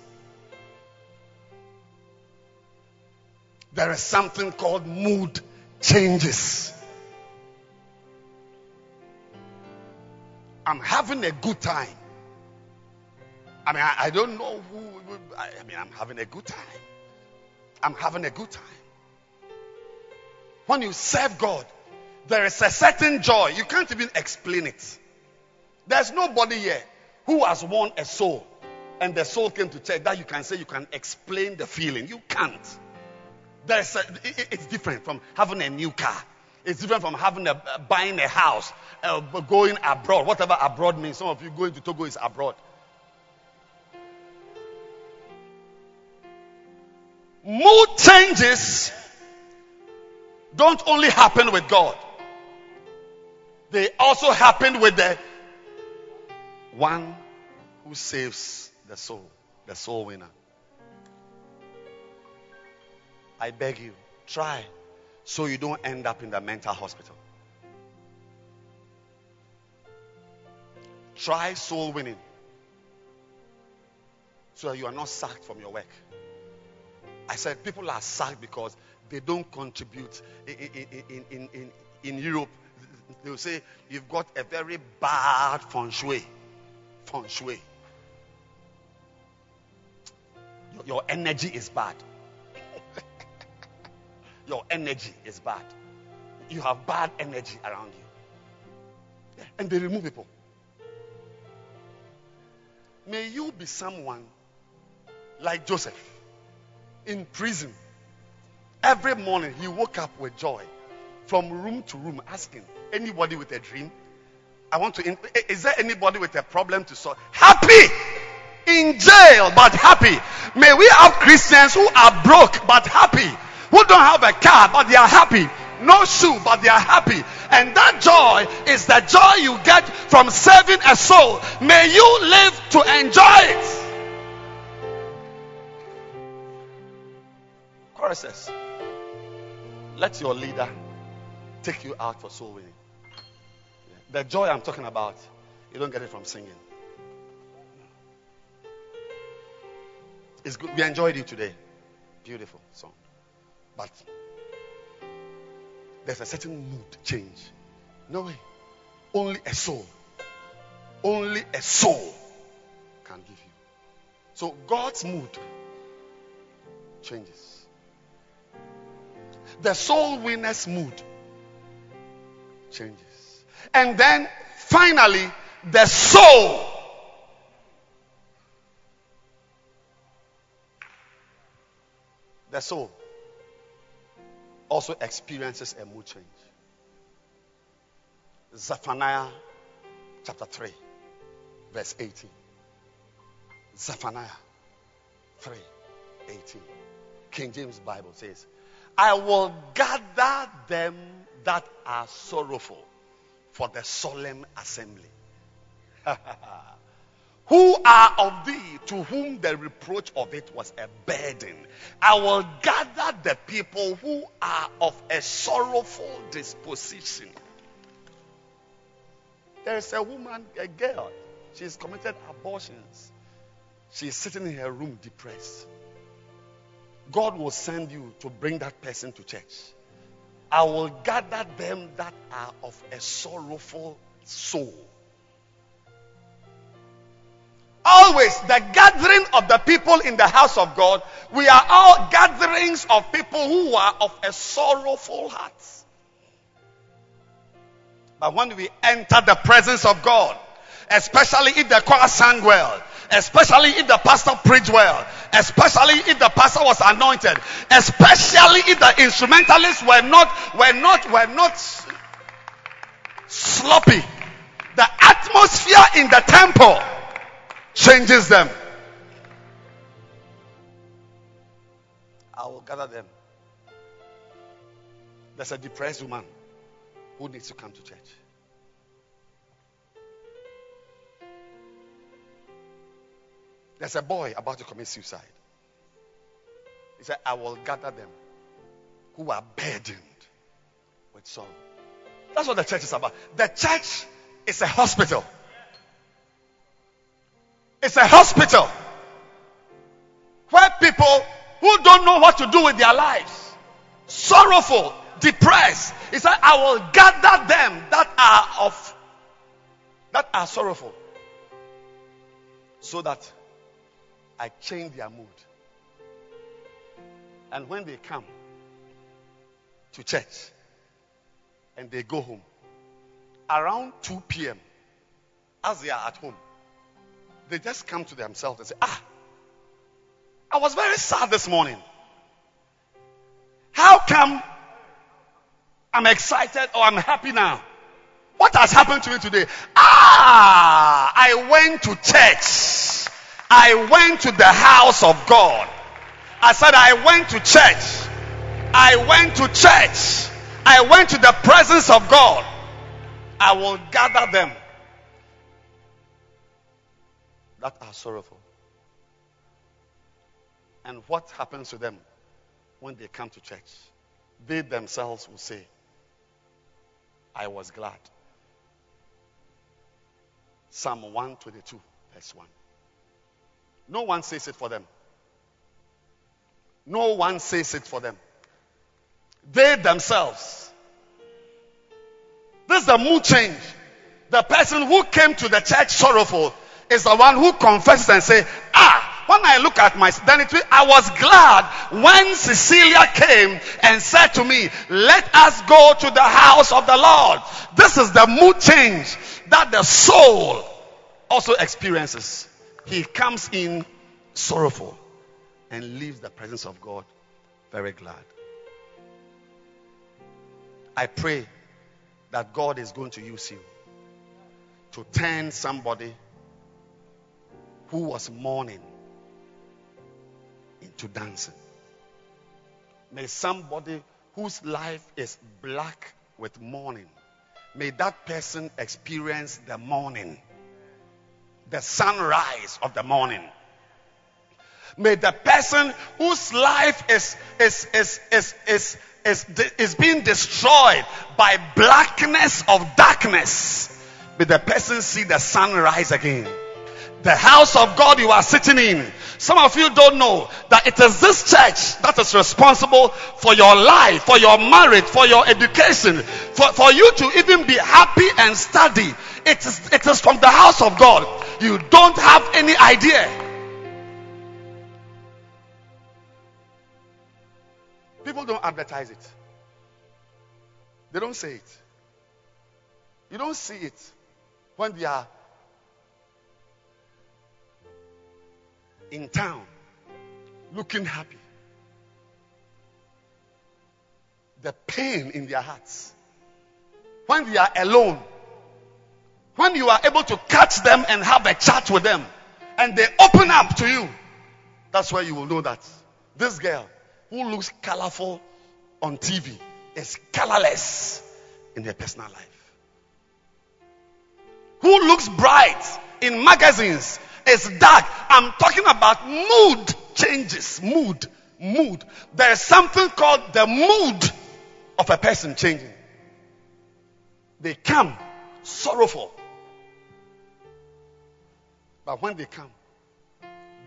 There 3.72 3.91
is 3.91 4.01
something 4.01 4.53
called 4.53 4.86
mood 4.86 5.41
changes. 5.80 6.78
I'm 10.69 10.81
having 10.81 11.25
a 11.25 11.33
good 11.33 11.62
time. 11.62 11.89
I 13.66 13.73
mean, 13.73 13.83
I, 13.83 13.95
I 14.01 14.11
don't 14.11 14.37
know 14.37 14.62
who. 14.71 14.79
I, 15.35 15.64
mean, 15.64 15.77
I'm 15.79 15.91
having 15.93 16.19
a 16.19 16.27
good 16.27 16.45
time. 16.45 16.81
I'm 17.83 17.95
having 17.95 18.27
a 18.27 18.31
good 18.31 18.51
time. 18.51 18.64
When 20.66 20.83
you 20.83 20.93
serve 20.93 21.39
God, 21.39 21.64
there 22.27 22.45
is 22.45 22.61
a 22.61 22.71
certain 22.71 23.23
joy. 23.23 23.55
You 23.57 23.64
can't 23.64 23.91
even 23.91 24.11
explain 24.14 24.66
it. 24.66 24.99
There's 25.87 26.12
nobody 26.12 26.57
here 26.57 26.83
who 27.25 27.47
has 27.47 27.64
won 27.64 27.93
a 27.97 28.05
soul 28.05 28.47
and 29.01 29.14
the 29.14 29.25
soul 29.25 29.51
came 29.51 29.71
to 29.71 29.81
church 29.81 30.05
that 30.05 30.19
you 30.19 30.25
can 30.25 30.45
say 30.45 30.57
you 30.57 30.66
can 30.66 30.87
explain 30.93 31.57
the 31.57 31.66
feeling. 31.66 32.09
You 32.09 32.21
can't. 32.29 32.79
There's 33.66 33.97
a, 33.97 34.01
it, 34.23 34.49
it's 34.51 34.66
different 34.66 35.05
from 35.05 35.23
having 35.33 35.62
a 35.62 35.71
new 35.71 35.93
car. 35.93 36.23
It's 36.69 36.81
different 36.81 37.01
from 37.01 37.14
having 37.14 37.47
a 37.47 37.55
buying 37.89 38.19
a 38.21 38.29
house, 38.29 38.71
uh, 39.03 39.21
going 39.21 39.79
abroad. 39.83 40.27
Whatever 40.27 40.55
abroad 40.61 40.99
means. 40.99 41.16
Some 41.16 41.29
of 41.29 41.43
you 41.43 41.49
going 41.49 41.73
to 41.73 41.81
Togo 41.81 42.05
is 42.05 42.19
abroad. 42.21 42.57
Mood 47.43 47.89
changes 47.97 48.93
don't 50.55 50.83
only 50.87 51.09
happen 51.09 51.53
with 51.53 51.66
God, 51.69 51.97
they 53.71 53.89
also 53.99 54.31
happen 54.31 54.81
with 54.81 54.97
the 54.97 55.16
one 56.75 57.16
who 57.87 57.95
saves 57.95 58.71
the 58.87 58.97
soul, 58.99 59.27
the 59.66 59.75
soul 59.75 60.05
winner. 60.05 60.29
I 63.41 63.53
beg 63.53 63.79
you, 63.79 63.93
try 64.27 64.66
so 65.29 65.45
you 65.45 65.59
don't 65.59 65.79
end 65.85 66.07
up 66.07 66.22
in 66.22 66.31
the 66.31 66.41
mental 66.41 66.72
hospital. 66.72 67.14
Try 71.16 71.53
soul 71.53 71.93
winning 71.93 72.16
so 74.55 74.70
that 74.70 74.79
you 74.79 74.87
are 74.87 74.93
not 74.93 75.07
sacked 75.07 75.45
from 75.45 75.61
your 75.61 75.70
work. 75.70 75.87
I 77.29 77.37
said 77.37 77.62
people 77.62 77.91
are 77.91 78.01
sacked 78.01 78.41
because 78.41 78.74
they 79.11 79.20
don't 79.20 79.49
contribute. 79.53 80.22
In, 80.47 80.87
in, 81.11 81.49
in, 81.53 81.70
in, 82.05 82.18
Europe, 82.18 82.49
they 83.22 83.29
will 83.29 83.37
say 83.37 83.61
you've 83.91 84.09
got 84.09 84.26
a 84.35 84.45
very 84.45 84.79
bad 84.99 85.59
feng 85.59 85.91
shui. 85.91 86.24
Feng 87.05 87.26
shui. 87.29 87.61
Your 90.87 91.03
energy 91.07 91.49
is 91.49 91.68
bad. 91.68 91.97
Your 94.49 94.64
energy 94.70 95.12
is 95.24 95.40
bad. 95.40 95.62
You 96.51 96.61
have 96.62 96.86
bad 96.86 97.11
energy 97.18 97.59
around 97.64 97.92
you. 97.92 99.44
And 99.59 99.70
they 99.70 99.78
remove 99.78 100.05
people. 100.05 100.26
May 103.07 103.28
you 103.28 103.53
be 103.53 103.66
someone 103.66 104.24
like 105.40 105.66
Joseph 105.66 105.99
in 107.07 107.26
prison. 107.32 107.72
Every 108.82 109.14
morning 109.14 109.55
he 109.61 109.68
woke 109.68 109.99
up 109.99 110.11
with 110.18 110.36
joy 110.36 110.62
from 111.26 111.51
room 111.51 111.82
to 111.84 111.99
room 111.99 112.22
asking 112.28 112.64
anybody 112.92 113.36
with 113.36 113.53
a 113.53 113.59
dream 113.59 113.92
I 114.70 114.78
want 114.78 114.94
to 114.96 115.18
is 115.49 115.62
there 115.62 115.74
anybody 115.78 116.18
with 116.18 116.34
a 116.36 116.42
problem 116.42 116.84
to 116.86 116.96
solve 116.96 117.18
happy 117.32 117.92
in 118.66 118.99
jail 118.99 119.51
but 119.55 119.72
happy 119.72 120.16
may 120.59 120.72
we 120.74 120.88
have 120.99 121.12
Christians 121.14 121.74
who 121.74 121.86
are 121.88 122.22
broke 122.24 122.66
but 122.66 122.86
happy 122.86 123.30
who 123.71 123.85
don't 123.85 124.01
have 124.01 124.23
a 124.23 124.33
car 124.33 124.71
but 124.73 124.89
they 124.89 124.97
are 124.97 125.09
happy 125.09 125.49
no 125.83 126.05
shoe 126.05 126.39
but 126.45 126.61
they 126.62 126.69
are 126.69 126.81
happy 126.81 127.23
and 127.51 127.75
that 127.77 128.01
joy 128.01 128.73
is 128.73 128.87
the 128.87 129.01
joy 129.07 129.43
you 129.43 129.57
get 129.64 129.89
from 129.89 130.31
serving 130.31 130.79
a 130.87 130.97
soul 130.97 131.41
may 131.61 131.93
you 131.93 132.21
live 132.23 132.61
to 132.71 132.81
enjoy 133.01 133.39
it 133.41 133.89
choruses. 138.09 138.51
Let 139.97 140.21
your 140.21 140.35
leader 140.35 140.69
take 141.62 141.85
you 141.85 141.95
out 142.01 142.21
for 142.21 142.31
soul 142.31 142.53
winning. 142.53 142.73
The 144.11 144.25
joy 144.25 144.49
I'm 144.49 144.62
talking 144.62 144.87
about, 144.87 145.16
you 145.73 145.79
don't 145.79 145.93
get 145.93 146.03
it 146.03 146.09
from 146.09 146.25
singing. 146.25 146.49
It's 150.45 150.57
good. 150.57 150.71
We 150.77 150.83
enjoyed 150.83 151.16
you 151.16 151.25
today. 151.25 151.53
Beautiful 152.25 152.61
song. 152.73 152.93
But 153.79 153.91
there's 156.05 156.20
a 156.20 156.26
certain 156.26 156.68
mood 156.68 156.97
change. 157.05 157.53
No 158.11 158.22
way. 158.22 158.35
Only 159.14 159.41
a 159.47 159.55
soul. 159.55 159.87
Only 161.05 161.45
a 161.55 161.62
soul 161.62 162.12
can 163.05 163.20
give 163.20 163.39
you. 163.39 163.53
So 164.35 164.57
God's 164.66 165.05
mood 165.05 165.31
changes. 167.03 167.66
The 169.62 169.74
soul 169.74 170.18
winner's 170.18 170.66
mood 170.66 171.01
changes. 172.72 173.45
And 173.72 173.97
then 173.97 174.29
finally, 174.57 175.31
the 175.70 175.87
soul 175.87 176.64
the 182.51 182.61
soul 182.61 182.91
also 184.69 184.95
experiences 185.01 185.75
a 185.81 185.87
mood 185.87 186.07
change. 186.07 186.25
Zephaniah 188.57 189.29
chapter 190.25 190.47
3, 190.47 190.71
verse 191.73 191.95
18. 191.99 192.31
Zephaniah 193.77 194.27
3, 195.41 195.57
18. 196.29 196.62
King 197.31 197.53
James 197.53 197.79
Bible 197.81 198.11
says, 198.14 198.47
I 198.97 199.14
will 199.14 199.55
gather 199.75 200.51
them 200.66 200.97
that 201.45 201.66
are 201.87 202.07
sorrowful 202.09 202.85
for 203.53 203.69
the 203.69 203.83
solemn 203.85 204.45
assembly. 204.57 205.05
who 207.49 207.76
are 207.84 208.14
of 208.18 208.46
thee 208.46 208.78
to 208.86 209.03
whom 209.05 209.40
the 209.40 209.57
reproach 209.57 210.12
of 210.14 210.34
it 210.34 210.51
was 210.55 210.72
a 210.78 210.88
burden. 211.07 211.57
I 212.01 212.14
will 212.16 212.46
gather 212.62 213.18
the 213.22 213.38
people 213.46 213.96
who 213.96 214.24
are 214.42 214.70
of 214.80 215.01
a 215.11 215.22
sorrowful 215.22 216.20
disposition. 216.30 217.30
There's 219.64 219.92
a 219.92 220.03
woman, 220.03 220.44
a 220.59 220.68
girl, 220.68 221.11
she's 221.55 221.76
committed 221.76 222.14
abortions. 222.28 223.12
She's 223.92 224.14
sitting 224.14 224.46
in 224.46 224.57
her 224.57 224.70
room 224.70 224.99
depressed. 225.01 225.66
God 227.11 227.38
will 227.38 227.51
send 227.51 227.90
you 227.90 228.12
to 228.20 228.28
bring 228.28 228.59
that 228.59 228.80
person 228.82 229.12
to 229.12 229.22
church. 229.24 229.55
I 230.53 230.64
will 230.64 230.88
gather 230.88 231.46
them 231.57 231.90
that 231.96 232.12
are 232.30 232.53
of 232.62 232.82
a 232.92 233.01
sorrowful 233.01 233.99
soul. 234.24 234.74
Always, 237.91 238.39
the 238.41 238.62
gathering 238.74 239.24
of 239.32 239.49
the 239.49 239.57
people 239.64 240.01
in 240.01 240.18
the 240.18 240.28
house 240.28 240.59
of 240.59 240.76
God, 240.76 241.03
we 241.32 241.49
are 241.49 241.66
all 241.70 242.11
gatherings 242.11 242.86
of 242.91 243.11
people 243.12 243.43
who 243.49 243.74
are 243.74 243.95
of 244.03 244.14
a 244.22 244.30
sorrowful 244.30 245.30
heart. 245.30 245.55
But 248.20 248.34
when 248.34 248.55
we 248.57 248.68
enter 248.82 249.22
the 249.24 249.36
presence 249.43 249.86
of 249.86 250.03
God, 250.03 250.36
especially 250.91 251.53
if 251.53 251.70
the 251.70 251.80
choir 251.80 252.09
sang 252.09 252.45
well, 252.45 252.82
especially 253.11 253.70
if 253.70 253.89
the 253.89 253.97
pastor 253.97 254.32
preached 254.45 254.70
well, 254.70 255.07
especially 255.32 255.95
if 256.11 256.18
the 256.18 256.28
pastor 256.28 256.64
was 256.64 256.82
anointed, 256.84 257.39
especially 257.70 258.61
if 258.70 258.80
the 258.80 259.03
instrumentalists 259.03 259.82
were 259.82 260.03
not 260.03 260.30
were 260.59 260.74
not 260.74 261.11
were 261.11 261.34
not 261.34 261.57
sloppy. 263.28 264.05
The 264.76 264.86
atmosphere 265.01 266.03
in 266.03 266.11
the 266.11 266.22
temple 266.26 266.97
changes 267.79 268.29
them. 268.29 268.49
I 272.35 272.47
will 272.49 272.61
gather 272.61 272.89
them. 272.89 273.05
There's 275.37 275.53
a 275.53 275.59
depressed 275.59 276.03
woman 276.03 276.24
who 277.18 277.29
needs 277.29 277.47
to 277.49 277.55
come 277.55 277.70
to 277.70 277.83
church. 277.83 277.99
There's 283.79 283.95
a 283.95 284.03
boy 284.03 284.35
about 284.37 284.59
to 284.59 284.64
commit 284.64 284.89
suicide. 284.89 285.20
He 286.99 287.05
said, 287.05 287.18
I 287.24 287.35
will 287.35 287.57
gather 287.64 287.93
them 287.93 288.09
who 289.14 289.31
are 289.31 289.45
burdened 289.55 289.99
with 291.14 291.26
sorrow. 291.29 291.47
That's 292.35 292.49
what 292.49 292.57
the 292.57 292.64
church 292.64 292.83
is 292.83 292.93
about. 292.93 293.14
The 293.37 293.47
church 293.47 294.05
is 294.49 294.61
a 294.62 294.66
hospital. 294.66 295.22
It's 297.89 297.97
a 297.97 298.07
hospital 298.07 298.68
where 300.51 300.68
people 300.78 301.24
who 301.61 301.78
don't 301.78 302.05
know 302.05 302.18
what 302.18 302.36
to 302.36 302.47
do 302.47 302.64
with 302.64 302.76
their 302.76 302.93
lives, 302.93 303.55
sorrowful, 304.07 304.93
depressed, 305.20 305.95
he 306.11 306.18
said, 306.18 306.34
I 306.43 306.57
will 306.62 306.86
gather 306.93 307.49
them 307.49 307.82
that 307.89 308.11
are 308.18 308.66
of 308.66 308.95
that 310.12 310.28
are 310.34 310.47
sorrowful 310.47 310.95
so 312.80 313.01
that 313.01 313.32
I 314.39 314.51
change 314.61 314.95
their 314.95 315.09
mood. 315.09 315.26
And 317.51 317.70
when 317.70 317.86
they 317.86 317.97
come 317.97 318.24
to 319.93 320.05
church 320.05 320.51
and 321.74 321.91
they 321.91 322.03
go 322.03 322.20
home, 322.20 322.43
around 323.49 323.95
2 324.03 324.22
p.m., 324.28 324.61
as 325.64 325.80
they 325.80 325.89
are 325.89 326.07
at 326.07 326.18
home, 326.18 326.34
they 327.49 327.59
just 327.59 327.86
come 327.86 328.05
to 328.07 328.14
themselves 328.14 328.61
and 328.61 328.68
say, 328.68 328.74
Ah, 328.80 329.03
I 330.51 330.59
was 330.59 330.74
very 330.74 330.96
sad 330.96 331.30
this 331.30 331.49
morning. 331.49 331.76
How 333.72 333.99
come 333.99 334.42
I'm 335.92 336.07
excited 336.07 336.68
or 336.74 336.82
I'm 336.82 336.96
happy 336.96 337.32
now? 337.32 337.62
What 338.36 338.55
has 338.55 338.72
happened 338.72 339.03
to 339.05 339.11
me 339.11 339.18
today? 339.18 339.46
Ah, 339.76 341.12
I 341.14 341.49
went 341.51 341.82
to 341.82 341.94
church. 341.96 343.12
I 343.51 343.88
went 343.90 344.20
to 344.22 344.30
the 344.30 344.44
house 344.44 345.03
of 345.03 345.26
God. 345.26 345.68
I 346.40 346.53
said, 346.53 346.72
I 346.74 347.05
went 347.05 347.30
to 347.30 347.40
church. 347.40 348.09
I 348.74 348.96
went 349.09 349.36
to 349.36 349.49
church. 349.49 350.30
I 350.64 350.86
went 350.88 351.11
to 351.11 351.18
the 351.18 351.34
presence 351.42 351.90
of 351.90 352.09
God. 352.09 352.44
I 353.40 353.53
will 353.53 353.78
gather 353.90 354.30
them 354.30 354.53
that 357.61 357.77
are 357.81 357.93
sorrowful. 357.93 358.39
And 360.85 361.03
what 361.07 361.31
happens 361.31 361.71
to 361.71 361.79
them 361.79 361.99
when 362.81 362.97
they 362.97 363.09
come 363.09 363.31
to 363.31 363.41
church? 363.41 363.71
They 364.47 364.63
themselves 364.63 365.29
will 365.29 365.39
say, 365.39 365.67
I 367.35 367.49
was 367.49 367.71
glad. 367.71 367.99
Psalm 370.71 371.03
122, 371.03 371.81
verse 372.15 372.35
1. 372.35 372.47
No 373.89 374.03
one 374.03 374.23
says 374.23 374.49
it 374.49 374.55
for 374.55 374.69
them. 374.69 374.85
No 376.87 377.15
one 377.15 377.41
says 377.41 377.75
it 377.75 377.83
for 377.83 378.01
them. 378.01 378.17
They 379.53 379.77
themselves. 379.77 380.71
This 382.67 382.81
is 382.81 382.87
the 382.87 382.99
mood 382.99 383.25
change. 383.25 383.57
The 384.31 384.43
person 384.43 384.83
who 384.83 385.05
came 385.05 385.35
to 385.37 385.49
the 385.49 385.61
church 385.61 385.91
sorrowful 385.91 386.53
is 386.91 387.05
the 387.05 387.14
one 387.14 387.36
who 387.36 387.53
confesses 387.53 388.09
and 388.09 388.22
say, 388.22 388.47
ah, 388.74 389.24
when 389.26 389.41
I 389.45 389.59
look 389.59 389.78
at 389.78 389.97
my, 389.99 390.11
then 390.11 390.41
it, 390.41 390.53
I 390.70 390.86
was 390.86 391.11
glad 391.18 391.64
when 392.03 392.34
Cecilia 392.34 393.05
came 393.14 393.61
and 393.82 394.01
said 394.01 394.28
to 394.28 394.45
me, 394.45 394.68
let 394.89 395.34
us 395.34 395.61
go 395.62 395.93
to 396.01 396.11
the 396.11 396.22
house 396.22 396.72
of 396.72 396.86
the 396.86 396.97
Lord. 396.97 397.41
This 397.76 397.99
is 397.99 398.12
the 398.12 398.26
mood 398.26 398.59
change 398.61 399.16
that 399.49 399.70
the 399.70 399.82
soul 399.82 400.64
also 401.30 401.53
experiences. 401.53 402.49
He 402.86 403.03
comes 403.05 403.51
in 403.53 403.84
sorrowful 404.32 404.99
and 405.70 405.99
leaves 405.99 406.20
the 406.20 406.30
presence 406.30 406.64
of 406.64 406.80
God 406.80 407.05
very 407.70 407.93
glad. 407.93 408.24
I 410.97 411.07
pray 411.07 411.47
that 412.30 412.55
God 412.55 412.78
is 412.78 412.93
going 412.93 413.11
to 413.11 413.20
use 413.20 413.51
you 413.51 413.59
to 414.93 415.05
turn 415.12 415.51
somebody 415.51 416.14
who 417.89 417.99
was 417.99 418.30
mourning 418.30 418.80
into 420.80 421.09
dancing. 421.09 421.55
May 423.12 423.26
somebody 423.26 424.03
whose 424.34 424.64
life 424.64 425.05
is 425.16 425.39
black 425.62 426.14
with 426.36 426.61
mourning, 426.61 427.07
may 427.74 427.91
that 427.91 428.26
person 428.26 428.70
experience 428.78 429.59
the 429.66 429.78
morning, 429.78 430.39
the 431.70 431.80
sunrise 431.80 432.78
of 432.82 432.95
the 432.95 433.03
morning. 433.03 433.43
May 434.97 435.14
the 435.14 435.32
person 435.32 435.95
whose 436.18 436.53
life 436.53 437.11
is, 437.11 437.36
is, 437.61 437.86
is, 437.95 438.20
is, 438.32 438.55
is, 438.66 438.97
is, 439.24 439.47
is 439.78 439.95
being 439.95 440.22
destroyed 440.22 441.05
by 441.36 441.57
blackness 441.76 442.64
of 442.68 442.97
darkness, 442.97 443.97
may 444.39 444.45
the 444.45 444.59
person 444.59 445.01
see 445.01 445.24
the 445.24 445.39
sunrise 445.39 446.12
again. 446.12 446.49
The 447.23 447.35
house 447.35 447.75
of 447.77 447.97
God 447.97 448.19
you 448.21 448.31
are 448.31 448.43
sitting 448.43 448.79
in. 448.79 449.12
Some 449.39 449.59
of 449.59 449.77
you 449.77 449.95
don't 449.95 450.19
know 450.19 450.49
that 450.69 450.87
it 450.87 450.99
is 450.99 451.21
this 451.21 451.51
church 451.51 452.01
that 452.03 452.19
is 452.19 452.35
responsible 452.35 453.09
for 453.09 453.55
your 453.55 453.77
life, 453.77 454.23
for 454.23 454.39
your 454.39 454.59
marriage, 454.59 455.05
for 455.05 455.27
your 455.27 455.47
education, 455.47 456.16
for, 456.16 456.73
for 456.73 456.93
you 456.93 457.12
to 457.12 457.31
even 457.39 457.66
be 457.66 457.75
happy 457.75 458.27
and 458.39 458.57
study. 458.57 459.09
It 459.47 459.64
is, 459.64 459.93
it 459.93 460.07
is 460.07 460.21
from 460.21 460.39
the 460.41 460.49
house 460.49 460.83
of 460.83 460.99
God. 460.99 461.27
You 461.61 461.79
don't 461.91 462.16
have 462.16 462.51
any 462.55 462.77
idea. 462.77 463.29
People 468.25 468.45
don't 468.45 468.64
advertise 468.64 469.11
it. 469.11 469.31
They 471.12 471.21
don't 471.21 471.35
say 471.37 471.55
it. 471.55 471.79
You 473.31 473.39
don't 473.39 473.57
see 473.57 473.77
it 473.77 474.12
when 474.77 474.93
they 474.97 475.05
are 475.05 475.27
in 479.11 479.29
town 479.29 479.63
looking 480.75 481.05
happy. 481.05 481.37
The 484.63 484.73
pain 484.87 485.31
in 485.31 485.47
their 485.47 485.61
hearts. 485.61 486.13
When 487.27 487.51
they 487.51 487.57
are 487.57 487.71
alone. 487.77 488.19
When 489.57 489.75
you 489.75 489.89
are 489.89 490.01
able 490.05 490.23
to 490.25 490.37
catch 490.49 490.83
them 490.83 491.05
and 491.09 491.23
have 491.23 491.47
a 491.47 491.55
chat 491.55 491.91
with 491.91 492.03
them 492.03 492.25
and 492.79 492.97
they 492.97 493.07
open 493.21 493.51
up 493.51 493.75
to 493.77 493.89
you. 493.89 494.09
That's 494.93 495.13
where 495.13 495.23
you 495.23 495.35
will 495.35 495.47
know 495.47 495.61
that 495.61 495.87
this 496.37 496.59
girl 496.59 496.89
who 497.31 497.51
looks 497.51 497.73
colorful 497.83 498.41
on 499.03 499.19
TV 499.19 499.53
is 499.95 500.19
colorless 500.33 501.23
in 501.77 501.85
her 501.85 501.93
personal 501.93 502.29
life. 502.29 502.73
Who 504.81 505.09
looks 505.09 505.29
bright 505.29 505.99
in 506.21 506.45
magazines 506.45 507.19
is 507.47 507.68
dark. 507.78 508.05
I'm 508.28 508.53
talking 508.59 508.84
about 508.86 509.28
mood 509.28 509.95
changes. 510.14 510.80
Mood. 510.82 511.26
Mood. 511.61 512.05
There 512.34 512.53
is 512.53 512.61
something 512.61 513.09
called 513.11 513.53
the 513.53 513.66
mood 513.66 514.30
of 514.99 515.11
a 515.11 515.18
person 515.18 515.55
changing. 515.55 515.93
They 517.61 517.74
come 517.74 518.16
sorrowful. 518.62 519.32
But 522.05 522.22
when 522.22 522.36
they 522.36 522.47
come, 522.47 522.70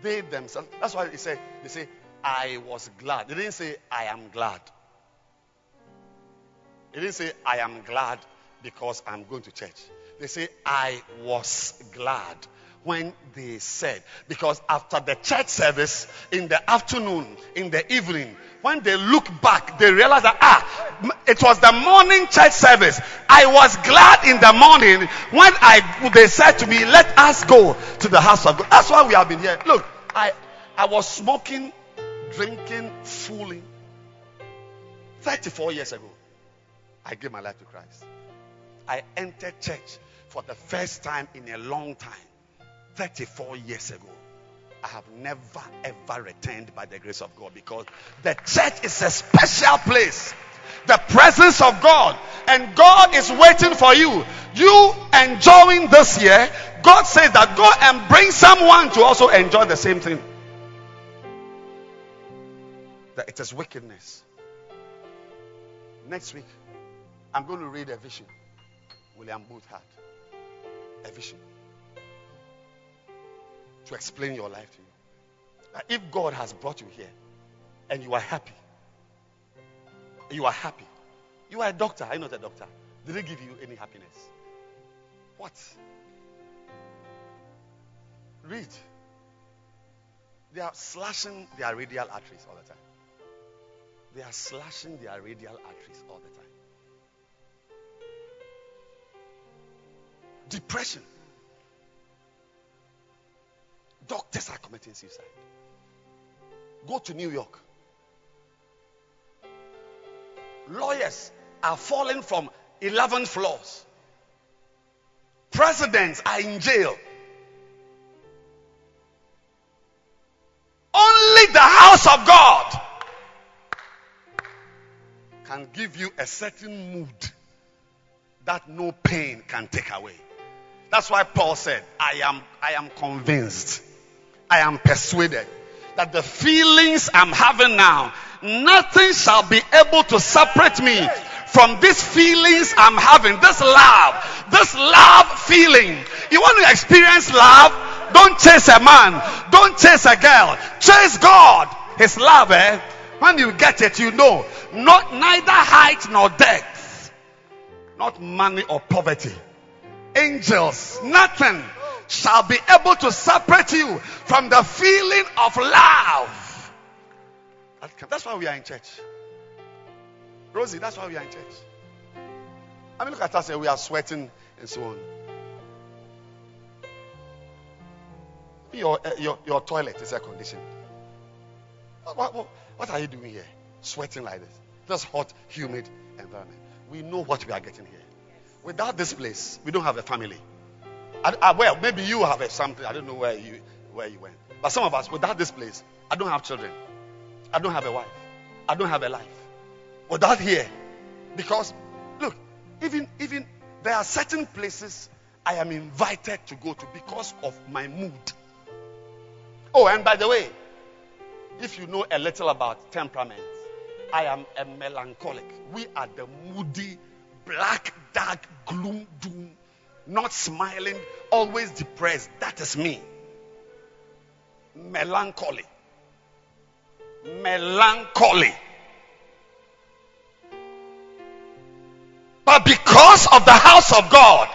they 0.02 0.20
themselves, 0.20 0.68
that's 0.80 0.94
why 0.94 1.08
they 1.08 1.16
say, 1.16 1.38
they 1.62 1.68
say, 1.68 1.88
I 2.22 2.58
was 2.68 2.90
glad. 2.98 3.28
They 3.28 3.34
didn't 3.34 3.52
say, 3.52 3.76
I 3.90 4.04
am 4.04 4.28
glad. 4.32 4.60
They 6.92 7.00
didn't 7.00 7.14
say, 7.14 7.32
I 7.44 7.58
am 7.58 7.82
glad 7.82 8.18
because 8.62 9.02
I'm 9.06 9.24
going 9.24 9.42
to 9.42 9.52
church. 9.52 9.82
They 10.20 10.26
say, 10.26 10.48
I 10.64 11.02
was 11.24 11.82
glad 11.92 12.36
when 12.84 13.12
they 13.34 13.58
said, 13.58 14.02
because 14.28 14.60
after 14.68 15.00
the 15.00 15.14
church 15.16 15.48
service 15.48 16.06
in 16.32 16.48
the 16.48 16.70
afternoon, 16.70 17.36
in 17.54 17.70
the 17.70 17.92
evening, 17.92 18.36
when 18.62 18.80
they 18.80 18.96
look 18.96 19.28
back, 19.40 19.78
they 19.78 19.92
realize 19.92 20.22
that, 20.22 20.38
ah, 20.40 21.18
it 21.26 21.42
was 21.42 21.58
the 21.60 21.72
morning 21.72 22.26
church 22.28 22.52
service. 22.52 23.00
I 23.28 23.46
was 23.46 23.76
glad 23.78 24.24
in 24.24 24.40
the 24.40 24.52
morning 24.52 25.08
when 25.30 25.52
I, 25.60 26.10
they 26.14 26.26
said 26.26 26.52
to 26.58 26.66
me, 26.66 26.84
let 26.84 27.18
us 27.18 27.44
go 27.44 27.76
to 28.00 28.08
the 28.08 28.20
house 28.20 28.46
of 28.46 28.58
God. 28.58 28.68
That's 28.70 28.90
why 28.90 29.06
we 29.06 29.14
have 29.14 29.28
been 29.28 29.40
here. 29.40 29.58
Look, 29.66 29.84
I, 30.14 30.32
I 30.76 30.86
was 30.86 31.08
smoking, 31.08 31.72
drinking, 32.32 32.92
fooling 33.02 33.62
34 35.22 35.72
years 35.72 35.92
ago. 35.92 36.08
I 37.04 37.14
gave 37.14 37.32
my 37.32 37.40
life 37.40 37.58
to 37.58 37.64
Christ. 37.64 38.04
I 38.88 39.02
entered 39.16 39.60
church 39.60 39.98
for 40.28 40.42
the 40.42 40.54
first 40.54 41.02
time 41.02 41.28
in 41.34 41.48
a 41.48 41.58
long 41.58 41.94
time. 41.96 42.12
34 42.96 43.56
years 43.58 43.90
ago. 43.90 44.08
I 44.84 44.88
have 44.88 45.04
never 45.12 45.62
ever 45.84 46.22
returned 46.22 46.74
by 46.74 46.86
the 46.86 46.98
grace 46.98 47.22
of 47.22 47.34
God 47.36 47.52
because 47.54 47.86
the 48.22 48.34
church 48.34 48.84
is 48.84 49.00
a 49.02 49.10
special 49.10 49.78
place. 49.78 50.34
The 50.86 51.00
presence 51.08 51.60
of 51.60 51.80
God 51.80 52.18
and 52.48 52.74
God 52.74 53.14
is 53.14 53.30
waiting 53.30 53.74
for 53.74 53.94
you. 53.94 54.24
You 54.54 54.94
enjoying 55.12 55.88
this 55.88 56.20
year, 56.20 56.50
God 56.82 57.04
says 57.04 57.32
that 57.32 57.56
go 57.56 57.70
and 57.80 58.08
bring 58.08 58.32
someone 58.32 58.90
to 58.94 59.02
also 59.02 59.28
enjoy 59.28 59.66
the 59.66 59.76
same 59.76 60.00
thing. 60.00 60.20
That 63.14 63.28
it 63.28 63.38
is 63.38 63.54
wickedness. 63.54 64.24
Next 66.08 66.34
week, 66.34 66.46
I'm 67.32 67.46
going 67.46 67.60
to 67.60 67.68
read 67.68 67.88
a 67.90 67.96
vision. 67.96 68.26
William 69.16 69.44
Booth 69.48 69.66
had 69.66 69.82
a 71.04 71.12
vision 71.12 71.38
to 73.86 73.94
explain 73.94 74.34
your 74.34 74.48
life 74.48 74.70
to 74.70 74.78
you. 74.78 74.84
Now, 75.74 75.80
if 75.88 76.10
God 76.10 76.34
has 76.34 76.52
brought 76.52 76.80
you 76.80 76.86
here 76.90 77.10
and 77.90 78.02
you 78.02 78.14
are 78.14 78.20
happy, 78.20 78.54
you 80.30 80.44
are 80.44 80.52
happy. 80.52 80.86
You 81.50 81.60
are 81.62 81.68
a 81.68 81.72
doctor. 81.72 82.04
Are 82.04 82.14
you 82.14 82.20
not 82.20 82.32
a 82.32 82.38
doctor? 82.38 82.66
Did 83.06 83.16
it 83.16 83.26
give 83.26 83.40
you 83.42 83.56
any 83.62 83.74
happiness? 83.74 84.28
What? 85.36 85.52
Read. 88.44 88.68
They 90.54 90.60
are 90.60 90.74
slashing 90.74 91.48
their 91.58 91.74
radial 91.74 92.06
arteries 92.10 92.46
all 92.48 92.56
the 92.56 92.68
time. 92.68 92.78
They 94.14 94.22
are 94.22 94.32
slashing 94.32 94.98
their 94.98 95.20
radial 95.22 95.58
arteries 95.66 96.04
all 96.08 96.20
the 96.22 96.36
time. 96.36 96.50
Depression. 100.48 101.02
Doctors 104.08 104.48
are 104.50 104.58
committing 104.58 104.94
suicide. 104.94 105.24
Go 106.86 106.98
to 106.98 107.14
New 107.14 107.30
York. 107.30 107.58
Lawyers 110.68 111.30
are 111.62 111.76
falling 111.76 112.22
from 112.22 112.50
11 112.80 113.26
floors. 113.26 113.84
Presidents 115.50 116.22
are 116.24 116.40
in 116.40 116.60
jail. 116.60 116.96
Only 120.94 121.46
the 121.52 121.60
house 121.60 122.06
of 122.06 122.26
God 122.26 122.80
can 125.44 125.68
give 125.72 125.96
you 125.96 126.10
a 126.18 126.26
certain 126.26 126.92
mood 126.92 127.30
that 128.44 128.68
no 128.68 128.92
pain 128.92 129.42
can 129.46 129.68
take 129.68 129.92
away. 129.94 130.14
That's 130.90 131.10
why 131.10 131.22
Paul 131.22 131.54
said, 131.54 131.82
I 131.98 132.20
am, 132.24 132.42
I 132.62 132.72
am 132.72 132.90
convinced 132.90 133.82
I 134.52 134.58
am 134.58 134.76
persuaded 134.76 135.46
that 135.96 136.12
the 136.12 136.22
feelings 136.22 137.08
I'm 137.14 137.32
having 137.32 137.74
now, 137.74 138.12
nothing 138.42 139.14
shall 139.14 139.48
be 139.48 139.62
able 139.72 140.02
to 140.02 140.20
separate 140.20 140.78
me 140.82 141.08
from 141.46 141.80
these 141.80 142.04
feelings 142.04 142.74
I'm 142.76 142.98
having, 142.98 143.40
this 143.40 143.62
love, 143.62 144.46
this 144.50 144.74
love 144.74 145.40
feeling. 145.40 145.96
You 146.30 146.40
want 146.42 146.66
to 146.66 146.70
experience 146.70 147.32
love? 147.32 147.72
Don't 148.12 148.38
chase 148.38 148.68
a 148.68 148.78
man, 148.80 149.22
don't 149.50 149.78
chase 149.78 150.04
a 150.04 150.16
girl, 150.20 150.58
chase 150.80 151.16
God. 151.16 151.74
His 151.96 152.18
love, 152.18 152.50
eh? 152.50 152.78
When 153.20 153.38
you 153.38 153.52
get 153.52 153.80
it, 153.80 153.98
you 153.98 154.10
know, 154.10 154.44
not 154.74 155.14
neither 155.14 155.50
height 155.50 156.10
nor 156.10 156.28
depth, 156.28 157.10
not 157.98 158.20
money 158.20 158.64
or 158.68 158.80
poverty, 158.80 159.32
angels, 160.14 161.00
nothing 161.02 161.64
shall 162.12 162.42
be 162.42 162.58
able 162.68 162.94
to 162.94 163.10
separate 163.10 163.72
you 163.72 163.98
from 163.98 164.50
the 164.50 164.62
feeling 164.62 165.24
of 165.38 165.56
love. 165.56 166.72
That's 168.10 168.26
why 168.26 168.36
we 168.36 168.46
are 168.46 168.54
in 168.54 168.62
church. 168.62 168.88
Rosie, 170.52 170.78
that's 170.78 170.98
why 170.98 171.08
we 171.08 171.16
are 171.16 171.22
in 171.22 171.30
church. 171.30 171.54
I 173.00 173.04
mean, 173.04 173.12
look 173.14 173.22
at 173.22 173.34
us 173.34 173.48
here. 173.48 173.56
We 173.56 173.66
are 173.66 173.78
sweating 173.78 174.30
and 174.60 174.68
so 174.68 174.82
on. 174.84 174.98
Your, 178.74 178.98
uh, 179.04 179.10
your, 179.18 179.38
your 179.46 179.62
toilet 179.62 180.00
is 180.02 180.12
air 180.12 180.20
conditioned. 180.20 180.62
What, 182.04 182.34
what, 182.34 182.48
what 182.76 182.90
are 182.90 183.00
you 183.00 183.06
doing 183.06 183.32
here? 183.32 183.46
Sweating 183.80 184.22
like 184.22 184.40
this. 184.40 184.58
This 184.86 185.04
hot, 185.04 185.32
humid 185.48 185.88
environment. 186.18 186.60
We 186.90 187.00
know 187.00 187.24
what 187.24 187.46
we 187.46 187.52
are 187.52 187.60
getting 187.60 187.86
here. 187.86 188.00
Without 188.62 188.98
this 188.98 189.14
place, 189.14 189.58
we 189.64 189.72
don't 189.72 189.84
have 189.84 189.96
a 189.96 190.02
family. 190.02 190.36
I, 191.24 191.36
I, 191.40 191.52
well, 191.52 191.78
maybe 191.80 192.02
you 192.02 192.24
have 192.24 192.42
something. 192.50 192.84
I 192.84 192.92
don't 192.92 193.06
know 193.06 193.14
where 193.14 193.34
you 193.36 193.60
where 193.92 194.08
you 194.08 194.18
went. 194.18 194.34
But 194.60 194.70
some 194.70 194.84
of 194.84 194.94
us, 194.94 195.10
without 195.10 195.38
this 195.38 195.50
place, 195.50 195.82
I 196.10 196.16
don't 196.16 196.28
have 196.28 196.42
children. 196.42 196.70
I 197.52 197.58
don't 197.58 197.72
have 197.72 197.86
a 197.86 197.92
wife. 197.92 198.08
I 198.68 198.74
don't 198.74 198.88
have 198.88 199.02
a 199.02 199.08
life. 199.08 199.26
Without 200.08 200.40
here, 200.40 200.66
because 201.36 201.72
look, 202.20 202.34
even 202.82 203.08
even 203.20 203.46
there 203.82 203.94
are 203.94 204.04
certain 204.04 204.46
places 204.46 205.08
I 205.46 205.54
am 205.54 205.70
invited 205.70 206.44
to 206.46 206.54
go 206.56 206.72
to 206.74 206.86
because 206.92 207.34
of 207.42 207.58
my 207.70 207.88
mood. 207.88 208.32
Oh, 209.74 209.86
and 209.86 210.04
by 210.04 210.16
the 210.16 210.28
way, 210.28 210.48
if 211.60 211.78
you 211.78 211.86
know 211.86 212.04
a 212.10 212.18
little 212.18 212.48
about 212.48 212.92
temperament, 212.92 213.40
I 214.12 214.24
am 214.24 214.44
a 214.58 214.64
melancholic. 214.64 215.44
We 215.72 215.86
are 215.96 216.08
the 216.14 216.26
moody, 216.54 216.98
black, 217.46 217.94
dark, 218.12 218.46
gloom, 218.66 219.06
doom 219.20 219.50
not 220.06 220.32
smiling, 220.32 220.96
always 221.30 221.70
depressed. 221.70 222.30
That 222.40 222.60
is 222.60 222.76
me. 222.76 223.00
Melancholy. 224.74 225.64
Melancholy. 227.42 228.54
But 232.44 232.64
because 232.64 233.26
of 233.32 233.44
the 233.44 233.52
house 233.52 233.96
of 233.96 234.10
God, 234.10 234.48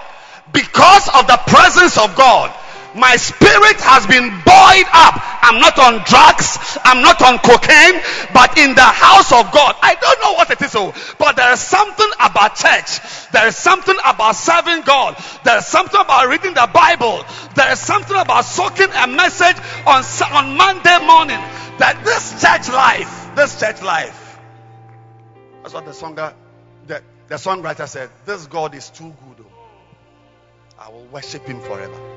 because 0.51 1.07
of 1.07 1.27
the 1.27 1.39
presence 1.47 1.97
of 1.97 2.15
God, 2.15 2.53
my 2.97 3.15
spirit 3.15 3.77
has 3.85 4.05
been 4.07 4.29
buoyed 4.41 4.89
up. 4.91 5.15
I'm 5.45 5.59
not 5.61 5.77
on 5.79 6.03
drugs. 6.03 6.77
I'm 6.83 7.01
not 7.01 7.21
on 7.21 7.37
cocaine, 7.39 8.01
but 8.33 8.57
in 8.57 8.75
the 8.75 8.81
house 8.81 9.31
of 9.31 9.51
God. 9.53 9.75
I 9.81 9.95
don't 9.95 10.21
know 10.21 10.33
what 10.33 10.49
it 10.51 10.61
is, 10.61 10.75
oh, 10.75 10.93
but 11.17 11.35
there 11.35 11.53
is 11.53 11.59
something 11.59 12.09
about 12.19 12.55
church. 12.55 12.99
There 13.31 13.47
is 13.47 13.55
something 13.55 13.95
about 14.03 14.35
serving 14.35 14.81
God. 14.81 15.15
There 15.43 15.57
is 15.57 15.65
something 15.65 15.99
about 15.99 16.27
reading 16.27 16.53
the 16.53 16.69
Bible. 16.73 17.23
There 17.55 17.71
is 17.71 17.79
something 17.79 18.17
about 18.17 18.45
soaking 18.45 18.89
a 18.91 19.07
message 19.07 19.57
on, 19.85 20.03
on 20.33 20.57
Monday 20.57 20.97
morning 21.05 21.39
that 21.77 22.01
this 22.03 22.41
church 22.41 22.67
life, 22.73 23.35
this 23.35 23.59
church 23.59 23.81
life, 23.81 24.39
that's 25.61 25.73
what 25.73 25.85
the 25.85 25.91
songwriter, 25.91 26.33
the, 26.87 27.01
the 27.27 27.35
songwriter 27.35 27.87
said, 27.87 28.09
this 28.25 28.47
God 28.47 28.73
is 28.73 28.89
too 28.89 29.13
good. 29.27 29.45
Oh. 29.45 29.57
I 30.79 30.89
will 30.89 31.05
worship 31.05 31.45
him 31.45 31.59
forever. 31.61 32.16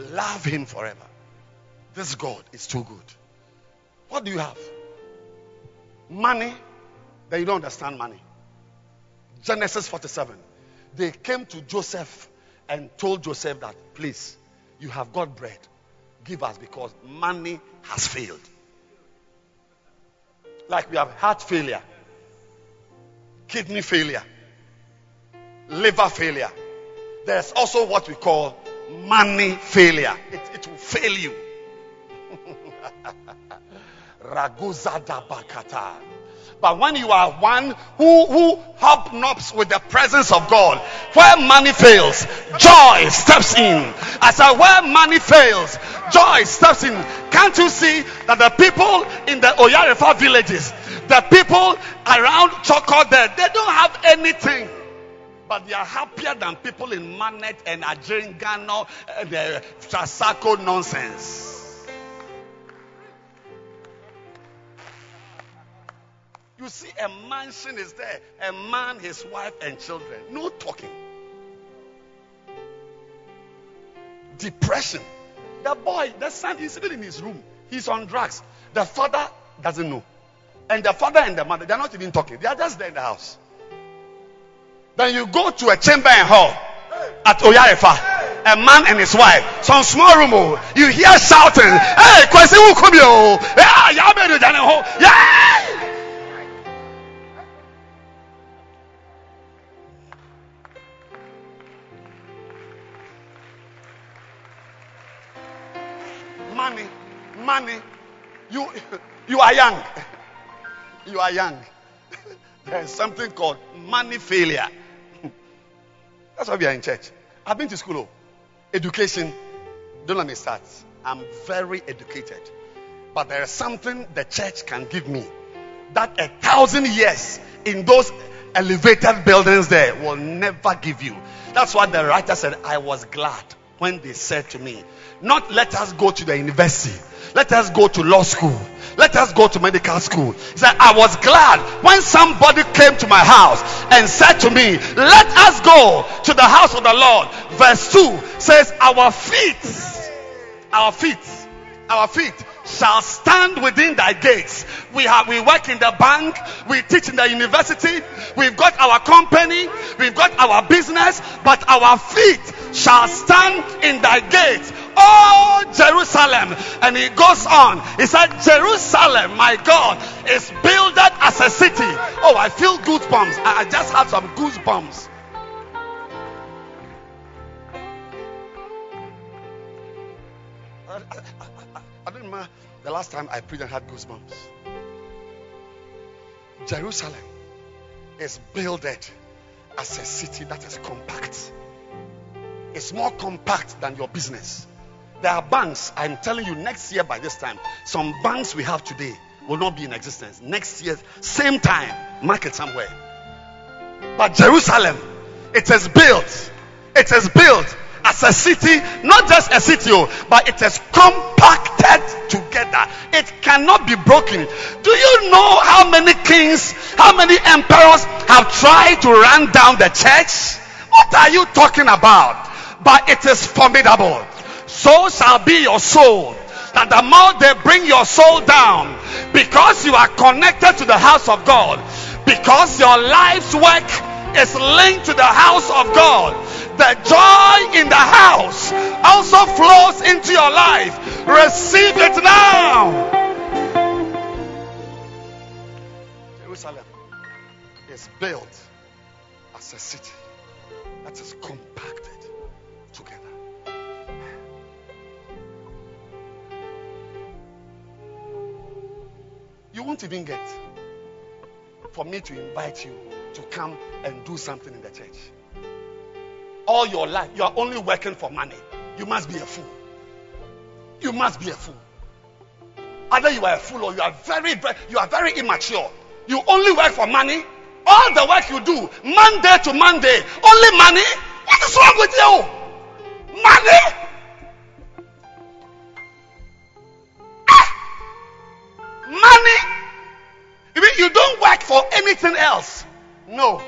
Love 0.00 0.44
him 0.44 0.64
forever. 0.64 1.06
This 1.94 2.14
God 2.14 2.42
is 2.52 2.66
too 2.66 2.84
good. 2.84 3.04
What 4.08 4.24
do 4.24 4.30
you 4.30 4.38
have? 4.38 4.58
Money. 6.08 6.54
Then 7.28 7.40
you 7.40 7.46
don't 7.46 7.56
understand 7.56 7.98
money. 7.98 8.20
Genesis 9.42 9.88
47. 9.88 10.34
They 10.96 11.10
came 11.12 11.46
to 11.46 11.60
Joseph 11.62 12.28
and 12.68 12.90
told 12.98 13.22
Joseph 13.22 13.60
that, 13.60 13.74
please, 13.94 14.36
you 14.80 14.88
have 14.88 15.12
got 15.12 15.36
bread. 15.36 15.58
Give 16.24 16.42
us 16.42 16.58
because 16.58 16.92
money 17.06 17.60
has 17.82 18.06
failed. 18.06 18.40
Like 20.68 20.90
we 20.90 20.96
have 20.96 21.10
heart 21.12 21.42
failure, 21.42 21.82
kidney 23.48 23.82
failure, 23.82 24.22
liver 25.68 26.08
failure. 26.08 26.50
There's 27.26 27.52
also 27.52 27.86
what 27.86 28.08
we 28.08 28.14
call 28.14 28.56
money 28.90 29.52
failure. 29.52 30.16
It, 30.32 30.40
it 30.54 30.66
will 30.66 30.76
fail 30.76 31.12
you. 31.12 31.34
Raguzada 34.24 35.26
bakata. 35.26 35.94
But 36.60 36.78
when 36.78 36.94
you 36.96 37.08
are 37.08 37.32
one 37.32 37.74
who, 37.96 38.26
who 38.26 38.56
hobnobs 38.78 39.54
with 39.56 39.70
the 39.70 39.78
presence 39.88 40.30
of 40.30 40.48
God, 40.50 40.78
where 41.14 41.36
money 41.38 41.72
fails, 41.72 42.26
joy 42.58 43.08
steps 43.08 43.56
in. 43.56 43.94
I 44.20 44.30
said, 44.32 44.52
where 44.52 44.82
money 44.82 45.18
fails, 45.18 45.78
joy 46.12 46.44
steps 46.44 46.84
in. 46.84 46.92
Can't 47.30 47.56
you 47.56 47.70
see 47.70 48.02
that 48.26 48.38
the 48.38 48.50
people 48.50 49.04
in 49.32 49.40
the 49.40 49.48
Oyarifa 49.56 50.18
villages, 50.18 50.70
the 51.08 51.24
people 51.30 51.78
around 52.06 52.50
Choko 52.62 53.04
they 53.08 53.48
don't 53.54 53.72
have 53.72 53.98
anything. 54.04 54.68
But 55.50 55.66
they 55.66 55.72
are 55.72 55.84
happier 55.84 56.36
than 56.36 56.54
people 56.54 56.92
in 56.92 57.18
Manet 57.18 57.56
and 57.66 57.82
Ajiringanor 57.82 58.86
and 59.18 59.34
eh, 59.34 59.58
the 59.58 59.64
Trasacco 59.88 60.64
nonsense. 60.64 61.84
You 66.56 66.68
see, 66.68 66.90
a 67.02 67.08
mansion 67.28 67.78
is 67.78 67.94
there, 67.94 68.20
a 68.48 68.52
man, 68.52 69.00
his 69.00 69.26
wife, 69.26 69.54
and 69.60 69.76
children. 69.80 70.20
No 70.30 70.50
talking. 70.50 70.90
Depression. 74.38 75.00
The 75.64 75.74
boy, 75.74 76.14
the 76.20 76.30
son, 76.30 76.60
is 76.60 76.74
sitting 76.74 76.92
in 76.92 77.02
his 77.02 77.20
room. 77.20 77.42
He's 77.70 77.88
on 77.88 78.06
drugs. 78.06 78.40
The 78.72 78.84
father 78.84 79.26
doesn't 79.60 79.90
know. 79.90 80.04
And 80.68 80.84
the 80.84 80.92
father 80.92 81.18
and 81.18 81.36
the 81.36 81.44
mother, 81.44 81.66
they're 81.66 81.76
not 81.76 81.92
even 81.92 82.12
talking. 82.12 82.38
They 82.38 82.46
are 82.46 82.54
just 82.54 82.78
there 82.78 82.86
in 82.86 82.94
the 82.94 83.00
house. 83.00 83.36
Then 85.00 85.14
you 85.14 85.26
go 85.28 85.50
to 85.50 85.68
a 85.70 85.78
chamber 85.78 86.10
and 86.10 86.28
hall 86.28 86.50
at 87.24 87.38
Oyarifa, 87.38 88.52
a 88.52 88.56
man 88.56 88.84
and 88.86 88.98
his 88.98 89.14
wife, 89.14 89.64
some 89.64 89.82
small 89.82 90.14
room. 90.18 90.28
Oh, 90.34 90.60
you 90.76 90.88
hear 90.88 91.18
shouting, 91.18 91.64
"Hey, 91.64 92.26
Kwesi 92.28 92.60
Wukubio! 92.60 93.00
Oh? 93.00 93.38
Yeah, 93.56 93.92
yeah!" 93.96 94.12
Money, 106.54 106.86
money. 107.38 107.80
You, 108.50 108.68
you 109.26 109.40
are 109.40 109.54
young. 109.54 109.82
You 111.06 111.20
are 111.20 111.30
young. 111.32 111.58
There 112.66 112.82
is 112.82 112.90
something 112.90 113.30
called 113.30 113.56
money 113.74 114.18
failure. 114.18 114.68
That's 116.40 116.48
why 116.48 116.56
we 116.56 116.64
are 116.64 116.72
in 116.72 116.80
church. 116.80 117.10
I've 117.44 117.58
been 117.58 117.68
to 117.68 117.76
school. 117.76 117.98
Oh. 117.98 118.08
Education. 118.72 119.30
Don't 120.06 120.16
let 120.16 120.26
me 120.26 120.34
start. 120.34 120.62
I'm 121.04 121.22
very 121.46 121.82
educated. 121.86 122.40
But 123.14 123.28
there 123.28 123.42
is 123.42 123.50
something 123.50 124.06
the 124.14 124.24
church 124.24 124.64
can 124.64 124.86
give 124.86 125.06
me 125.06 125.26
that 125.92 126.18
a 126.18 126.28
thousand 126.28 126.86
years 126.86 127.38
in 127.66 127.84
those 127.84 128.10
elevated 128.54 129.22
buildings 129.26 129.68
there 129.68 129.94
will 129.96 130.16
never 130.16 130.76
give 130.76 131.02
you. 131.02 131.14
That's 131.52 131.74
why 131.74 131.84
the 131.84 132.06
writer 132.06 132.34
said, 132.34 132.56
I 132.64 132.78
was 132.78 133.04
glad 133.04 133.44
when 133.80 133.98
they 134.00 134.12
said 134.12 134.48
to 134.50 134.58
me, 134.58 134.84
Not 135.22 135.50
let 135.50 135.74
us 135.74 135.92
go 135.94 136.10
to 136.10 136.24
the 136.24 136.36
university, 136.36 136.96
let 137.34 137.50
us 137.50 137.70
go 137.70 137.88
to 137.88 138.02
law 138.02 138.22
school. 138.22 138.58
Let 138.96 139.16
us 139.16 139.32
go 139.32 139.48
to 139.48 139.60
medical 139.60 139.98
school. 140.00 140.32
He 140.32 140.58
said, 140.58 140.76
I 140.78 140.94
was 140.96 141.16
glad 141.16 141.60
when 141.82 142.02
somebody 142.02 142.62
came 142.74 142.96
to 142.98 143.06
my 143.06 143.20
house 143.20 143.62
and 143.90 144.08
said 144.08 144.34
to 144.40 144.50
me, 144.50 144.76
Let 144.96 145.26
us 145.26 145.60
go 145.60 146.04
to 146.24 146.34
the 146.34 146.42
house 146.42 146.74
of 146.74 146.82
the 146.82 146.92
Lord. 146.92 147.28
Verse 147.58 147.92
2 147.92 148.40
says, 148.40 148.72
Our 148.80 149.10
feet, 149.10 150.10
our 150.72 150.92
feet, 150.92 151.18
our 151.88 152.06
feet 152.06 152.34
shall 152.64 153.02
stand 153.02 153.62
within 153.62 153.96
thy 153.96 154.12
gates. 154.12 154.64
We 154.94 155.04
have 155.04 155.28
we 155.28 155.40
work 155.40 155.68
in 155.68 155.78
the 155.78 155.94
bank, 155.98 156.36
we 156.68 156.82
teach 156.82 157.08
in 157.08 157.16
the 157.16 157.28
university, 157.28 158.00
we've 158.36 158.56
got 158.56 158.78
our 158.78 159.00
company, 159.00 159.68
we've 159.98 160.14
got 160.14 160.38
our 160.38 160.62
business, 160.68 161.20
but 161.44 161.68
our 161.68 161.98
feet 161.98 162.40
shall 162.72 163.08
stand 163.08 163.84
in 163.84 164.02
thy 164.02 164.20
gates. 164.20 164.72
Oh, 164.96 165.64
Jerusalem. 165.72 166.56
And 166.82 166.96
he 166.96 167.08
goes 167.10 167.46
on. 167.46 167.80
He 167.96 168.06
said, 168.06 168.28
Jerusalem, 168.42 169.36
my 169.36 169.56
God, 169.56 169.98
is 170.28 170.50
builded 170.62 171.12
as 171.20 171.40
a 171.40 171.50
city. 171.50 171.90
Oh, 172.22 172.34
I 172.36 172.48
feel 172.48 172.76
goosebumps. 172.78 173.40
I 173.44 173.64
just 173.70 173.92
had 173.92 174.08
some 174.08 174.28
goosebumps. 174.36 175.08
The 182.82 182.90
last 182.90 183.10
time 183.10 183.28
I 183.30 183.40
preached 183.40 183.62
and 183.62 183.70
had 183.70 183.86
goosebumps. 183.88 184.34
Jerusalem 186.66 187.14
is 188.18 188.38
builded 188.54 189.06
as 189.78 189.98
a 189.98 190.04
city 190.04 190.44
that 190.44 190.64
is 190.66 190.78
compact. 190.82 191.52
It's 192.74 192.92
more 192.92 193.10
compact 193.12 193.80
than 193.80 193.96
your 193.96 194.08
business. 194.08 194.66
There 195.22 195.32
are 195.32 195.42
banks, 195.42 195.92
I'm 195.96 196.16
telling 196.18 196.46
you, 196.46 196.54
next 196.54 196.92
year 196.92 197.04
by 197.04 197.18
this 197.18 197.36
time, 197.36 197.58
some 197.84 198.14
banks 198.22 198.54
we 198.54 198.62
have 198.62 198.84
today 198.84 199.14
will 199.48 199.58
not 199.58 199.76
be 199.76 199.84
in 199.84 199.92
existence. 199.92 200.40
Next 200.40 200.82
year, 200.82 200.96
same 201.20 201.60
time, 201.60 202.24
market 202.24 202.54
somewhere. 202.54 202.88
But 204.16 204.34
Jerusalem, 204.34 204.96
it 205.54 205.70
is 205.70 205.88
built. 205.88 206.52
It 206.96 207.12
is 207.12 207.28
built 207.28 207.76
as 208.04 208.22
a 208.22 208.32
city, 208.32 208.76
not 209.06 209.28
just 209.28 209.52
a 209.52 209.60
city, 209.60 209.90
oh, 209.92 210.10
but 210.28 210.48
it 210.48 210.60
is 210.62 210.80
compacted 210.92 212.30
together. 212.30 212.84
It 213.12 213.32
cannot 213.42 213.86
be 213.86 213.96
broken. 213.96 214.46
Do 214.82 214.90
you 214.90 215.30
know 215.30 215.58
how 215.62 215.90
many 215.90 216.14
kings, 216.24 216.72
how 216.96 217.16
many 217.16 217.36
emperors 217.44 218.04
have 218.28 218.52
tried 218.52 219.02
to 219.02 219.08
run 219.08 219.50
down 219.52 219.78
the 219.78 219.88
church? 219.88 220.58
What 220.90 221.14
are 221.14 221.30
you 221.30 221.44
talking 221.46 221.88
about? 221.88 222.48
But 222.82 223.08
it 223.08 223.24
is 223.24 223.46
formidable 223.46 224.24
so 224.70 225.08
shall 225.10 225.44
be 225.44 225.62
your 225.62 225.78
soul. 225.78 226.34
That 226.72 226.88
the 226.88 227.02
more 227.02 227.34
they 227.42 227.52
bring 227.62 227.84
your 227.84 228.06
soul 228.06 228.40
down, 228.46 228.96
because 229.32 229.84
you 229.84 229.94
are 229.94 230.08
connected 230.08 230.78
to 230.78 230.84
the 230.86 230.96
house 230.96 231.28
of 231.28 231.44
God, 231.44 231.82
because 232.24 232.78
your 232.78 232.96
life's 232.96 233.52
work 233.54 233.90
is 234.36 234.54
linked 234.54 235.06
to 235.06 235.14
the 235.14 235.22
house 235.22 235.68
of 235.70 235.94
God, 235.94 236.34
the 236.78 236.94
joy 237.04 237.78
in 237.80 237.88
the 237.88 237.94
house 237.94 238.72
also 239.04 239.44
flows 239.46 240.00
into 240.08 240.32
your 240.32 240.50
life. 240.50 241.26
Receive 241.26 241.96
it 241.96 242.22
now. 242.22 243.10
Jerusalem 246.42 246.84
is 247.90 248.08
built 248.20 248.60
as 249.56 249.72
a 249.72 249.78
city 249.78 250.12
that 251.04 251.20
is 251.20 251.34
compacted 251.42 252.30
together. 252.92 253.20
You 259.72 259.82
won't 259.82 260.04
even 260.04 260.24
get 260.24 260.46
for 261.92 262.04
me 262.04 262.20
to 262.20 262.48
invite 262.48 262.84
you 262.84 262.92
to 263.34 263.42
come 263.42 263.76
and 264.04 264.24
do 264.24 264.36
something 264.36 264.72
in 264.72 264.82
the 264.82 264.90
church. 264.90 265.16
All 266.66 266.86
your 266.86 267.06
life, 267.06 267.30
you 267.34 267.42
are 267.42 267.52
only 267.56 267.78
working 267.78 268.14
for 268.14 268.30
money. 268.30 268.56
You 268.98 269.06
must 269.06 269.28
be 269.28 269.36
a 269.36 269.46
fool. 269.46 269.64
You 271.00 271.12
must 271.12 271.40
be 271.40 271.50
a 271.50 271.54
fool. 271.54 271.76
Either 273.10 273.30
you 273.30 273.44
are 273.44 273.54
a 273.54 273.58
fool 273.58 273.84
or 273.84 273.94
you 273.94 274.00
are 274.00 274.12
very, 274.24 274.54
you 274.88 274.98
are 274.98 275.06
very 275.06 275.32
immature. 275.32 275.90
You 276.26 276.40
only 276.46 276.72
work 276.72 276.92
for 276.92 277.06
money. 277.06 277.42
All 277.86 278.14
the 278.14 278.26
work 278.28 278.48
you 278.50 278.60
do, 278.60 278.88
Monday 279.02 279.56
to 279.64 279.72
Monday, 279.72 280.22
only 280.44 280.78
money. 280.78 281.02
What 281.46 281.62
is 281.62 281.76
wrong 281.76 281.94
with 281.96 282.14
you? 282.16 283.42
Money. 283.42 283.80
Ah! 287.48 287.68
Money. 289.08 289.80
You 291.00 291.08
don't 291.08 291.40
work 291.40 291.62
for 291.62 291.82
anything 291.92 292.36
else? 292.36 292.84
No. 293.30 293.62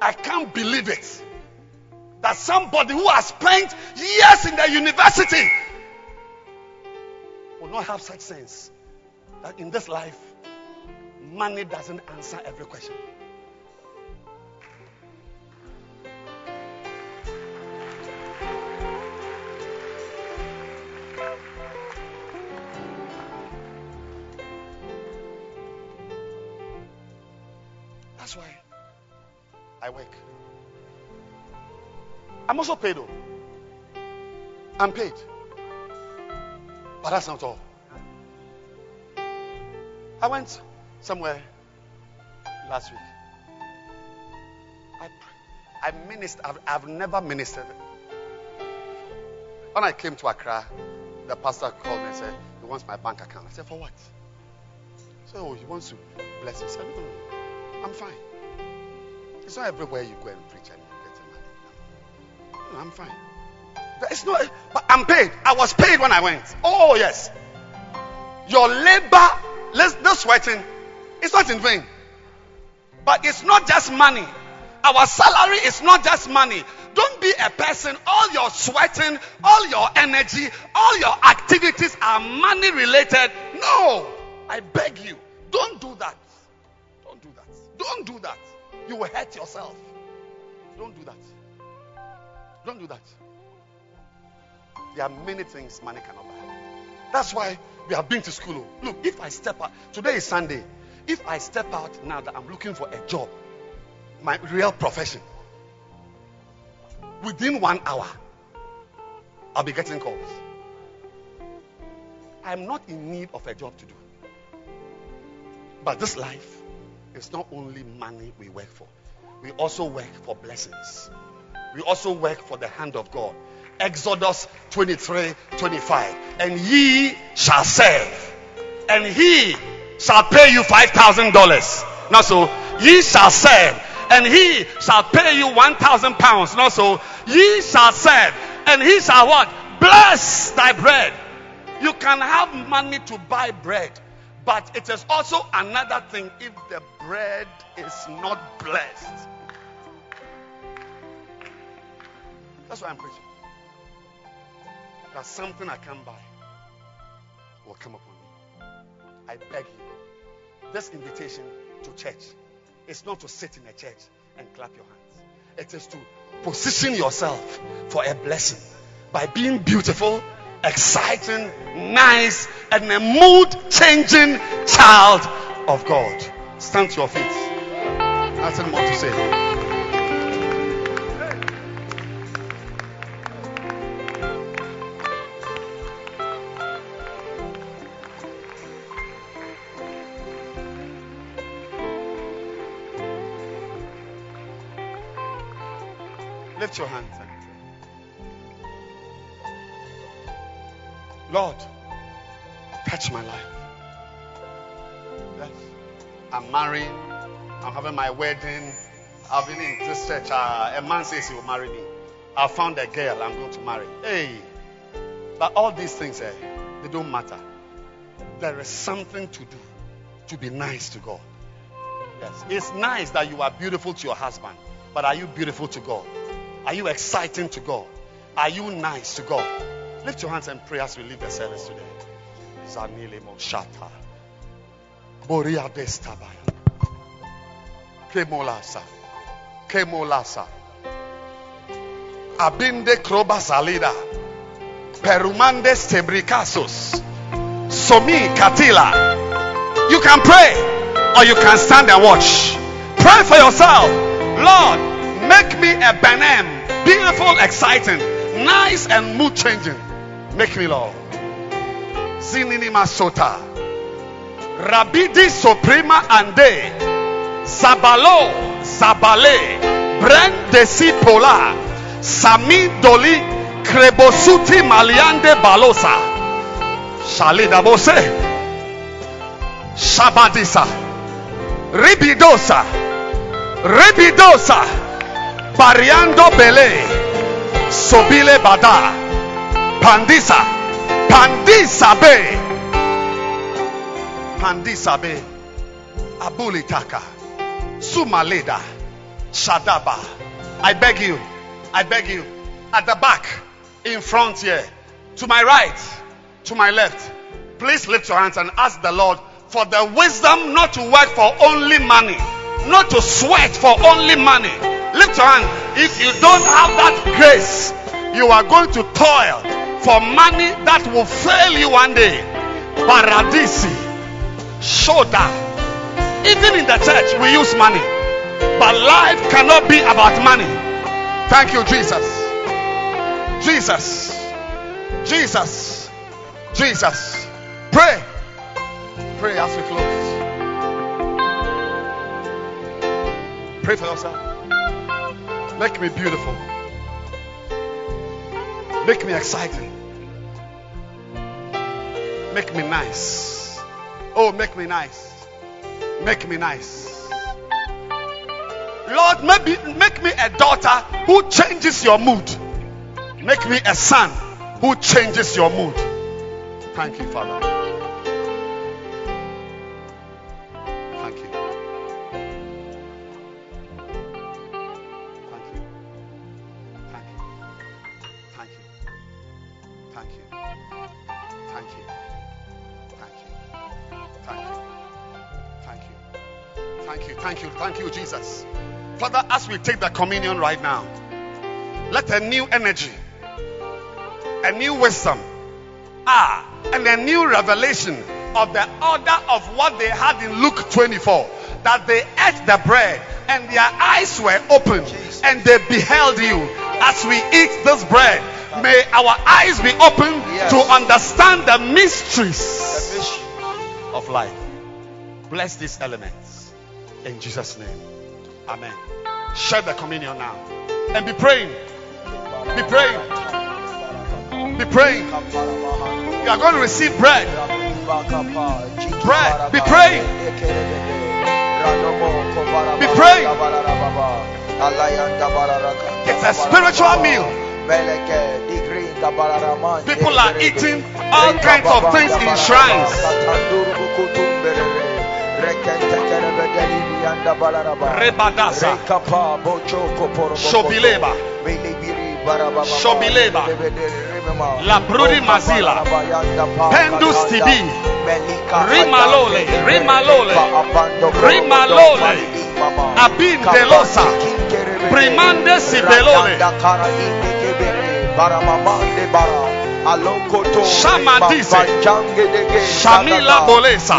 I 0.00 0.12
can't 0.12 0.52
believe 0.52 0.88
it. 0.88 1.22
That 2.22 2.36
somebody 2.36 2.94
who 2.94 3.06
has 3.08 3.26
spent 3.26 3.74
years 3.96 4.46
in 4.46 4.56
the 4.56 4.70
university 4.70 5.50
will 7.60 7.68
not 7.68 7.84
have 7.84 8.00
such 8.00 8.20
sense 8.20 8.70
that 9.42 9.58
in 9.58 9.70
this 9.70 9.88
life, 9.88 10.18
money 11.32 11.64
doesn't 11.64 12.00
answer 12.16 12.40
every 12.44 12.64
question. 12.66 12.94
Work. 29.94 30.14
I'm 32.48 32.58
also 32.58 32.76
paid 32.76 32.96
though. 32.96 33.08
I'm 34.78 34.92
paid. 34.92 35.12
But 37.02 37.10
that's 37.10 37.28
not 37.28 37.42
all. 37.42 37.58
I 40.20 40.28
went 40.28 40.60
somewhere 41.00 41.40
last 42.70 42.92
week. 42.92 43.00
I, 45.00 45.08
I 45.82 45.92
ministered. 46.08 46.44
I've, 46.44 46.58
I've 46.66 46.88
never 46.88 47.20
ministered. 47.20 47.66
When 49.72 49.84
I 49.84 49.92
came 49.92 50.14
to 50.16 50.26
Accra, 50.28 50.64
the 51.26 51.36
pastor 51.36 51.70
called 51.70 52.00
me 52.00 52.06
and 52.06 52.14
said, 52.16 52.34
He 52.60 52.66
wants 52.66 52.86
my 52.86 52.96
bank 52.96 53.20
account. 53.20 53.46
I 53.48 53.52
said, 53.52 53.66
For 53.66 53.78
what? 53.78 53.92
So 55.32 55.38
oh, 55.38 55.54
he 55.54 55.64
wants 55.64 55.88
to 55.88 55.96
bless 56.42 56.60
you. 56.60 56.66
I 56.66 56.70
said, 56.70 56.84
no, 56.94 57.04
I'm 57.84 57.92
fine. 57.94 58.12
It's 59.44 59.56
not 59.56 59.66
everywhere 59.66 60.02
you 60.02 60.14
go 60.22 60.28
and 60.28 60.48
preach 60.48 60.70
and 60.70 60.78
you 60.78 60.88
get 61.04 62.60
money. 62.60 62.72
No, 62.72 62.78
I'm 62.78 62.90
fine. 62.90 63.10
It's 64.10 64.24
not, 64.24 64.50
but 64.72 64.84
I'm 64.88 65.04
paid. 65.04 65.30
I 65.44 65.54
was 65.54 65.72
paid 65.72 66.00
when 66.00 66.12
I 66.12 66.20
went. 66.20 66.42
Oh, 66.64 66.96
yes. 66.96 67.30
Your 68.48 68.68
labor, 68.68 69.28
this 69.74 70.20
sweating, 70.20 70.62
it's 71.22 71.32
not 71.32 71.50
in 71.50 71.60
vain. 71.60 71.84
But 73.04 73.24
it's 73.24 73.42
not 73.42 73.66
just 73.68 73.92
money. 73.92 74.24
Our 74.84 75.06
salary 75.06 75.58
is 75.58 75.82
not 75.82 76.02
just 76.04 76.28
money. 76.28 76.62
Don't 76.94 77.20
be 77.20 77.32
a 77.42 77.50
person, 77.50 77.96
all 78.06 78.32
your 78.32 78.50
sweating, 78.50 79.18
all 79.42 79.66
your 79.68 79.88
energy, 79.96 80.48
all 80.74 80.98
your 80.98 81.14
activities 81.24 81.96
are 82.02 82.20
money 82.20 82.70
related. 82.72 83.30
No. 83.54 84.06
I 84.48 84.60
beg 84.60 84.98
you, 84.98 85.16
don't 85.50 85.80
do 85.80 85.94
that. 86.00 86.16
Don't 87.04 87.22
do 87.22 87.28
that. 87.36 87.78
Don't 87.78 88.06
do 88.06 88.18
that. 88.20 88.36
You 88.88 88.96
will 88.96 89.08
hurt 89.08 89.34
yourself. 89.36 89.76
Don't 90.78 90.98
do 90.98 91.04
that. 91.04 91.16
Don't 92.64 92.78
do 92.78 92.86
that. 92.86 93.00
There 94.94 95.04
are 95.04 95.10
many 95.26 95.44
things 95.44 95.80
money 95.82 96.00
cannot 96.00 96.24
buy. 96.24 96.54
That's 97.12 97.34
why 97.34 97.58
we 97.88 97.94
have 97.94 98.08
been 98.08 98.22
to 98.22 98.30
school. 98.30 98.66
Oh. 98.66 98.86
Look, 98.86 99.04
if 99.04 99.20
I 99.20 99.28
step 99.28 99.60
out, 99.60 99.72
today 99.92 100.14
is 100.14 100.24
Sunday. 100.24 100.62
If 101.06 101.26
I 101.26 101.38
step 101.38 101.72
out 101.72 102.04
now 102.04 102.20
that 102.20 102.36
I'm 102.36 102.48
looking 102.48 102.74
for 102.74 102.88
a 102.88 103.06
job, 103.06 103.28
my 104.22 104.38
real 104.50 104.72
profession, 104.72 105.20
within 107.22 107.60
one 107.60 107.80
hour, 107.84 108.06
I'll 109.54 109.64
be 109.64 109.72
getting 109.72 110.00
calls. 110.00 110.30
I'm 112.44 112.66
not 112.66 112.82
in 112.88 113.10
need 113.10 113.28
of 113.34 113.46
a 113.46 113.54
job 113.54 113.76
to 113.78 113.86
do. 113.86 113.94
But 115.84 115.98
this 115.98 116.16
life 116.16 116.61
is 117.14 117.32
not 117.32 117.46
only 117.52 117.82
money 117.98 118.32
we 118.38 118.48
work 118.48 118.68
for, 118.68 118.86
we 119.42 119.50
also 119.52 119.84
work 119.84 120.12
for 120.24 120.36
blessings. 120.36 121.10
We 121.74 121.82
also 121.82 122.12
work 122.12 122.42
for 122.42 122.56
the 122.56 122.68
hand 122.68 122.96
of 122.96 123.10
God. 123.10 123.34
Exodus 123.80 124.46
23 124.70 125.34
25. 125.56 126.16
And 126.38 126.60
ye 126.60 127.14
shall 127.34 127.64
serve, 127.64 128.34
and 128.88 129.06
he 129.06 129.56
shall 129.98 130.24
pay 130.24 130.52
you 130.52 130.62
$5,000. 130.62 132.10
Now, 132.10 132.20
so 132.20 132.50
ye 132.80 133.02
shall 133.02 133.30
serve, 133.30 133.82
and 134.10 134.26
he 134.26 134.64
shall 134.80 135.02
pay 135.04 135.38
you 135.38 135.54
1,000 135.54 136.14
pounds. 136.14 136.54
Now, 136.56 136.68
so 136.68 137.00
ye 137.26 137.62
shall 137.62 137.92
serve, 137.92 138.34
and 138.66 138.82
he 138.82 139.00
shall 139.00 139.26
what? 139.26 139.48
Bless 139.80 140.50
thy 140.52 140.72
bread. 140.72 141.12
You 141.80 141.92
can 141.94 142.20
have 142.20 142.68
money 142.68 142.98
to 143.06 143.18
buy 143.18 143.50
bread, 143.50 143.90
but 144.44 144.76
it 144.76 144.88
is 144.88 145.04
also 145.08 145.46
another 145.52 146.02
thing 146.10 146.30
if 146.40 146.52
the 146.68 146.82
bread 147.06 147.46
is 147.76 147.92
not 148.08 148.58
blessed. 148.58 149.28
That's 152.68 152.80
why 152.82 152.88
I'm 152.88 152.96
preaching. 152.96 153.22
That 155.14 155.26
something 155.26 155.68
I 155.68 155.76
can 155.76 155.98
buy 156.06 156.18
will 157.66 157.74
come 157.74 157.94
upon 157.94 158.14
me. 158.14 158.66
I 159.28 159.36
beg 159.52 159.64
you. 159.64 160.70
This 160.72 160.90
invitation 160.90 161.44
to 161.82 161.90
church 162.02 162.24
is 162.88 163.04
not 163.04 163.20
to 163.20 163.28
sit 163.28 163.56
in 163.58 163.66
a 163.66 163.72
church 163.72 163.98
and 164.38 164.52
clap 164.54 164.74
your 164.74 164.84
hands. 164.84 165.22
It 165.58 165.74
is 165.74 165.86
to 165.88 165.98
position 166.42 166.94
yourself 166.94 167.60
for 167.90 168.02
a 168.04 168.14
blessing 168.14 168.58
by 169.12 169.26
being 169.26 169.58
beautiful, 169.58 170.22
exciting, 170.64 171.50
nice, 171.92 172.48
and 172.70 172.90
a 172.90 173.00
mood 173.00 173.48
changing 173.70 174.38
child 174.66 175.22
of 175.68 175.84
God. 175.86 176.24
Stand 176.58 176.90
to 176.90 177.00
your 177.00 177.08
feet. 177.08 177.22
Nothing 178.36 178.70
more 178.70 178.80
to 178.80 178.94
say. 178.94 179.51
This 210.02 210.08
church. 210.08 210.30
Uh, 210.30 210.74
a 210.76 210.82
man 210.82 211.04
says 211.04 211.28
he 211.28 211.34
will 211.34 211.42
marry 211.42 211.68
me. 211.68 211.80
I 212.36 212.48
found 212.48 212.78
a 212.78 212.86
girl 212.86 213.22
I'm 213.22 213.34
going 213.34 213.50
to 213.52 213.60
marry. 213.60 213.86
Hey. 214.02 214.36
But 215.38 215.54
all 215.54 215.72
these 215.72 215.92
things, 215.94 216.20
eh, 216.20 216.32
they 216.82 216.88
don't 216.88 217.10
matter. 217.10 217.38
There 218.40 218.58
is 218.60 218.68
something 218.68 219.28
to 219.28 219.38
do 219.40 219.56
to 220.28 220.38
be 220.38 220.50
nice 220.50 220.90
to 220.90 220.98
God. 220.98 221.20
Yes. 222.20 222.44
It's 222.48 222.72
nice 222.74 223.10
that 223.10 223.28
you 223.28 223.42
are 223.42 223.50
beautiful 223.50 223.94
to 223.94 224.06
your 224.06 224.14
husband, 224.14 224.56
but 224.94 225.04
are 225.04 225.14
you 225.14 225.26
beautiful 225.26 225.68
to 225.68 225.80
God? 225.80 226.04
Are 226.64 226.74
you 226.74 226.86
exciting 226.86 227.48
to 227.50 227.60
God? 227.60 227.86
Are 228.36 228.48
you 228.48 228.70
nice 228.70 229.16
to 229.16 229.22
God? 229.22 229.44
Lift 230.06 230.22
your 230.22 230.30
hands 230.30 230.48
and 230.48 230.64
pray 230.66 230.78
as 230.80 230.96
we 230.96 231.02
leave 231.04 231.18
the 231.20 231.30
service 231.30 231.66
today. 231.66 231.80
Zanile 232.66 233.20
Moshata. 233.20 233.90
Boria 235.26 235.68
Destabaya. 235.72 236.28
Kemolasa. 238.12 238.82
Kemolasa. 239.72 240.44
Abinde 242.38 242.96
Kroba 243.02 243.40
Salida. 243.40 243.92
Perumande 245.02 245.74
Stebricasos. 245.74 247.02
Somi 247.68 248.28
Katila. 248.36 249.90
You 249.90 250.00
can 250.00 250.20
pray 250.20 250.52
or 251.16 251.24
you 251.24 251.34
can 251.34 251.56
stand 251.56 251.90
and 251.90 252.02
watch. 252.02 252.56
Pray 252.98 253.22
for 253.24 253.36
yourself. 253.36 253.88
Lord, 254.38 254.92
Make 255.22 255.60
me 255.60 255.70
a 255.70 255.94
Benem. 255.94 256.84
Beautiful, 256.84 257.38
exciting, 257.38 257.98
nice, 258.44 258.88
and 258.88 259.16
mood 259.16 259.36
changing. 259.36 259.78
Make 260.36 260.56
me, 260.56 260.66
Lord. 260.66 260.92
Zinini 262.18 262.70
Masota. 262.70 263.38
Rabidi 264.58 265.30
Suprema 265.30 266.02
Ande. 266.10 266.91
Sabalo. 267.44 268.30
Sabale. 268.62 269.58
Bren 270.00 270.32
Desi 270.50 270.92
Pola. 271.02 271.54
Sami 272.00 272.68
Doli. 272.80 273.22
Krebosuti 273.62 274.62
Maliande 274.62 275.34
Balosa. 275.42 275.94
Shalida 277.06 277.62
Bose. 277.62 277.94
Shabadisa. 279.76 280.66
Ribidosa. 281.72 282.64
Ribidosa. 283.64 284.64
Pariando 285.56 286.30
Bele. 286.36 286.70
Sobile 287.70 288.38
Bada. 288.38 288.92
Pandisa. 289.80 290.44
Pandisa 291.08 291.94
Be. 292.00 292.38
Pandisa 294.40 294.98
Be. 294.98 295.22
Abulitaka. 296.20 297.21
Sumaleda. 297.82 298.60
Shadaba. 299.32 299.98
I 300.62 300.72
beg 300.72 301.00
you. 301.00 301.18
I 301.74 301.82
beg 301.82 302.08
you. 302.08 302.24
At 302.72 302.86
the 302.86 302.96
back. 303.00 303.26
In 303.84 304.00
front 304.00 304.38
here. 304.40 304.64
To 305.16 305.26
my 305.26 305.42
right. 305.42 305.76
To 306.44 306.54
my 306.54 306.70
left. 306.70 307.10
Please 307.58 307.88
lift 307.88 308.08
your 308.08 308.18
hands 308.18 308.36
and 308.36 308.50
ask 308.56 308.80
the 308.82 308.92
Lord 308.92 309.18
for 309.48 309.64
the 309.64 309.92
wisdom 309.96 310.54
not 310.54 310.72
to 310.74 310.80
work 310.90 311.08
for 311.10 311.34
only 311.44 311.78
money. 311.80 312.16
Not 312.70 312.90
to 312.90 313.02
sweat 313.02 313.50
for 313.50 313.74
only 313.84 314.14
money. 314.16 314.54
Lift 314.94 315.16
your 315.18 315.26
hand. 315.26 315.44
If 315.76 315.98
you 315.98 316.12
don't 316.20 316.42
have 316.42 316.70
that 316.78 317.02
grace, 317.18 317.72
you 318.14 318.28
are 318.28 318.44
going 318.44 318.70
to 318.72 318.82
toil 318.94 319.42
for 319.82 320.00
money 320.00 320.54
that 320.64 320.88
will 320.94 321.04
fail 321.04 321.58
you 321.58 321.70
one 321.70 321.94
day. 321.94 322.22
Paradisi. 322.76 323.74
Shoda. 324.60 325.51
Even 326.24 326.60
in 326.60 326.66
the 326.66 326.78
church, 326.78 327.18
we 327.20 327.32
use 327.32 327.54
money. 327.56 327.82
But 328.58 328.74
life 328.80 329.30
cannot 329.30 329.68
be 329.68 329.80
about 329.80 330.22
money. 330.22 330.46
Thank 331.28 331.52
you, 331.52 331.64
Jesus. 331.64 332.06
Jesus. 333.44 334.16
Jesus. 335.04 335.90
Jesus. 336.54 337.26
Pray. 337.72 338.02
Pray 339.18 339.38
as 339.38 339.56
we 339.56 339.62
close. 339.64 340.12
Pray 343.64 343.76
for 343.76 343.86
yourself. 343.86 344.16
Make 345.58 345.80
me 345.80 345.88
beautiful. 345.88 346.34
Make 348.86 349.06
me 349.06 349.14
exciting. 349.14 349.70
Make 352.34 352.54
me 352.54 352.62
nice. 352.62 353.60
Oh, 354.14 354.32
make 354.32 354.56
me 354.56 354.66
nice. 354.66 355.21
Make 356.04 356.28
me 356.28 356.36
nice. 356.36 357.08
Lord, 358.88 359.24
maybe 359.24 359.56
make 359.74 360.02
me 360.02 360.10
a 360.10 360.30
daughter 360.30 360.68
who 361.06 361.28
changes 361.30 361.84
your 361.84 361.98
mood. 361.98 362.28
Make 363.22 363.48
me 363.48 363.60
a 363.64 363.74
son 363.74 364.10
who 364.60 364.74
changes 364.76 365.36
your 365.36 365.50
mood. 365.50 365.74
Thank 366.74 366.98
you, 366.98 367.06
Father. 367.12 367.51
Jesus. 388.02 388.44
Father, 388.98 389.22
as 389.30 389.48
we 389.48 389.58
take 389.58 389.78
the 389.78 389.88
communion 389.88 390.38
right 390.38 390.60
now, 390.60 390.84
let 391.92 392.10
a 392.10 392.18
new 392.18 392.46
energy, 392.46 392.90
a 394.42 394.50
new 394.58 394.74
wisdom, 394.74 395.20
ah, 396.04 396.44
and 396.72 396.84
a 396.84 396.96
new 396.96 397.30
revelation 397.30 397.94
of 398.34 398.52
the 398.52 398.68
order 398.82 399.16
of 399.30 399.46
what 399.56 399.78
they 399.78 399.88
had 399.88 400.20
in 400.24 400.42
Luke 400.42 400.68
24 400.70 401.30
that 401.62 401.86
they 401.86 402.00
ate 402.00 402.44
the 402.44 402.60
bread 402.66 403.00
and 403.28 403.48
their 403.48 403.70
eyes 403.70 404.20
were 404.20 404.42
opened 404.50 404.92
and 405.22 405.44
they 405.44 405.58
beheld 405.68 406.18
you 406.18 406.42
as 406.82 407.04
we 407.04 407.18
eat 407.18 407.62
this 407.62 407.84
bread. 407.84 408.20
May 408.64 408.82
our 408.90 409.14
eyes 409.26 409.62
be 409.62 409.70
open 409.78 410.12
to 410.50 410.58
understand 410.74 411.46
the 411.46 411.72
mysteries 411.72 413.16
of 413.94 414.08
life. 414.08 414.34
Bless 415.30 415.54
these 415.54 415.80
elements 415.80 416.52
in 417.04 417.20
Jesus' 417.20 417.58
name. 417.58 417.91
Amen. 418.48 418.74
Share 419.36 419.62
the 419.62 419.72
communion 419.74 420.18
now 420.18 420.34
and 420.94 421.06
be 421.06 421.12
praying. 421.12 421.48
Be 422.56 422.62
praying. 422.64 423.00
Be 424.58 424.64
praying. 424.66 425.06
You 425.06 426.28
are 426.28 426.38
going 426.38 426.54
to 426.54 426.60
receive 426.60 426.96
bread. 426.98 427.26
Bread. 429.02 429.52
Be 429.52 429.60
praying. 429.60 430.02
Be 432.80 432.86
praying. 432.98 433.26
It's 436.04 436.24
a 436.24 436.34
spiritual 436.34 437.02
meal. 437.02 437.26
People 439.86 440.18
are 440.18 440.40
eating 440.40 440.82
all 441.12 441.32
kinds 441.38 441.66
of 441.66 441.92
things 441.92 442.12
in 442.12 442.36
shrines. 442.36 442.92
Rebadasa. 447.98 448.78
Shobileba. 450.36 451.12
Shobileba. 452.82 453.42
La 454.64 454.80
Brudi 454.80 455.20
Mazila. 455.20 455.82
Pendus 456.70 457.26
Tibi. 457.28 457.70
Rimalole. 458.70 459.46
Rimalole. 459.66 460.34
Rimalole. 461.28 462.16
Abin 462.96 463.40
Delosa. 463.52 464.04
Primande 464.90 465.60
Sibelole. 465.60 466.38
Shamadise. 469.82 471.66
Shamila 472.82 473.46
Bolesa. 473.46 473.98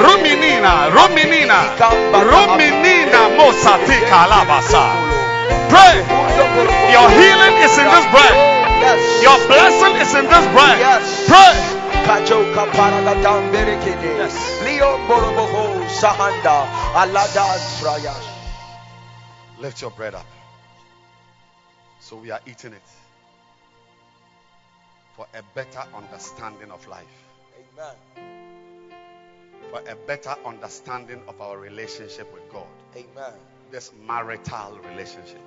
Ruminina. 0.00 0.88
Ruminina. 0.90 1.76
Ruminina 2.24 3.28
Mosati 3.36 3.98
Kalabasa. 4.08 4.84
Pray. 5.68 6.00
Your 6.92 7.08
healing 7.10 7.56
is 7.60 7.76
in 7.76 7.84
this 7.84 8.06
bread. 8.10 8.34
Your 9.22 9.36
blessing 9.46 9.94
is 10.00 10.14
in 10.14 10.24
this 10.24 10.46
bread. 10.56 10.78
Pray. 11.28 11.56
Kajoka 12.06 12.64
Paragatam 12.72 13.52
Berikide 13.52 14.24
Leo 14.64 14.96
Boroboho 15.06 15.84
Sahanda 16.00 16.64
Aladas 16.94 17.82
Rayash 17.84 18.28
Lift 19.60 19.82
your 19.82 19.90
bread 19.90 20.14
up. 20.14 20.24
So 22.00 22.16
we 22.16 22.30
are 22.30 22.40
eating 22.46 22.72
it 22.72 22.82
for 25.20 25.26
a 25.38 25.42
better 25.54 25.82
understanding 25.94 26.70
of 26.70 26.88
life. 26.88 27.04
Amen. 27.76 27.94
For 29.70 29.80
a 29.80 29.94
better 29.94 30.34
understanding 30.46 31.20
of 31.28 31.38
our 31.42 31.58
relationship 31.58 32.32
with 32.32 32.50
God. 32.50 32.66
Amen. 32.96 33.34
This 33.70 33.92
marital 34.06 34.78
relationship. 34.88 35.42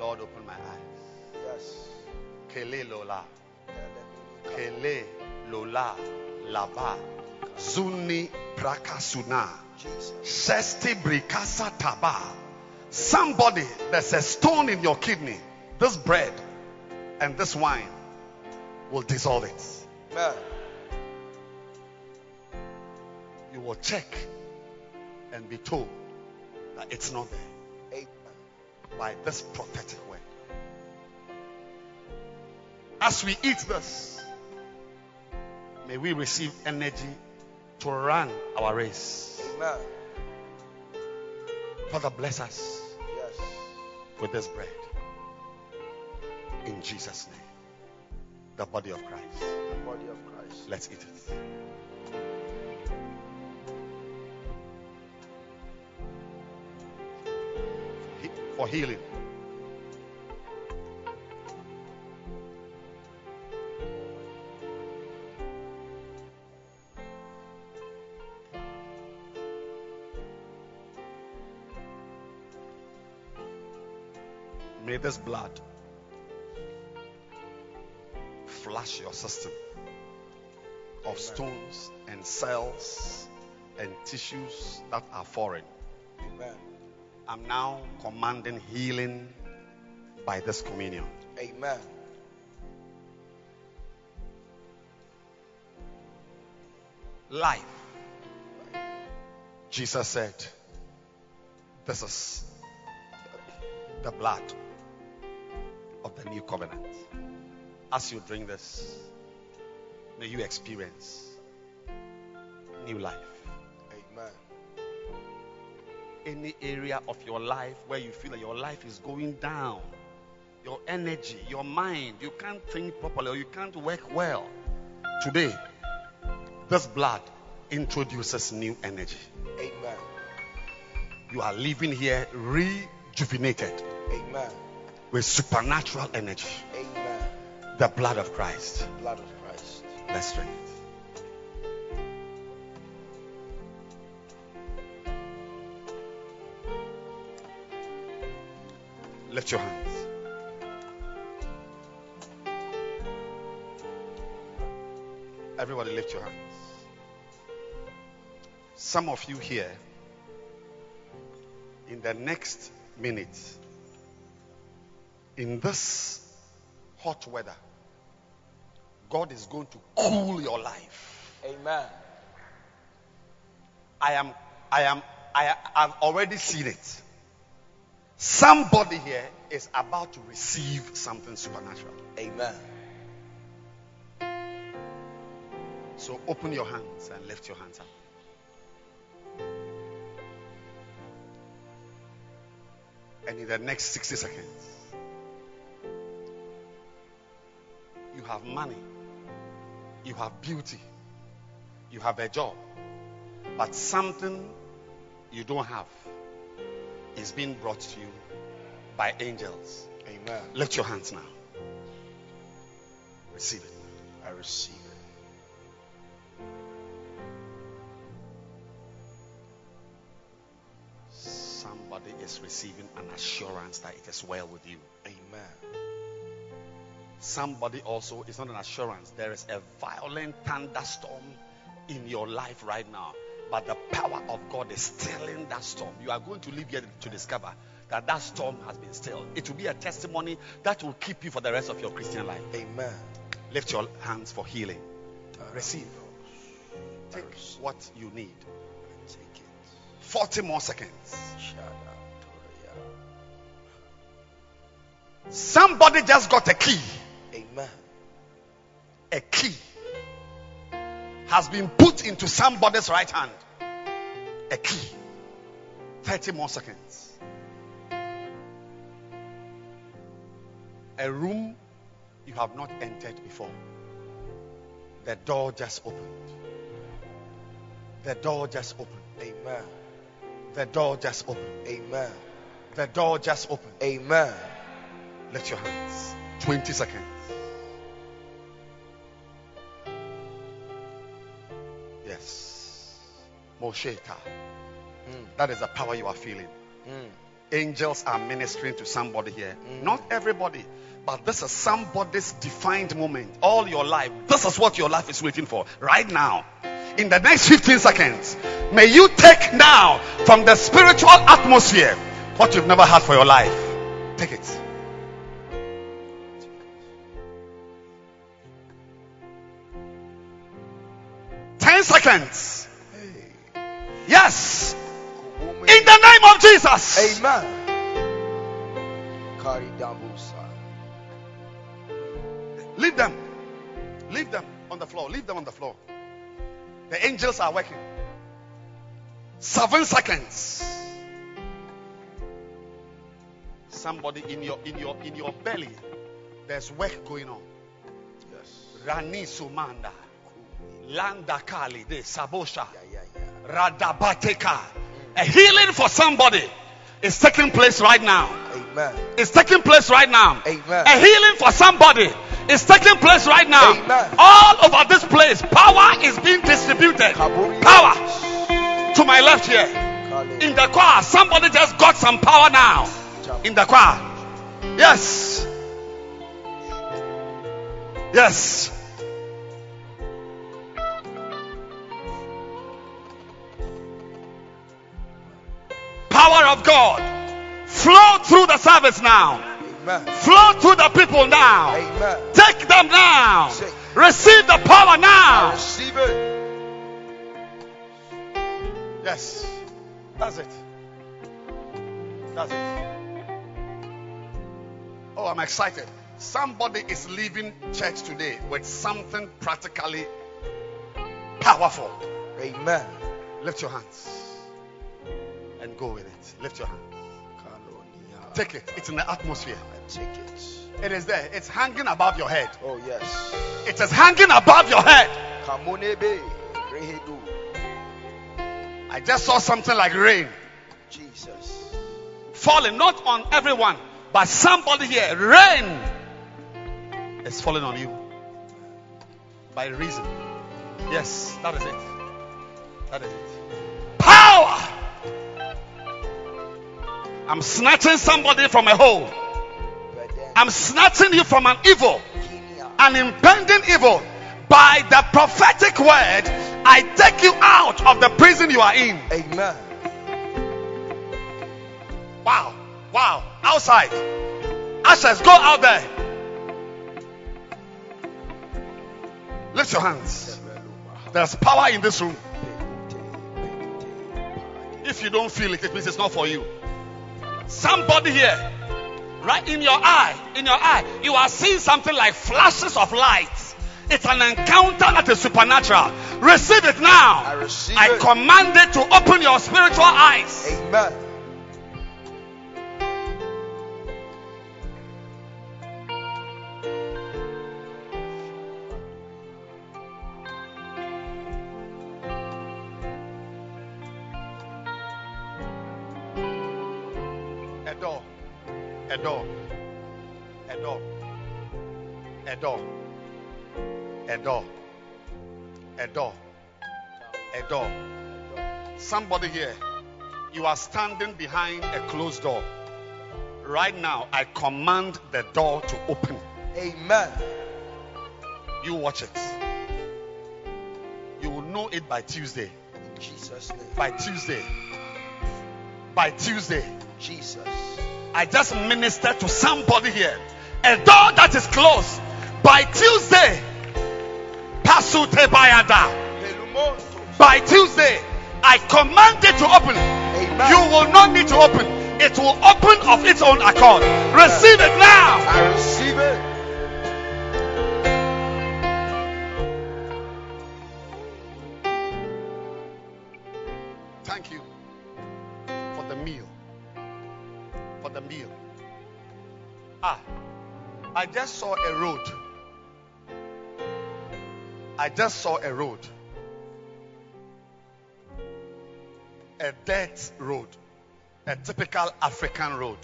Lord, 0.00 0.20
open 0.20 0.46
my 0.46 0.52
eyes. 0.52 1.34
Yes. 1.44 1.88
Kele 2.54 2.84
Lola. 2.88 3.24
Kele 4.54 5.02
Lola 5.50 5.96
Lava. 6.46 6.96
Zuni 7.58 8.30
Prakasuna. 8.54 9.48
Jesus. 9.78 10.12
Shesti 10.22 10.94
Brikasa 11.02 11.76
Taba. 11.76 12.22
Somebody, 12.90 13.66
there's 13.90 14.12
a 14.12 14.22
stone 14.22 14.68
in 14.68 14.80
your 14.80 14.94
kidney. 14.94 15.40
This 15.80 15.96
bread 15.96 16.32
and 17.20 17.36
this 17.36 17.56
wine 17.56 17.88
will 18.90 19.02
dissolve 19.02 19.44
it. 19.44 19.64
Amen. 20.12 20.34
You 23.54 23.60
will 23.60 23.76
check 23.76 24.06
and 25.32 25.48
be 25.48 25.56
told 25.58 25.88
that 26.76 26.88
it's 26.92 27.12
not 27.12 27.28
there 27.30 27.98
Amen. 28.00 28.06
by 28.98 29.14
this 29.24 29.42
prophetic 29.42 29.98
word. 30.08 30.18
As 33.00 33.24
we 33.24 33.36
eat 33.42 33.58
this, 33.68 34.20
may 35.88 35.96
we 35.96 36.12
receive 36.12 36.52
energy 36.66 37.08
to 37.80 37.90
run 37.90 38.30
our 38.56 38.74
race. 38.74 39.42
Amen. 39.56 39.78
Father, 41.90 42.10
bless 42.10 42.40
us 42.40 42.80
Yes. 43.16 43.34
with 44.20 44.32
this 44.32 44.46
bread. 44.48 44.68
In 46.66 46.82
Jesus' 46.82 47.26
name. 47.26 47.49
The 48.60 48.66
body 48.66 48.90
of 48.90 49.02
Christ. 49.06 49.40
The 49.40 49.76
body 49.86 50.06
of 50.10 50.18
Christ. 50.26 50.68
Let's 50.68 50.90
eat 50.92 50.98
it. 51.00 51.08
For 58.58 58.68
healing. 58.68 58.98
May 74.84 74.98
this 74.98 75.16
blood 75.16 75.58
flush 78.62 79.00
your 79.00 79.12
system 79.12 79.52
of 81.06 81.18
stones 81.18 81.90
and 82.08 82.24
cells 82.24 83.26
and 83.78 83.90
tissues 84.04 84.82
that 84.90 85.02
are 85.12 85.24
foreign. 85.24 85.64
Amen. 86.20 86.54
I'm 87.26 87.46
now 87.46 87.80
commanding 88.02 88.60
healing 88.72 89.28
by 90.26 90.40
this 90.40 90.60
communion. 90.60 91.04
Amen. 91.38 91.78
Life. 97.30 97.64
Jesus 99.70 100.08
said, 100.08 100.34
This 101.86 102.02
is 102.02 102.44
the 104.02 104.10
blood 104.10 104.42
of 106.04 106.14
the 106.16 106.28
new 106.28 106.42
covenant. 106.42 106.86
As 107.92 108.12
you 108.12 108.22
drink 108.24 108.46
this, 108.46 108.96
may 110.18 110.26
you 110.26 110.38
experience 110.40 111.28
new 112.86 112.98
life. 112.98 113.16
Amen. 114.12 114.30
Any 116.24 116.54
area 116.62 117.00
of 117.08 117.16
your 117.26 117.40
life 117.40 117.74
where 117.88 117.98
you 117.98 118.10
feel 118.10 118.30
that 118.30 118.40
your 118.40 118.54
life 118.56 118.84
is 118.86 119.00
going 119.00 119.32
down, 119.34 119.80
your 120.64 120.78
energy, 120.86 121.38
your 121.48 121.64
mind, 121.64 122.18
you 122.20 122.30
can't 122.38 122.62
think 122.70 123.00
properly 123.00 123.30
or 123.30 123.36
you 123.36 123.46
can't 123.46 123.74
work 123.74 124.14
well. 124.14 124.46
Today, 125.24 125.52
this 126.68 126.86
blood 126.86 127.22
introduces 127.72 128.52
new 128.52 128.76
energy. 128.84 129.16
Amen. 129.58 129.96
You 131.32 131.40
are 131.40 131.54
living 131.54 131.92
here 131.92 132.28
rejuvenated 132.32 133.82
Amen. 134.12 134.50
with 135.10 135.24
supernatural 135.24 136.08
energy. 136.14 136.48
The 137.80 137.88
blood 137.88 138.18
of 138.18 138.34
Christ. 138.34 138.86
Blood 139.00 139.20
of 139.20 139.42
Christ. 139.42 139.84
Let's 140.10 140.34
drink 140.34 140.50
it. 140.50 140.54
Lift 149.32 149.50
your 149.50 149.60
hands. 149.60 149.88
Everybody, 155.58 155.92
lift 155.92 156.12
your 156.12 156.22
hands. 156.22 156.34
Some 158.76 159.08
of 159.08 159.24
you 159.24 159.38
here, 159.38 159.72
in 161.88 162.02
the 162.02 162.12
next 162.12 162.70
minute, 162.98 163.38
in 165.38 165.60
this 165.60 166.20
hot 166.98 167.26
weather, 167.26 167.54
God 169.10 169.32
is 169.32 169.46
going 169.46 169.66
to 169.66 169.78
cool 169.96 170.40
your 170.40 170.60
life. 170.60 171.40
Amen. 171.44 171.86
I 174.00 174.12
am, 174.12 174.30
I 174.72 174.82
am, 174.82 175.02
I, 175.34 175.54
I've 175.74 175.92
already 176.00 176.36
seen 176.36 176.66
it. 176.66 177.02
Somebody 178.16 178.98
here 178.98 179.28
is 179.50 179.68
about 179.74 180.12
to 180.12 180.20
receive 180.28 180.90
something 180.94 181.36
supernatural. 181.36 181.94
Amen. 182.18 182.54
So 185.96 186.20
open 186.28 186.52
your 186.52 186.64
hands 186.64 187.10
and 187.14 187.26
lift 187.26 187.48
your 187.48 187.56
hands 187.58 187.80
up. 187.80 187.86
And 193.28 193.38
in 193.38 193.48
the 193.48 193.58
next 193.58 193.84
60 193.86 194.16
seconds, 194.16 194.66
you 198.16 198.22
have 198.24 198.44
money, 198.44 198.76
you 200.04 200.14
have 200.14 200.40
beauty, 200.40 200.80
you 201.90 202.00
have 202.00 202.18
a 202.18 202.28
job, 202.28 202.54
but 203.56 203.74
something 203.74 204.48
you 205.32 205.44
don't 205.44 205.66
have 205.66 205.86
is 207.16 207.32
being 207.32 207.54
brought 207.54 207.80
to 207.80 208.00
you 208.00 208.06
by 208.96 209.14
angels. 209.20 209.88
Amen. 210.08 210.42
Lift 210.54 210.76
your 210.76 210.86
hands 210.86 211.12
now. 211.12 211.20
Receive 213.34 213.62
it. 213.62 213.70
I 214.26 214.30
receive 214.30 214.74
it. 214.74 214.80
Somebody 221.12 222.12
is 222.22 222.40
receiving 222.42 222.88
an 222.96 223.04
assurance 223.14 223.78
that 223.78 223.94
it 223.94 224.08
is 224.08 224.24
well 224.24 224.46
with 224.46 224.66
you. 224.68 224.76
Amen. 225.06 225.79
Somebody 227.20 227.82
also 227.82 228.24
is 228.26 228.38
not 228.38 228.48
an 228.48 228.56
assurance. 228.56 229.10
There 229.10 229.30
is 229.30 229.46
a 229.50 229.60
violent 229.78 230.34
thunderstorm 230.46 231.22
in 231.88 232.08
your 232.08 232.26
life 232.26 232.64
right 232.66 232.90
now, 232.90 233.12
but 233.50 233.66
the 233.66 233.76
power 233.92 234.22
of 234.30 234.40
God 234.48 234.72
is 234.72 234.80
stilling 234.80 235.46
that 235.50 235.62
storm. 235.62 235.94
You 236.02 236.10
are 236.12 236.18
going 236.18 236.40
to 236.40 236.50
live 236.50 236.70
here 236.70 236.82
to 237.00 237.08
discover 237.10 237.52
that 237.90 238.06
that 238.06 238.22
storm 238.22 238.56
has 238.66 238.78
been 238.78 238.94
stilled. 238.94 239.26
It 239.34 239.48
will 239.50 239.56
be 239.56 239.66
a 239.66 239.74
testimony 239.74 240.38
that 240.62 240.82
will 240.82 240.94
keep 240.94 241.22
you 241.22 241.30
for 241.30 241.42
the 241.42 241.52
rest 241.52 241.68
of 241.68 241.80
your 241.82 241.90
Christian 241.90 242.26
life. 242.26 242.40
Amen. 242.54 242.94
Lift 243.52 243.72
your 243.72 243.86
hands 244.00 244.32
for 244.32 244.46
healing. 244.46 244.80
Uh, 245.38 245.44
receive. 245.52 245.86
Take 247.10 247.24
what 247.60 247.90
you 247.96 248.10
need. 248.14 248.34
Take 249.08 249.20
it. 249.34 249.42
40 250.02 250.42
more 250.42 250.60
seconds. 250.60 251.16
Shout 251.38 251.64
out 251.64 251.74
to 255.26 255.34
Somebody 255.34 256.02
just 256.02 256.30
got 256.30 256.48
a 256.48 256.54
key. 256.54 256.80
Amen. 257.34 257.68
A 259.12 259.20
key 259.20 259.54
has 261.28 261.48
been 261.48 261.68
put 261.68 262.04
into 262.06 262.28
somebody's 262.28 262.88
right 262.88 263.10
hand. 263.10 263.30
A 264.50 264.56
key. 264.56 264.88
30 266.02 266.32
more 266.32 266.48
seconds. 266.48 267.18
A 270.98 271.10
room 271.10 271.54
you 272.26 272.34
have 272.34 272.56
not 272.56 272.70
entered 272.80 273.22
before. 273.22 273.50
The 275.04 275.16
door 275.16 275.52
just 275.52 275.82
opened. 275.86 276.06
The 278.02 278.14
door 278.14 278.48
just 278.48 278.74
opened. 278.78 279.00
Amen. 279.20 279.62
The 280.54 280.66
door 280.66 280.96
just 280.96 281.28
opened. 281.28 281.66
Amen. 281.66 282.10
The 282.74 282.86
door 282.86 283.18
just 283.18 283.50
opened. 283.50 283.72
Amen. 283.82 284.32
Lift 285.32 285.50
your 285.50 285.58
hands. 285.58 286.14
20 286.40 286.72
seconds. 286.72 287.04
Yes. 292.06 292.98
Mosheta. 293.62 294.16
Mm. 295.08 295.26
That 295.36 295.50
is 295.50 295.60
the 295.60 295.66
power 295.68 295.94
you 295.94 296.06
are 296.06 296.14
feeling. 296.14 296.48
Mm. 296.88 297.08
Angels 297.52 298.04
are 298.06 298.18
ministering 298.18 298.74
to 298.76 298.86
somebody 298.86 299.32
here. 299.32 299.56
Mm. 299.68 299.82
Not 299.82 300.02
everybody, 300.10 300.64
but 301.04 301.24
this 301.24 301.42
is 301.42 301.50
somebody's 301.50 302.32
defined 302.32 302.96
moment. 302.96 303.30
All 303.42 303.68
your 303.68 303.84
life. 303.84 304.10
This 304.26 304.44
is 304.44 304.58
what 304.58 304.78
your 304.78 304.88
life 304.88 305.10
is 305.10 305.22
waiting 305.22 305.46
for 305.46 305.66
right 305.78 306.10
now. 306.10 306.44
In 306.98 307.08
the 307.08 307.18
next 307.18 307.48
15 307.48 307.78
seconds, 307.78 308.36
may 308.72 308.86
you 308.86 309.08
take 309.16 309.54
now 309.54 309.98
from 310.24 310.44
the 310.44 310.54
spiritual 310.56 311.10
atmosphere 311.10 311.94
what 312.36 312.54
you've 312.54 312.66
never 312.66 312.84
had 312.84 313.02
for 313.02 313.14
your 313.14 313.24
life. 313.24 313.54
Take 314.16 314.32
it. 314.32 314.60
Seconds. 321.90 322.68
Yes. 324.06 324.74
In 325.42 325.84
the 325.84 325.98
name 326.08 326.34
of 326.34 326.40
Jesus. 326.40 327.18
Amen. 327.18 327.60
Leave 332.76 332.96
them. 332.96 333.12
Leave 334.10 334.30
them 334.30 334.44
on 334.70 334.78
the 334.78 334.86
floor. 334.86 335.10
Leave 335.10 335.26
them 335.26 335.36
on 335.36 335.44
the 335.44 335.52
floor. 335.52 335.74
The 336.90 337.06
angels 337.06 337.40
are 337.40 337.52
working. 337.52 337.76
Seven 339.38 339.84
seconds. 339.84 340.64
Somebody 343.68 344.22
in 344.28 344.42
your 344.42 344.58
in 344.64 344.78
your 344.78 344.96
in 345.02 345.16
your 345.16 345.32
belly. 345.44 345.70
There's 346.46 346.72
work 346.72 347.04
going 347.06 347.28
on. 347.28 347.40
Yes. 348.32 348.66
Rani 348.86 349.22
Sumanda. 349.22 349.92
Landa 350.90 351.40
Kali 351.46 351.84
de 351.88 352.02
Sabosha. 352.02 352.66
Radabateka. 353.46 354.58
A 355.16 355.24
healing 355.24 355.72
for 355.72 355.88
somebody. 355.88 356.42
is 357.02 357.18
taking 357.18 357.50
place 357.50 357.80
right 357.80 358.02
now. 358.02 358.28
Amen. 358.54 358.94
It's 359.16 359.30
taking 359.30 359.62
place 359.62 359.90
right 359.90 360.08
now. 360.08 360.42
Amen. 360.46 360.86
A 360.86 360.98
healing 360.98 361.36
for 361.38 361.50
somebody 361.52 362.10
is 362.48 362.64
taking 362.64 362.96
place 362.96 363.26
right 363.26 363.48
now. 363.48 363.72
Amen. 363.72 364.14
All 364.18 364.64
over 364.64 364.88
this 364.88 365.04
place, 365.04 365.42
power 365.42 366.02
is 366.02 366.18
being 366.18 366.40
distributed. 366.42 367.14
Power 367.14 367.94
to 368.94 369.04
my 369.04 369.20
left 369.20 369.46
here. 369.46 369.66
In 370.40 370.54
the 370.54 370.68
choir, 370.72 371.02
somebody 371.02 371.48
just 371.50 371.78
got 371.78 371.96
some 371.96 372.18
power 372.18 372.50
now. 372.50 372.90
In 373.44 373.54
the 373.54 373.64
choir. 373.64 373.98
Yes. 374.76 375.46
Yes. 378.12 378.79
Power 386.20 386.48
of 386.48 386.64
God. 386.64 387.00
Flow 387.66 388.18
through 388.24 388.46
the 388.46 388.58
service 388.58 389.00
now. 389.00 389.40
Amen. 389.80 390.04
Flow 390.04 390.52
through 390.60 390.74
the 390.76 390.90
people 390.90 391.26
now. 391.26 391.74
Amen. 391.74 392.18
Take 392.34 392.68
them 392.68 392.88
now. 392.88 393.48
Take. 393.48 393.72
Receive 393.94 394.46
the 394.46 394.58
power 394.66 394.90
I 394.90 394.96
now. 394.98 395.52
receive 395.52 395.96
it. 395.96 396.10
Yes. 399.02 399.46
That's 400.18 400.36
it. 400.36 400.48
That's 402.34 402.52
it. 402.52 402.86
Oh, 405.16 405.26
I'm 405.26 405.40
excited. 405.40 405.86
Somebody 406.18 406.82
is 406.86 407.08
leaving 407.08 407.54
church 407.72 408.02
today 408.02 408.38
with 408.50 408.66
something 408.66 409.30
practically 409.40 410.04
powerful. 411.40 411.90
Amen. 412.42 412.86
Lift 413.42 413.62
your 413.62 413.70
hands 413.70 414.29
and 415.60 415.76
go 415.76 415.92
with 415.92 416.06
it. 416.06 416.42
Lift 416.42 416.58
your 416.58 416.68
hand. 416.68 416.80
Take 418.34 418.54
it. 418.54 418.72
It's 418.76 418.88
in 418.88 418.96
the 418.96 419.10
atmosphere. 419.10 419.56
I 419.56 419.88
take 419.88 420.08
it. 420.08 420.44
It 420.82 420.92
is 420.92 421.04
there. 421.06 421.28
It's 421.32 421.48
hanging 421.48 421.86
above 421.86 422.16
your 422.16 422.28
head. 422.28 422.48
Oh 422.64 422.78
yes. 422.86 423.34
It 423.66 423.80
is 423.80 423.90
hanging 423.90 424.30
above 424.30 424.70
your 424.70 424.82
head. 424.82 425.10
I 428.90 429.00
just 429.04 429.24
saw 429.24 429.38
something 429.38 429.76
like 429.76 429.94
rain 429.94 430.28
Jesus. 430.90 431.74
falling, 432.32 432.76
not 432.76 433.04
on 433.06 433.26
everyone, 433.32 433.76
but 434.12 434.26
somebody 434.26 434.86
here. 434.86 435.16
Rain 435.16 435.64
is 437.24 437.40
falling 437.40 437.64
on 437.64 437.78
you 437.78 437.96
by 439.54 439.66
reason. 439.66 440.04
Yes, 440.90 441.36
that 441.42 441.54
is 441.54 441.62
it. 441.62 441.74
That 442.90 443.02
is 443.02 443.12
it. 443.12 443.98
Power. 443.98 444.79
I'm 447.28 447.42
snatching 447.42 447.96
somebody 447.96 448.48
from 448.48 448.66
a 448.68 448.76
hole. 448.76 449.08
I'm 450.36 450.50
snatching 450.50 451.12
you 451.12 451.24
from 451.24 451.46
an 451.46 451.56
evil, 451.66 452.00
an 452.78 452.96
impending 452.96 453.62
evil. 453.70 454.02
By 454.48 454.84
the 454.90 455.04
prophetic 455.12 455.78
word, 455.78 456.22
I 456.66 456.82
take 456.96 457.22
you 457.22 457.32
out 457.40 457.86
of 457.86 458.00
the 458.00 458.08
prison 458.08 458.50
you 458.50 458.60
are 458.60 458.74
in. 458.74 458.98
Amen. 459.12 459.56
Wow. 462.24 462.54
Wow. 462.92 463.22
Outside. 463.44 463.92
Ushers, 464.84 465.20
go 465.22 465.30
out 465.30 465.62
there. 465.62 465.84
Lift 469.54 469.72
your 469.72 469.82
hands. 469.82 470.40
There's 471.12 471.34
power 471.36 471.70
in 471.70 471.80
this 471.80 472.00
room. 472.00 472.16
If 474.84 475.02
you 475.02 475.10
don't 475.10 475.30
feel 475.30 475.54
it, 475.54 475.62
it 475.62 475.72
means 475.72 475.86
it's 475.86 475.98
not 475.98 476.10
for 476.10 476.26
you. 476.26 476.44
Somebody 477.50 478.12
here, 478.12 478.52
right 479.22 479.46
in 479.48 479.60
your 479.60 479.72
eye, 479.72 480.14
in 480.36 480.46
your 480.46 480.54
eye, 480.54 480.84
you 481.02 481.14
are 481.14 481.28
seeing 481.28 481.58
something 481.58 481.94
like 481.94 482.14
flashes 482.14 482.76
of 482.76 482.92
light. 482.92 483.28
It's 483.90 484.06
an 484.06 484.22
encounter 484.22 484.78
that 484.78 485.08
is 485.08 485.18
supernatural. 485.18 485.90
Receive 486.20 486.64
it 486.64 486.80
now. 486.80 487.24
I 487.26 487.32
receive 487.34 487.76
I 487.76 487.94
it. 487.94 488.00
command 488.00 488.56
it 488.56 488.72
to 488.74 488.96
open 488.96 489.20
your 489.20 489.38
spiritual 489.40 489.82
eyes. 489.84 490.46
Amen. 490.52 490.92
Door. 512.40 512.60
A 514.08 514.16
door. 514.16 514.44
A 515.78 515.86
door. 515.86 516.14
A 517.36 517.48
door. 517.48 517.70
Somebody 518.78 519.28
here, 519.28 519.54
you 520.32 520.46
are 520.46 520.56
standing 520.56 521.12
behind 521.14 521.62
a 521.64 521.80
closed 521.88 522.22
door. 522.22 522.42
Right 523.44 523.76
now, 523.76 524.08
I 524.12 524.24
command 524.24 524.98
the 525.12 525.24
door 525.32 525.60
to 525.60 525.86
open. 525.88 526.16
Amen. 526.56 527.10
You 528.64 528.74
watch 528.74 529.02
it. 529.02 529.18
You 531.20 531.30
will 531.30 531.42
know 531.42 531.68
it 531.68 531.88
by 531.88 532.00
Tuesday. 532.02 532.50
In 532.74 533.00
Jesus' 533.00 533.50
name. 533.50 533.60
By 533.76 533.90
Tuesday. 533.90 534.42
By 535.94 536.10
Tuesday. 536.10 536.64
Jesus. 536.98 537.46
I 538.14 538.24
just 538.24 538.54
ministered 538.54 539.20
to 539.20 539.28
somebody 539.28 539.90
here. 539.90 540.16
A 540.64 540.76
door 540.76 541.12
that 541.16 541.34
is 541.34 541.46
closed 541.46 542.00
by 542.42 542.62
Tuesday. 542.64 543.42
Pasute 544.62 545.26
Bayada. 545.26 545.98
By 547.18 547.40
Tuesday, 547.40 548.00
I 548.42 548.58
command 548.58 549.24
it 549.24 549.36
to 549.38 549.46
open. 549.46 549.76
Amen. 549.76 550.50
You 550.50 550.58
will 550.70 550.90
not 550.92 551.12
need 551.12 551.28
to 551.28 551.36
open. 551.36 551.66
It 552.00 552.16
will 552.16 552.38
open 552.42 552.80
of 552.88 553.04
its 553.04 553.20
own 553.20 553.42
accord. 553.42 553.82
Receive 554.14 554.60
it 554.60 554.78
now. 554.78 555.18
I 555.28 555.52
receive 555.52 555.98
it. 555.98 556.30
Thank 564.04 564.30
you 564.32 564.40
for 565.76 565.84
the 565.88 565.96
meal. 565.96 566.26
For 567.82 567.90
the 567.90 568.00
meal. 568.00 568.30
Ah, 569.82 570.00
I 570.94 571.06
just 571.06 571.34
saw 571.34 571.54
a 571.54 571.74
road. 571.78 572.00
I 574.80 574.88
just 574.88 575.20
saw 575.20 575.36
a 575.36 575.52
road. 575.52 575.78
A 579.38 579.52
dirt 579.66 580.12
road. 580.18 580.48
A 581.26 581.36
typical 581.36 581.90
African 582.00 582.54
road. 582.56 582.78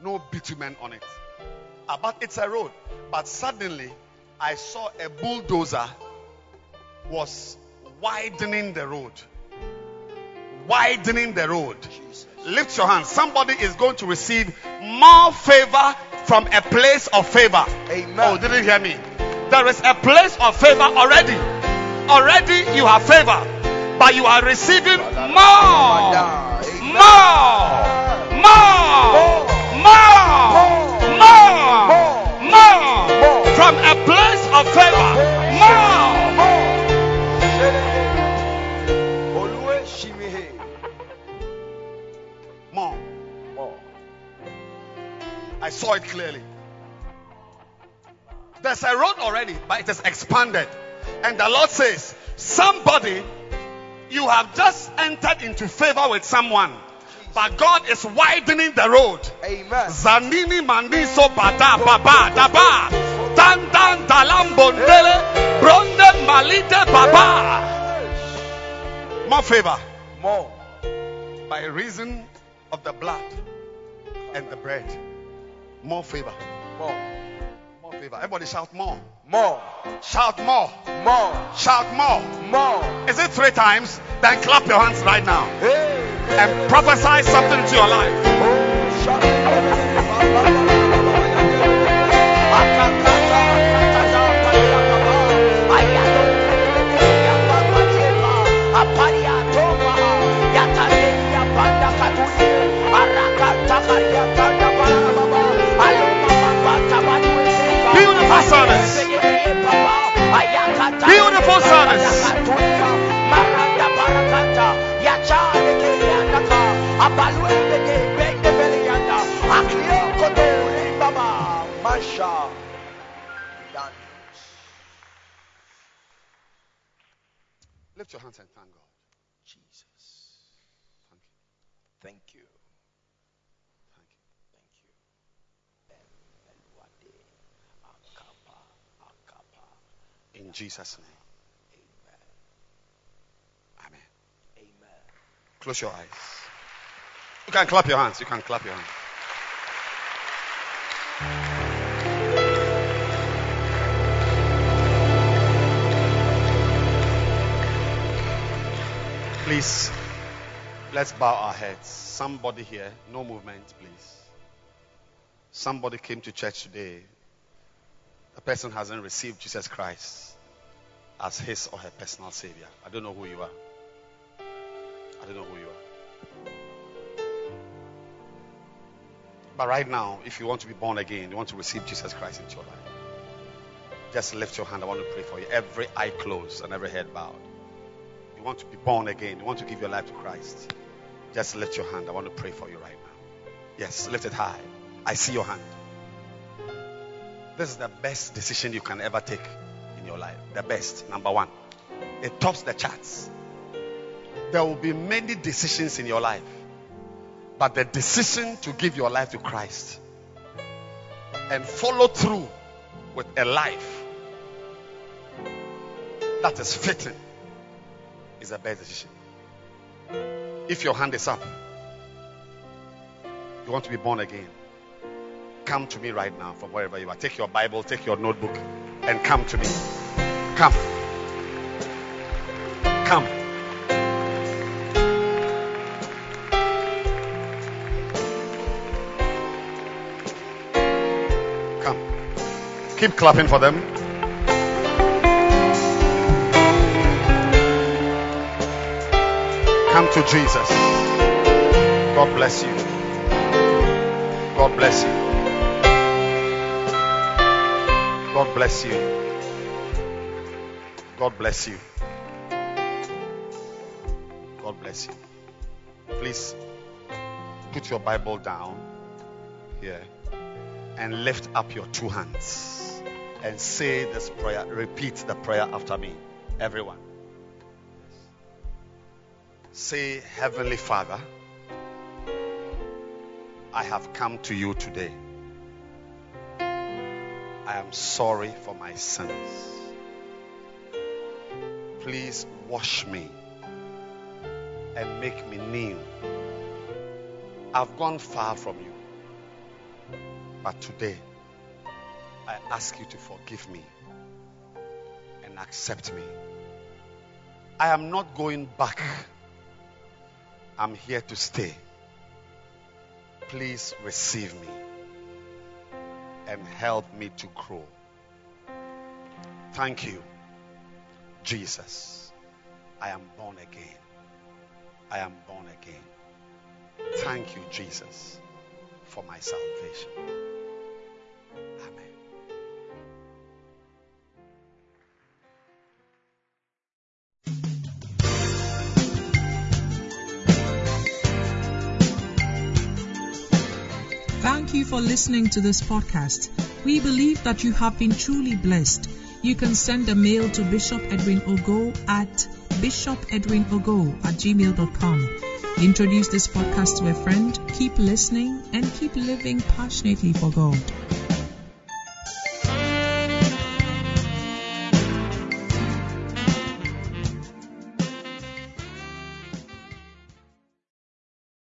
No 0.00 0.22
bitumen 0.30 0.76
on 0.80 0.92
it. 0.92 1.02
But 2.00 2.18
it's 2.20 2.38
a 2.38 2.48
road. 2.48 2.70
But 3.10 3.26
suddenly, 3.26 3.90
I 4.38 4.54
saw 4.54 4.90
a 5.04 5.10
bulldozer 5.10 5.88
was 7.10 7.56
widening 8.00 8.74
the 8.74 8.86
road. 8.86 9.12
Widening 10.68 11.34
the 11.34 11.48
road. 11.48 11.78
Jesus. 11.82 12.28
Lift 12.46 12.76
your 12.76 12.86
hand. 12.86 13.06
Somebody 13.06 13.54
is 13.54 13.74
going 13.74 13.96
to 13.96 14.06
receive 14.06 14.56
more 14.82 15.32
favor 15.32 15.96
from 16.26 16.46
a 16.46 16.62
place 16.62 17.08
of 17.08 17.26
favor. 17.28 17.64
Amen. 17.88 18.14
Oh, 18.20 18.38
didn't 18.38 18.62
hear 18.62 18.78
me. 18.78 18.96
There 19.50 19.66
is 19.66 19.80
a 19.84 19.94
place 19.94 20.36
of 20.40 20.56
favor 20.56 20.82
already. 20.82 21.34
Already 22.08 22.64
you 22.76 22.86
have 22.86 23.02
favor, 23.02 23.42
but 23.98 24.14
you 24.14 24.24
are 24.24 24.42
receiving 24.44 24.98
more, 24.98 26.14
more, 26.94 27.34
more, 28.38 28.70
more, 29.82 30.06
more, 31.18 31.88
more 32.50 33.44
from 33.58 33.74
a 33.74 33.94
place 34.06 34.44
of 34.54 34.68
favor. 34.70 35.08
More. 35.58 35.90
More. 42.72 42.96
More. 43.56 43.74
I 45.60 45.70
saw 45.70 45.94
it 45.94 46.04
clearly. 46.04 46.40
There's 48.62 48.82
a 48.82 48.96
road 48.96 49.14
already, 49.18 49.56
but 49.68 49.80
it 49.80 49.88
is 49.88 50.00
expanded. 50.00 50.68
And 51.24 51.38
the 51.38 51.48
Lord 51.48 51.70
says, 51.70 52.14
Somebody, 52.36 53.22
you 54.10 54.28
have 54.28 54.54
just 54.54 54.90
entered 54.98 55.42
into 55.42 55.68
favor 55.68 56.08
with 56.10 56.24
someone, 56.24 56.72
but 57.34 57.56
God 57.56 57.88
is 57.88 58.04
widening 58.04 58.72
the 58.74 58.88
road. 58.90 59.20
Amen. 59.44 59.90
Zanini 59.90 60.66
maniso 60.66 61.28
bada 61.34 61.78
baba 61.84 62.30
daba. 62.34 62.90
Dan 63.36 63.70
dan 63.72 64.06
dalam 64.06 64.56
bondele. 64.56 65.60
Bronde 65.60 66.26
malite 66.26 66.86
baba. 66.92 67.68
More 69.28 69.42
favor. 69.42 69.78
More. 70.20 70.50
by 71.50 71.64
reason 71.64 72.24
of 72.70 72.84
the 72.84 72.92
blood 72.92 73.24
and 74.34 74.48
the 74.50 74.56
bread. 74.56 74.86
More 75.82 76.04
favor. 76.04 76.32
More. 76.78 77.19
Favor. 78.00 78.16
Everybody 78.16 78.46
shout 78.46 78.72
more. 78.72 78.98
More. 79.28 79.60
Shout 80.02 80.38
more. 80.38 80.70
More. 81.04 81.34
Shout 81.54 81.92
more. 81.94 82.22
More. 82.48 82.82
Is 83.10 83.18
it 83.18 83.30
three 83.30 83.50
times? 83.50 84.00
Then 84.22 84.40
clap 84.40 84.66
your 84.66 84.80
hands 84.80 85.02
right 85.02 85.22
now 85.22 85.44
Hey. 85.60 86.24
and 86.30 86.70
prophesy 86.70 87.22
something 87.28 87.62
to 87.68 87.74
your 87.76 87.88
life. 87.88 88.14
Oh, 92.52 93.16
Beautiful 110.98 111.60
service. 111.60 112.50
Lift 128.00 128.14
your 128.14 128.22
hands 128.22 128.38
and 128.40 128.48
thank 128.56 128.72
God. 128.72 128.88
Jesus. 129.44 129.84
Thank 131.12 131.20
Thank 132.00 132.32
you. 132.32 132.40
you. 132.40 132.48
Thank 133.92 134.08
you. 134.08 134.24
Thank 134.56 134.72
you. 134.80 134.88
Elwade. 136.48 137.12
Akapa. 137.84 138.56
Akapa. 139.04 139.68
In 140.50 140.54
Jesus' 140.54 140.98
name. 140.98 141.06
Amen. 143.78 144.00
Amen. 144.58 144.88
Close 145.60 145.80
your 145.80 145.92
eyes. 145.92 146.06
You 147.46 147.52
can 147.52 147.68
clap 147.68 147.86
your 147.86 147.98
hands. 147.98 148.18
You 148.18 148.26
can 148.26 148.42
clap 148.42 148.64
your 148.64 148.74
hands. 148.74 148.88
Please, 159.44 159.92
let's 160.92 161.12
bow 161.12 161.32
our 161.32 161.52
heads. 161.52 161.86
Somebody 161.86 162.64
here, 162.64 162.90
no 163.12 163.22
movement, 163.22 163.72
please. 163.78 164.16
Somebody 165.52 165.98
came 165.98 166.20
to 166.22 166.32
church 166.32 166.64
today. 166.64 167.04
The 168.34 168.40
person 168.40 168.72
hasn't 168.72 169.00
received 169.04 169.38
Jesus 169.38 169.68
Christ 169.68 170.29
as 171.22 171.38
his 171.38 171.68
or 171.72 171.78
her 171.78 171.90
personal 171.98 172.30
savior. 172.30 172.66
I 172.84 172.88
don't 172.88 173.02
know 173.02 173.12
who 173.12 173.26
you 173.26 173.40
are. 173.42 173.50
I 175.22 175.26
don't 175.26 175.36
know 175.36 175.44
who 175.44 175.58
you 175.58 175.66
are. 175.66 176.50
But 179.56 179.68
right 179.68 179.88
now, 179.88 180.20
if 180.24 180.40
you 180.40 180.46
want 180.46 180.62
to 180.62 180.66
be 180.66 180.72
born 180.72 180.96
again, 180.98 181.30
you 181.30 181.36
want 181.36 181.50
to 181.50 181.56
receive 181.56 181.84
Jesus 181.84 182.14
Christ 182.14 182.40
into 182.40 182.56
your 182.56 182.64
life, 182.64 182.78
just 184.12 184.34
lift 184.34 184.56
your 184.56 184.66
hand. 184.66 184.82
I 184.82 184.86
want 184.86 185.00
to 185.00 185.12
pray 185.12 185.22
for 185.22 185.38
you. 185.38 185.46
Every 185.50 185.86
eye 185.96 186.10
closed 186.10 186.64
and 186.64 186.72
every 186.72 186.88
head 186.90 187.12
bowed. 187.12 187.34
You 188.38 188.42
want 188.42 188.58
to 188.60 188.66
be 188.66 188.78
born 188.78 189.08
again, 189.08 189.38
you 189.38 189.44
want 189.44 189.58
to 189.58 189.66
give 189.66 189.80
your 189.80 189.90
life 189.90 190.06
to 190.06 190.12
Christ, 190.14 190.74
just 191.34 191.56
lift 191.56 191.76
your 191.76 191.90
hand. 191.92 192.08
I 192.08 192.12
want 192.12 192.26
to 192.26 192.32
pray 192.32 192.52
for 192.52 192.70
you 192.70 192.78
right 192.78 192.94
now. 192.94 193.52
Yes, 193.76 194.08
lift 194.08 194.24
it 194.24 194.32
high. 194.32 194.60
I 195.04 195.12
see 195.14 195.34
your 195.34 195.44
hand. 195.44 195.60
This 197.58 197.68
is 197.68 197.76
the 197.76 197.88
best 197.88 198.34
decision 198.34 198.72
you 198.72 198.80
can 198.80 199.02
ever 199.02 199.20
take 199.20 199.46
life. 200.20 200.36
The 200.54 200.62
best, 200.62 201.08
number 201.08 201.30
one. 201.30 201.48
It 202.22 202.38
tops 202.40 202.62
the 202.62 202.74
charts. 202.74 203.28
There 204.52 204.64
will 204.64 204.76
be 204.76 204.92
many 204.92 205.34
decisions 205.34 205.98
in 205.98 206.06
your 206.06 206.20
life, 206.20 206.42
but 207.58 207.74
the 207.74 207.84
decision 207.84 208.56
to 208.62 208.72
give 208.72 208.96
your 208.96 209.10
life 209.10 209.30
to 209.30 209.38
Christ 209.38 209.98
and 211.50 211.64
follow 211.64 212.06
through 212.06 212.48
with 213.14 213.26
a 213.36 213.44
life 213.44 214.04
that 216.42 216.58
is 216.58 216.74
fitting 216.74 217.14
is 218.40 218.50
the 218.50 218.58
best 218.58 218.80
decision. 218.80 219.10
If 220.68 220.84
your 220.84 220.94
hand 220.94 221.14
is 221.14 221.26
up, 221.28 221.42
you 223.66 223.72
want 223.72 223.84
to 223.84 223.90
be 223.90 223.96
born 223.96 224.20
again, 224.20 224.48
come 225.64 225.86
to 225.88 225.98
me 226.00 226.10
right 226.10 226.36
now 226.38 226.54
from 226.54 226.72
wherever 226.72 226.98
you 226.98 227.08
are. 227.08 227.16
Take 227.16 227.38
your 227.38 227.48
Bible, 227.48 227.82
take 227.82 228.06
your 228.06 228.16
notebook, 228.16 228.56
and 229.02 229.22
come 229.22 229.44
to 229.46 229.58
me. 229.58 229.99
Come. 230.60 230.74
Come. 233.06 233.26
Come. 241.80 241.96
Keep 242.98 243.16
clapping 243.16 243.48
for 243.48 243.58
them. 243.58 243.80
Come 249.92 250.12
to 250.12 250.22
Jesus. 250.28 250.68
God 252.14 252.36
bless 252.36 252.62
you. 252.62 252.74
God 254.58 254.76
bless 254.76 255.04
you. 255.04 255.10
God 258.34 258.54
bless 258.54 258.84
you. 258.84 259.19
God 261.20 261.36
bless 261.36 261.68
you. 261.68 261.78
God 264.62 264.80
bless 264.80 265.06
you. 265.06 265.12
Please 266.18 266.56
put 267.72 267.90
your 267.90 267.98
Bible 267.98 268.38
down 268.38 268.80
here 269.82 270.00
and 270.96 271.22
lift 271.22 271.50
up 271.54 271.74
your 271.74 271.84
two 271.88 272.08
hands 272.08 273.02
and 273.42 273.60
say 273.60 274.10
this 274.10 274.30
prayer. 274.30 274.64
Repeat 274.64 275.16
the 275.26 275.34
prayer 275.34 275.68
after 275.70 275.98
me. 275.98 276.14
Everyone. 276.58 276.96
Say, 279.72 280.22
Heavenly 280.36 280.78
Father, 280.78 281.20
I 283.74 283.84
have 283.84 284.14
come 284.14 284.38
to 284.44 284.54
you 284.54 284.72
today. 284.72 285.12
I 286.60 287.74
am 287.76 287.92
sorry 287.92 288.54
for 288.62 288.74
my 288.74 288.94
sins. 288.94 289.79
Please 292.00 292.46
wash 292.66 293.06
me 293.06 293.28
and 294.96 295.20
make 295.20 295.46
me 295.48 295.58
new. 295.58 295.98
I've 297.74 297.96
gone 297.98 298.18
far 298.18 298.56
from 298.56 298.76
you, 298.80 300.18
but 300.64 300.80
today 300.80 301.16
I 302.48 302.56
ask 302.70 302.98
you 302.98 303.04
to 303.04 303.16
forgive 303.16 303.68
me 303.68 303.84
and 305.44 305.58
accept 305.58 306.12
me. 306.14 306.22
I 307.78 307.88
am 307.88 308.10
not 308.10 308.34
going 308.34 308.68
back. 308.78 309.00
I'm 310.78 310.94
here 310.94 311.20
to 311.20 311.36
stay. 311.36 311.74
Please 313.48 313.94
receive 314.04 314.54
me 314.60 314.68
and 316.46 316.66
help 316.66 317.04
me 317.14 317.30
to 317.36 317.46
grow. 317.54 317.84
Thank 319.72 320.06
you, 320.06 320.22
Jesus. 321.50 322.32
I 323.00 323.08
am 323.08 323.22
born 323.36 323.56
again. 323.58 323.98
I 325.10 325.18
am 325.18 325.32
born 325.48 325.66
again. 325.66 326.04
Thank 327.24 327.56
you, 327.56 327.62
Jesus, 327.72 328.38
for 329.06 329.24
my 329.24 329.40
salvation. 329.40 330.10
Amen. 331.56 332.12
Thank 344.40 344.74
you 344.74 344.84
for 344.84 345.00
listening 345.00 345.48
to 345.48 345.60
this 345.60 345.80
podcast. 345.80 346.48
We 346.84 347.00
believe 347.00 347.42
that 347.42 347.64
you 347.64 347.72
have 347.72 347.98
been 347.98 348.12
truly 348.12 348.54
blessed. 348.54 349.10
You 349.42 349.54
can 349.54 349.74
send 349.74 350.08
a 350.08 350.14
mail 350.14 350.50
to 350.50 350.62
Bishop 350.64 351.00
Edwin 351.10 351.40
Ogo 351.40 351.96
at 352.08 352.46
bishopedwinogo 352.82 354.24
at 354.24 354.34
gmail.com. 354.34 355.38
Introduce 355.82 356.28
this 356.28 356.46
podcast 356.46 356.98
to 356.98 357.08
a 357.08 357.14
friend, 357.14 357.58
keep 357.72 357.98
listening, 357.98 358.62
and 358.74 358.84
keep 358.94 359.16
living 359.16 359.60
passionately 359.60 360.34
for 360.34 360.50
God. 360.50 360.78